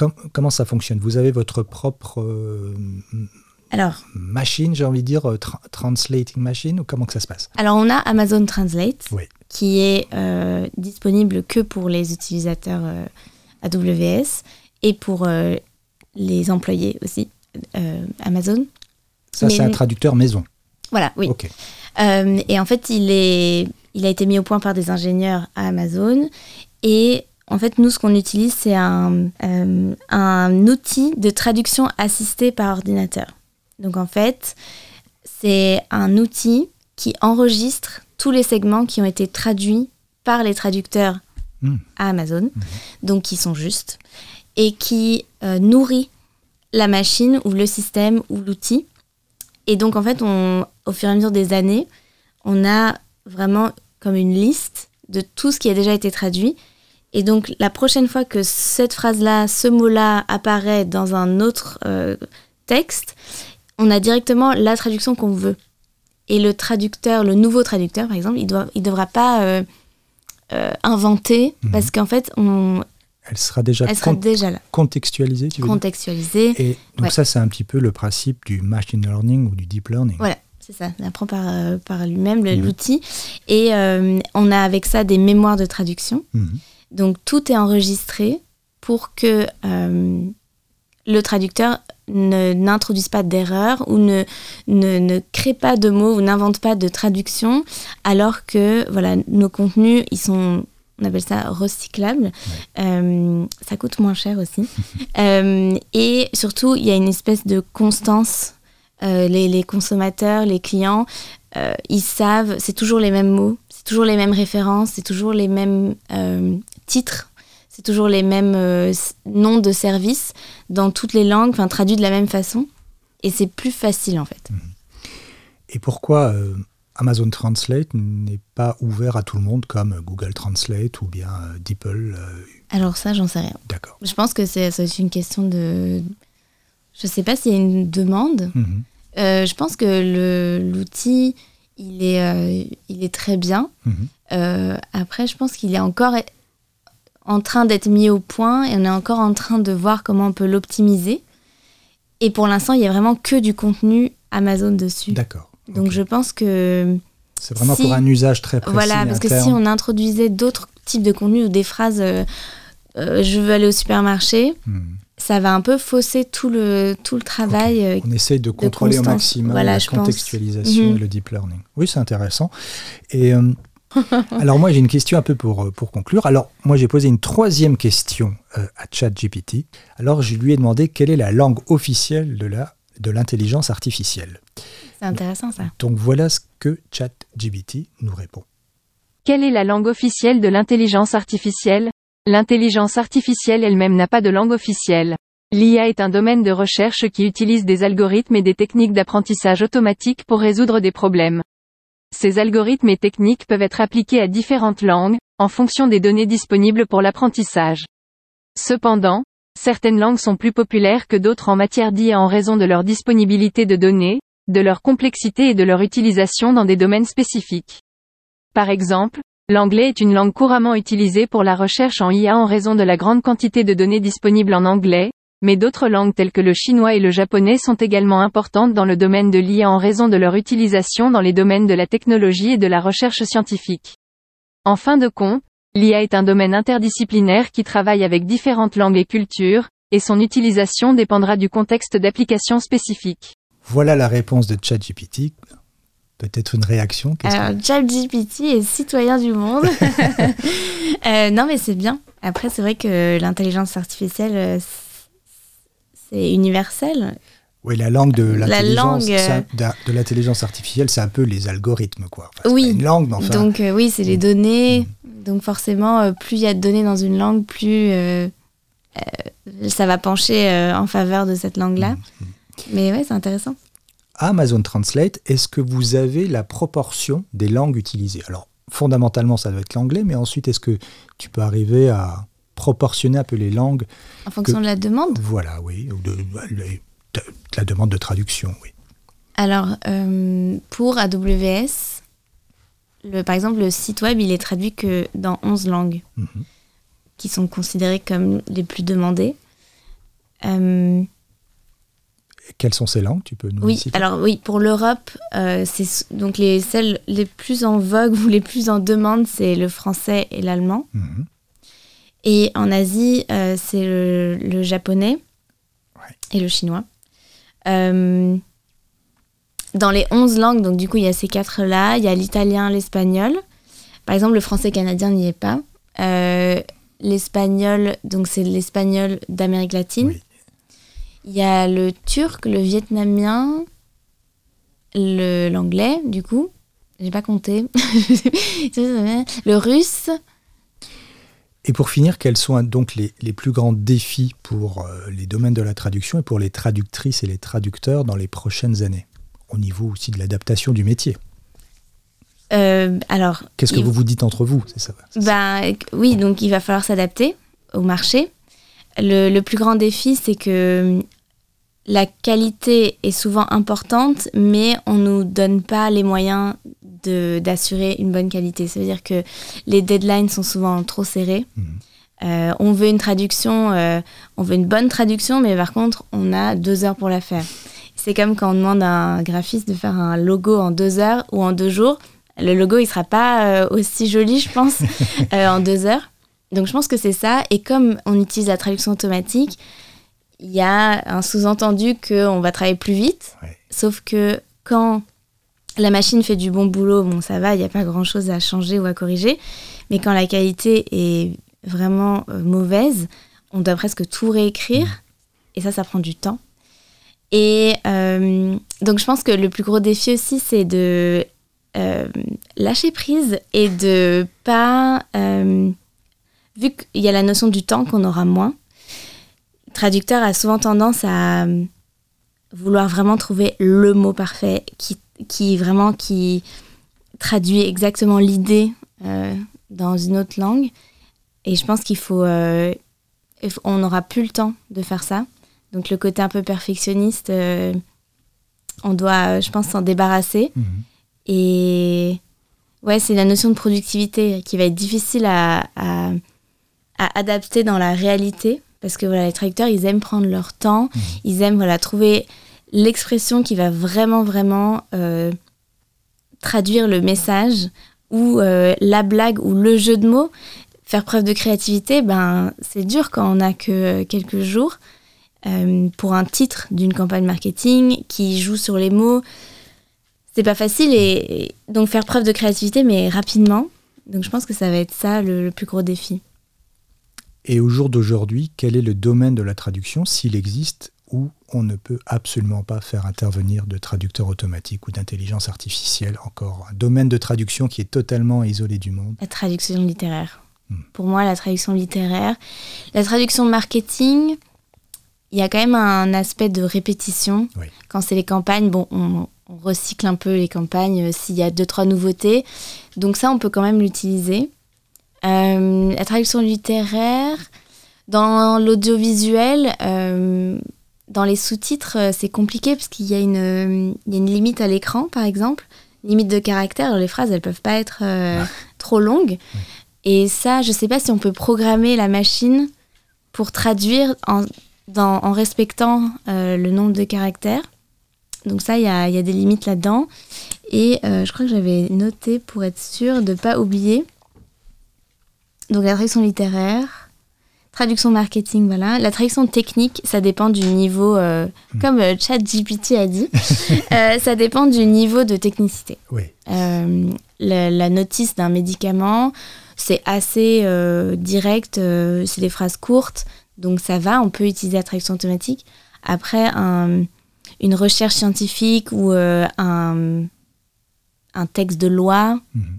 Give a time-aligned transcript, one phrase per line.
[0.00, 0.12] mhm.
[0.32, 0.98] Comment ça fonctionne?
[0.98, 2.74] Vous avez votre propre euh,
[3.70, 5.38] alors, machine, j'ai envie de dire, euh,
[5.70, 7.50] translating machine, ou comment que ça se passe?
[7.56, 9.08] Alors, on a Amazon Translate,
[9.48, 12.82] qui est euh, disponible que pour les utilisateurs
[13.62, 14.42] AWS
[14.82, 15.26] et pour
[16.14, 17.28] les employés aussi
[18.22, 18.66] Amazon.
[19.32, 20.44] Ça, c'est un traducteur maison.
[20.90, 21.28] Voilà, oui.
[21.98, 25.68] et en fait, il, est, il a été mis au point par des ingénieurs à
[25.68, 26.28] Amazon
[26.82, 32.50] et en fait, nous, ce qu'on utilise, c'est un, euh, un, outil de traduction assistée
[32.50, 33.36] par ordinateur.
[33.78, 34.56] Donc, en fait,
[35.24, 39.90] c'est un outil qui enregistre tous les segments qui ont été traduits
[40.24, 41.18] par les traducteurs
[41.62, 41.76] hmm.
[41.96, 42.60] à Amazon, hmm.
[43.02, 43.98] donc qui sont justes,
[44.56, 46.10] et qui euh, nourrit
[46.72, 48.86] la machine ou le système ou l'outil.
[49.66, 51.88] Et donc, en fait, on, au fur et à mesure des années,
[52.44, 52.94] on a
[53.24, 56.56] vraiment comme une liste de tout ce qui a déjà été traduit
[57.16, 62.14] et donc, la prochaine fois que cette phrase-là, ce mot-là apparaît dans un autre euh,
[62.66, 63.16] texte,
[63.78, 65.56] on a directement la traduction qu'on veut.
[66.28, 69.62] Et le traducteur, le nouveau traducteur, par exemple, il ne il devra pas euh,
[70.52, 71.70] euh, inventer, mhm.
[71.70, 72.82] parce qu'en fait, on,
[73.28, 74.60] elle sera déjà, elle déjà là.
[74.70, 76.54] contextualisée, tu veux Contextualisée.
[76.62, 79.88] Et donc ça, c'est un petit peu le principe du machine learning ou du deep
[79.88, 80.16] learning.
[80.18, 80.92] Voilà, c'est ça.
[81.00, 81.44] On apprend par,
[81.80, 83.00] par lui-même l'outil.
[83.48, 86.24] Et on a avec ça des mémoires de traduction.
[86.34, 86.58] Mhm.
[86.90, 88.40] Donc tout est enregistré
[88.80, 90.22] pour que euh,
[91.06, 94.24] le traducteur n'introduise pas d'erreur ou ne,
[94.68, 97.64] ne, crée pas de mots ou n'invente pas de traduction
[98.04, 100.64] alors que voilà, nos contenus, ils sont,
[101.00, 102.30] on appelle ça recyclables.
[102.78, 104.68] Euh, ça coûte moins cher aussi.
[105.18, 108.52] Euh, et surtout, il y a une espèce de constance.
[109.00, 111.06] Les, les, consommateurs, les clients,
[111.88, 115.48] ils savent, c'est toujours les mêmes mots, c'est toujours les mêmes références, c'est toujours les
[115.48, 115.94] mêmes
[116.86, 117.30] titres.
[117.76, 118.90] C'est toujours les mêmes euh,
[119.26, 120.32] noms de services
[120.70, 122.66] dans toutes les langues, enfin traduits de la même façon.
[123.22, 124.50] Et c'est plus facile en fait.
[124.50, 124.60] Mhm.
[125.68, 126.54] Et pourquoi euh,
[126.94, 131.58] Amazon Translate n'est pas ouvert à tout le monde comme Google Translate ou bien euh,
[131.62, 132.16] DeepL
[132.70, 133.58] Alors ça, j'en sais rien.
[133.68, 133.98] D'accord.
[134.00, 136.00] Je pense que c'est une question de...
[136.94, 138.50] Je ne sais pas s'il y a une demande.
[138.54, 138.84] Mhm.
[139.16, 141.34] je pense que l'outil,
[141.76, 143.68] il, est, il est très bien.
[143.84, 144.78] Mhm.
[144.94, 146.14] après, je pense qu'il est encore
[147.26, 150.26] en train d'être mis au point et on est encore en train de voir comment
[150.28, 151.22] on peut l'optimiser.
[152.20, 155.12] Et pour l'instant, il y a vraiment que du contenu Amazon dessus.
[155.12, 155.50] D'accord.
[155.68, 156.96] Donc je pense que
[157.40, 158.72] C'est vraiment Si- pour un usage très précis.
[158.72, 162.24] Voilà, parce que si on introduisait d'autres types de contenus ou des phrases euh,
[162.96, 164.94] euh, je veux aller au supermarché, Hmm.
[165.18, 167.84] ça va un peu fausser tout le, tout le travail.
[167.84, 169.88] euh, On essaye de contrôler au maximum Voilà, la pense.
[169.88, 170.96] contextualisation Mhm.
[170.96, 171.58] et le deep learning.
[171.76, 172.50] Oui, c'est intéressant.
[173.10, 173.42] Et euh,
[174.30, 176.26] alors moi, j'ai une question un peu pour, euh, pour conclure.
[176.26, 179.66] Alors moi, j'ai posé une troisième question euh, à ChatGPT.
[179.96, 184.40] Alors je lui ai demandé quelle est la langue officielle de la de l'intelligence artificielle.
[184.98, 185.64] C'est intéressant ça.
[185.78, 188.44] Donc voilà ce que ChatGPT nous répond.
[189.24, 191.90] Quelle est la langue officielle de l'intelligence artificielle?
[192.26, 195.16] L'intelligence artificielle elle-même n'a pas de langue officielle.
[195.52, 200.24] L'IA est un domaine de recherche qui utilise des algorithmes et des techniques d'apprentissage automatique
[200.26, 201.42] pour résoudre des problèmes.
[202.14, 206.86] Ces algorithmes et techniques peuvent être appliqués à différentes langues, en fonction des données disponibles
[206.86, 207.84] pour l'apprentissage.
[208.58, 209.22] Cependant,
[209.58, 213.66] certaines langues sont plus populaires que d'autres en matière d'IA en raison de leur disponibilité
[213.66, 217.82] de données, de leur complexité et de leur utilisation dans des domaines spécifiques.
[218.54, 222.74] Par exemple, l'anglais est une langue couramment utilisée pour la recherche en IA en raison
[222.74, 225.10] de la grande quantité de données disponibles en anglais,
[225.42, 228.96] mais d'autres langues telles que le chinois et le japonais sont également importantes dans le
[228.96, 232.58] domaine de l'IA en raison de leur utilisation dans les domaines de la technologie et
[232.58, 233.96] de la recherche scientifique.
[234.64, 235.42] En fin de compte,
[235.74, 240.94] l'IA est un domaine interdisciplinaire qui travaille avec différentes langues et cultures, et son utilisation
[240.94, 243.34] dépendra du contexte d'application spécifique.
[243.62, 245.32] Voilà la réponse de ChatGPT.
[246.18, 249.66] Peut-être une réaction qu'est-ce que- Alors, ChatGPT est citoyen du monde.
[251.06, 252.00] Euh, non, mais c'est bien.
[252.22, 254.58] Après, c'est vrai que l'intelligence artificielle, euh,
[256.10, 257.18] c'est universel.
[257.64, 259.40] Oui, la langue de La l'intelligence langue, euh,
[259.88, 262.30] de, l'intelligence artificielle, c'est un peu les algorithmes, quoi.
[262.38, 262.70] Enfin, Oui.
[262.70, 263.34] une langue, mais enfin.
[263.34, 264.86] Donc, euh, oui, c'est les données.
[265.04, 268.28] Donc, forcément, euh, plus il y a de données dans une langue, plus euh,
[269.68, 271.94] ça va pencher en faveur de cette langue-là.
[271.94, 272.24] Mm,
[272.72, 273.56] Mais ouais, c'est intéressant.
[274.14, 278.22] Amazon Translate, est-ce que vous avez la proportion des langues utilisées?
[278.28, 280.78] Alors, fondamentalement, ça doit être l'anglais, mais ensuite, est-ce que
[281.18, 282.26] tu peux arriver à
[282.56, 283.84] proportionner un peu les langues
[284.26, 285.18] En fonction de la demande.
[285.20, 286.24] Voilà, oui, ou de, de-
[287.14, 287.22] de
[287.56, 288.70] la demande de traduction, oui.
[289.36, 292.02] Alors, euh, pour AWS,
[293.04, 296.44] le, par exemple, le site web, il est traduit que dans 11 langues Mhm.
[297.18, 299.36] qui sont considérées comme les plus demandées.
[300.44, 301.02] Euh,
[302.58, 306.38] quelles sont ces langues Tu peux nous oui, alors oui, pour l'Europe, euh, c'est donc
[306.38, 310.42] les celles les plus en vogue ou les plus en demande, c'est le français et
[310.42, 310.86] l'allemand.
[310.94, 311.26] Mhm.
[312.28, 315.18] Et en Asie, euh, c'est le, le japonais
[315.96, 316.14] Ouais.
[316.32, 316.82] et le chinois.
[317.68, 318.36] Euh,
[319.74, 321.96] dans les 11 langues, donc du coup, il y a ces quatre-là.
[321.98, 323.32] Il y a l'italien, l'espagnol.
[324.06, 325.60] Par exemple, le français canadien n'y est pas.
[326.00, 326.60] Euh,
[327.00, 330.08] l'espagnol, donc c'est l'espagnol d'Amérique latine.
[330.08, 330.20] Oui.
[331.24, 333.64] Il y a le turc, le vietnamien,
[334.94, 336.50] l'anglais, du coup.
[336.98, 337.66] J'ai pas compté.
[338.76, 340.10] le russe.
[341.66, 345.54] Et pour finir, quels sont donc les, les plus grands défis pour euh, les domaines
[345.54, 349.06] de la traduction et pour les traductrices et les traducteurs dans les prochaines années
[349.48, 351.16] Au niveau aussi de l'adaptation du métier?
[352.52, 354.62] Euh, alors, Qu'est-ce que vous vous dites entre vous?
[354.76, 357.34] Ça Ben, euh, oui, donc il va falloir s'adapter
[357.74, 358.30] au marché.
[358.98, 361.02] Le, le plus grand défi, c'est que
[361.86, 366.54] la qualité est souvent importante, mais on ne nous donne pas les moyens
[367.40, 368.66] d'assurer une bonne qualité.
[368.66, 369.22] Ça veut dire que
[369.66, 371.46] les deadlines sont souvent trop serrés.
[371.56, 371.64] Mhm.
[372.24, 374.00] Euh, on veut une traduction, euh,
[374.36, 377.44] on veut une bonne traduction, mais par contre, on a deux heures pour la faire.
[377.94, 381.24] C'est comme quand on demande à un graphiste de faire un logo en deux heures
[381.30, 381.98] ou en deux jours.
[382.38, 384.78] Le logo, il sera pas euh, aussi joli, je pense,
[385.32, 386.10] en deux heures.
[386.52, 387.42] Donc, je pense que c'est ça.
[387.50, 389.58] Et comme on utilise la traduction automatique,
[390.38, 393.36] il y a un sous-entendu qu'on va travailler plus vite.
[393.42, 393.56] Ouais.
[393.70, 395.02] Sauf que quand
[395.78, 398.40] la machine fait du bon boulot, bon, ça va, il n'y a pas grand-chose à
[398.40, 399.38] changer ou à corriger.
[399.90, 401.32] Mais quand la qualité est
[401.64, 403.08] vraiment euh, mauvaise,
[403.52, 405.02] on doit presque tout réécrire.
[405.54, 406.38] Et ça, ça prend du temps.
[407.32, 411.24] Et euh, donc, je pense que le plus gros défi aussi, c'est de
[411.76, 412.08] euh,
[412.56, 415.04] lâcher prise et de pas.
[415.14, 418.54] vu qu'il y a la notion du temps qu'on aura moins,
[419.76, 421.64] traducteur a souvent tendance à euh,
[422.52, 424.98] vouloir vraiment trouver le mot parfait qui,
[425.28, 426.42] qui vraiment qui
[427.18, 428.72] traduit exactement l'idée
[429.04, 429.34] euh,
[429.70, 430.70] dans une autre langue.
[431.44, 432.74] Et je pense qu'il faut, euh,
[433.64, 435.26] on n'aura plus le temps de faire ça.
[435.72, 437.74] Donc le côté un peu perfectionniste, euh,
[438.82, 440.52] on doit, je pense, s'en débarrasser.
[440.56, 440.64] Mhm.
[441.26, 442.18] Et
[442.82, 446.12] ouais, c'est la notion de productivité qui va être difficile à, à,
[446.98, 448.62] à adapter dans la réalité.
[448.80, 450.88] Parce que voilà, les traducteurs, ils aiment prendre leur temps,
[451.24, 452.26] ils aiment voilà, trouver
[452.72, 455.32] l'expression qui va vraiment, vraiment euh,
[456.40, 457.68] traduire le message
[458.10, 460.30] ou la blague ou le jeu de mots.
[460.84, 464.78] Faire preuve de créativité, ben, c'est dur quand on n'a que quelques jours.
[465.96, 469.22] pour un titre d'une campagne marketing qui joue sur les mots,
[470.36, 473.68] c'est pas facile et, donc faire preuve de créativité mais rapidement.
[474.06, 476.20] Donc je pense que ça va être ça le, plus gros défi.
[477.48, 481.62] Et au jour d'aujourd'hui, quel est le domaine de la traduction, s'il existe, où on
[481.62, 486.66] ne peut absolument pas faire intervenir de traducteur automatique ou d'intelligence artificielle encore?
[486.68, 489.14] Un domaine de traduction qui est totalement isolé du monde.
[489.20, 490.42] La traduction littéraire.
[490.70, 490.80] Hmm.
[490.92, 492.34] Pour moi, la traduction littéraire.
[492.94, 494.36] La traduction marketing,
[495.30, 497.48] il y a quand même un aspect de répétition.
[497.88, 501.42] Quand c'est les campagnes, bon, on, on recycle un peu les campagnes euh, s'il y
[501.44, 502.44] a deux, trois nouveautés.
[502.96, 504.50] Donc ça, on peut quand même l'utiliser.
[505.24, 507.38] Euh, la traduction littéraire,
[508.08, 510.58] dans l'audiovisuel, euh,
[511.08, 515.66] dans les sous-titres, c'est compliqué parce qu'il y, a une, limite à l'écran, par exemple.
[516.04, 518.02] Limite de caractère, les phrases, elles peuvent pas être
[518.78, 519.38] trop longues.
[520.04, 522.68] Et ça, je sais pas si on peut programmer la machine
[523.32, 524.44] pour traduire en,
[524.96, 527.62] en respectant le nombre de caractères.
[528.46, 530.06] Donc ça, il y a, des limites là-dedans.
[530.70, 534.06] Et euh, je crois que j'avais noté pour être sûr de ne pas oublier.
[535.70, 537.10] Donc la traduction littéraire,
[537.72, 538.98] traduction marketing, voilà.
[538.98, 541.78] La traduction technique, ça dépend du niveau, euh, hmm.
[541.80, 543.28] comme euh, ChatGPT a dit,
[544.20, 545.98] ça dépend du niveau de technicité.
[546.10, 546.22] Oui.
[547.38, 549.32] La, la, notice d'un médicament,
[549.76, 550.64] c'est assez
[551.18, 553.26] direct, c'est des phrases courtes,
[553.58, 555.66] donc ça va, on peut utiliser la traduction automatique.
[556.02, 557.04] Après, un
[557.60, 560.24] une recherche scientifique ou euh, un,
[561.34, 562.40] un, texte de loi.
[562.54, 562.78] Mhm.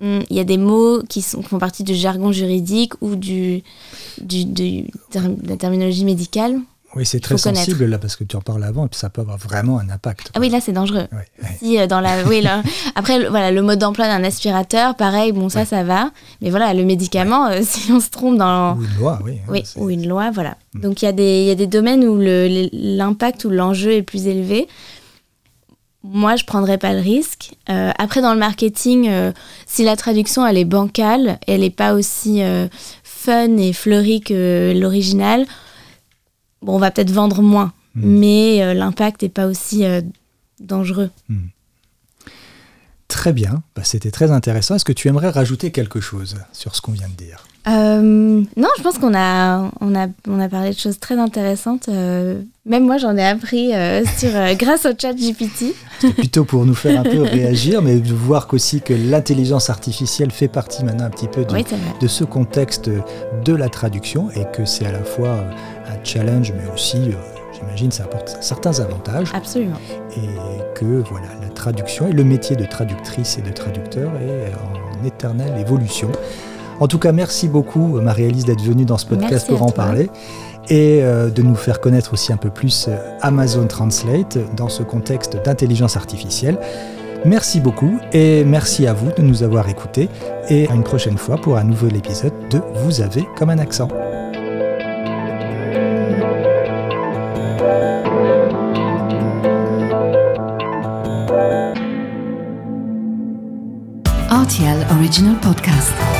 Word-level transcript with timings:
Hmm, 0.00 0.20
il 0.30 0.36
y 0.36 0.40
a 0.40 0.44
des 0.44 0.56
mots 0.56 1.02
qui, 1.08 1.20
sont, 1.20 1.42
font 1.42 1.58
partie 1.58 1.84
du 1.84 1.94
jargon 1.94 2.32
juridique 2.32 2.94
ou 3.02 3.16
du, 3.16 3.62
du, 4.22 4.44
de 4.46 4.84
la 5.46 5.56
terminologie 5.56 6.04
médicale. 6.04 6.58
Oui, 6.96 7.06
c'est 7.06 7.20
très 7.20 7.38
sensible 7.38 7.84
là 7.84 7.98
parce 7.98 8.16
que 8.16 8.24
tu 8.24 8.34
en 8.34 8.40
parles 8.40 8.64
avant 8.64 8.86
et 8.86 8.88
puis 8.88 8.98
ça 8.98 9.10
peut 9.10 9.20
avoir 9.20 9.36
vraiment 9.36 9.78
un 9.78 9.88
impact. 9.90 10.30
Ah 10.34 10.40
oui, 10.40 10.48
là 10.48 10.60
c'est 10.60 10.72
dangereux. 10.72 11.06
Si 11.58 11.78
euh, 11.78 11.86
dans 11.86 12.00
la, 12.00 12.24
oui 12.24 12.40
là. 12.40 12.62
Après, 12.96 13.28
voilà, 13.28 13.52
le 13.52 13.62
mode 13.62 13.78
d'emploi 13.78 14.06
d'un 14.08 14.24
aspirateur, 14.24 14.96
pareil, 14.96 15.30
bon 15.30 15.48
ça, 15.48 15.64
ça 15.64 15.84
va. 15.84 16.10
Mais 16.40 16.50
voilà, 16.50 16.74
le 16.74 16.84
médicament, 16.84 17.46
euh, 17.46 17.60
si 17.62 17.92
on 17.92 18.00
se 18.00 18.10
trompe 18.10 18.38
dans. 18.38 18.76
Ou 18.76 18.82
une 18.82 18.98
loi, 18.98 19.20
oui. 19.24 19.38
Oui, 19.48 19.62
ou 19.76 19.90
une 19.90 20.08
loi, 20.08 20.32
voilà. 20.32 20.56
Mm. 20.74 20.80
Donc 20.80 21.02
il 21.02 21.04
y 21.04 21.08
a 21.08 21.12
des, 21.12 21.42
il 21.42 21.46
y 21.46 21.50
a 21.50 21.54
des 21.54 21.68
domaines 21.68 22.04
où 22.04 22.18
l'impact 22.18 23.44
ou 23.44 23.50
l'enjeu 23.50 23.92
est 23.92 24.02
plus 24.02 24.26
élevé. 24.26 24.66
Moi, 26.02 26.36
je 26.36 26.44
prendrais 26.44 26.78
pas 26.78 26.94
le 26.94 27.00
risque. 27.00 27.52
Euh, 27.68 27.90
après, 27.98 28.22
dans 28.22 28.32
le 28.32 28.38
marketing, 28.38 29.10
si 29.66 29.84
la 29.84 29.96
traduction 29.96 30.46
elle 30.46 30.56
est 30.56 30.64
bancale, 30.64 31.38
elle 31.46 31.60
n'est 31.60 31.70
pas 31.70 31.94
aussi 31.94 32.42
fun 33.02 33.56
et 33.58 33.72
fleurie 33.72 34.20
que 34.20 34.72
l'original 34.74 35.46
bon, 36.62 36.76
on 36.76 36.78
va 36.78 36.90
peut-être 36.90 37.10
vendre 37.10 37.42
moins, 37.42 37.72
hmm. 37.94 38.02
mais 38.04 38.62
euh, 38.62 38.74
l'impact 38.74 39.22
n'est 39.22 39.28
pas 39.28 39.46
aussi 39.46 39.84
euh, 39.84 40.00
dangereux. 40.58 41.10
Hmm. 41.28 41.48
Très 43.08 43.32
bien, 43.32 43.62
bah, 43.74 43.82
c'était 43.84 44.10
très 44.10 44.30
intéressant. 44.30 44.76
Est-ce 44.76 44.84
que 44.84 44.92
tu 44.92 45.08
aimerais 45.08 45.30
rajouter 45.30 45.72
quelque 45.72 46.00
chose 46.00 46.36
sur 46.52 46.76
ce 46.76 46.80
qu'on 46.80 46.92
vient 46.92 47.08
de 47.08 47.14
dire? 47.14 47.44
Euh, 47.68 48.00
Non, 48.56 48.68
je 48.78 48.82
pense 48.82 48.98
qu'on 48.98 49.14
a, 49.14 49.70
on 49.80 49.94
a, 49.94 50.06
on 50.28 50.40
a 50.40 50.48
parlé 50.48 50.70
de 50.70 50.78
choses 50.78 50.98
très 50.98 51.18
intéressantes. 51.18 51.88
même 51.88 52.84
moi, 52.84 52.98
j'en 52.98 53.16
ai 53.16 53.24
appris 53.24 53.72
sur, 54.18 54.30
grâce 54.56 54.86
au 54.86 54.92
chat 54.98 55.12
GPT. 55.12 55.74
C'est 56.00 56.14
plutôt 56.14 56.44
pour 56.44 56.64
nous 56.64 56.74
faire 56.74 57.00
un 57.00 57.02
peu 57.02 57.22
réagir, 57.22 57.82
mais 57.82 57.98
de 57.98 58.14
voir 58.14 58.46
qu'aussi 58.46 58.80
que 58.80 58.94
l'intelligence 58.94 59.70
artificielle 59.70 60.30
fait 60.30 60.48
partie 60.48 60.84
maintenant 60.84 61.04
un 61.04 61.10
petit 61.10 61.28
peu 61.28 61.44
de, 61.44 61.54
de 62.00 62.06
ce 62.06 62.24
contexte 62.24 62.90
de 63.44 63.54
la 63.54 63.68
traduction 63.68 64.30
et 64.30 64.44
que 64.52 64.64
c'est 64.64 64.86
à 64.86 64.92
la 64.92 65.04
fois 65.04 65.44
challenge, 66.04 66.52
mais 66.52 66.72
aussi, 66.72 66.98
euh, 66.98 67.12
j'imagine, 67.52 67.90
ça 67.90 68.04
apporte 68.04 68.36
certains 68.40 68.80
avantages. 68.80 69.28
Absolument. 69.34 69.76
Et 70.16 70.28
que 70.74 71.02
voilà, 71.08 71.28
la 71.40 71.48
traduction 71.48 72.08
et 72.08 72.12
le 72.12 72.24
métier 72.24 72.56
de 72.56 72.64
traductrice 72.64 73.38
et 73.38 73.42
de 73.42 73.52
traducteur 73.52 74.10
est 74.20 74.52
en 74.54 75.04
éternelle 75.04 75.58
évolution. 75.58 76.10
En 76.80 76.88
tout 76.88 76.98
cas, 76.98 77.12
merci 77.12 77.46
beaucoup, 77.46 78.00
Marie-Élise, 78.00 78.46
d'être 78.46 78.62
venue 78.62 78.86
dans 78.86 78.96
ce 78.96 79.04
podcast 79.04 79.46
pour 79.46 79.62
en 79.62 79.70
parler 79.70 80.10
et 80.70 81.00
euh, 81.02 81.28
de 81.28 81.42
nous 81.42 81.54
faire 81.54 81.80
connaître 81.80 82.14
aussi 82.14 82.32
un 82.32 82.38
peu 82.38 82.48
plus 82.48 82.86
euh, 82.88 82.96
Amazon 83.20 83.66
Translate 83.66 84.38
dans 84.56 84.68
ce 84.70 84.82
contexte 84.82 85.36
d'intelligence 85.44 85.96
artificielle. 85.96 86.58
Merci 87.26 87.60
beaucoup 87.60 87.98
et 88.14 88.44
merci 88.44 88.86
à 88.86 88.94
vous 88.94 89.10
de 89.14 89.20
nous 89.20 89.42
avoir 89.42 89.68
écoutés 89.68 90.08
et 90.48 90.68
à 90.68 90.74
une 90.74 90.82
prochaine 90.82 91.18
fois 91.18 91.36
pour 91.36 91.58
un 91.58 91.64
nouvel 91.64 91.96
épisode 91.96 92.32
de 92.50 92.60
Vous 92.82 93.02
avez 93.02 93.26
comme 93.36 93.50
un 93.50 93.58
accent. 93.58 93.88
RTL 104.30 104.86
Original 104.96 105.36
Podcast. 105.42 106.19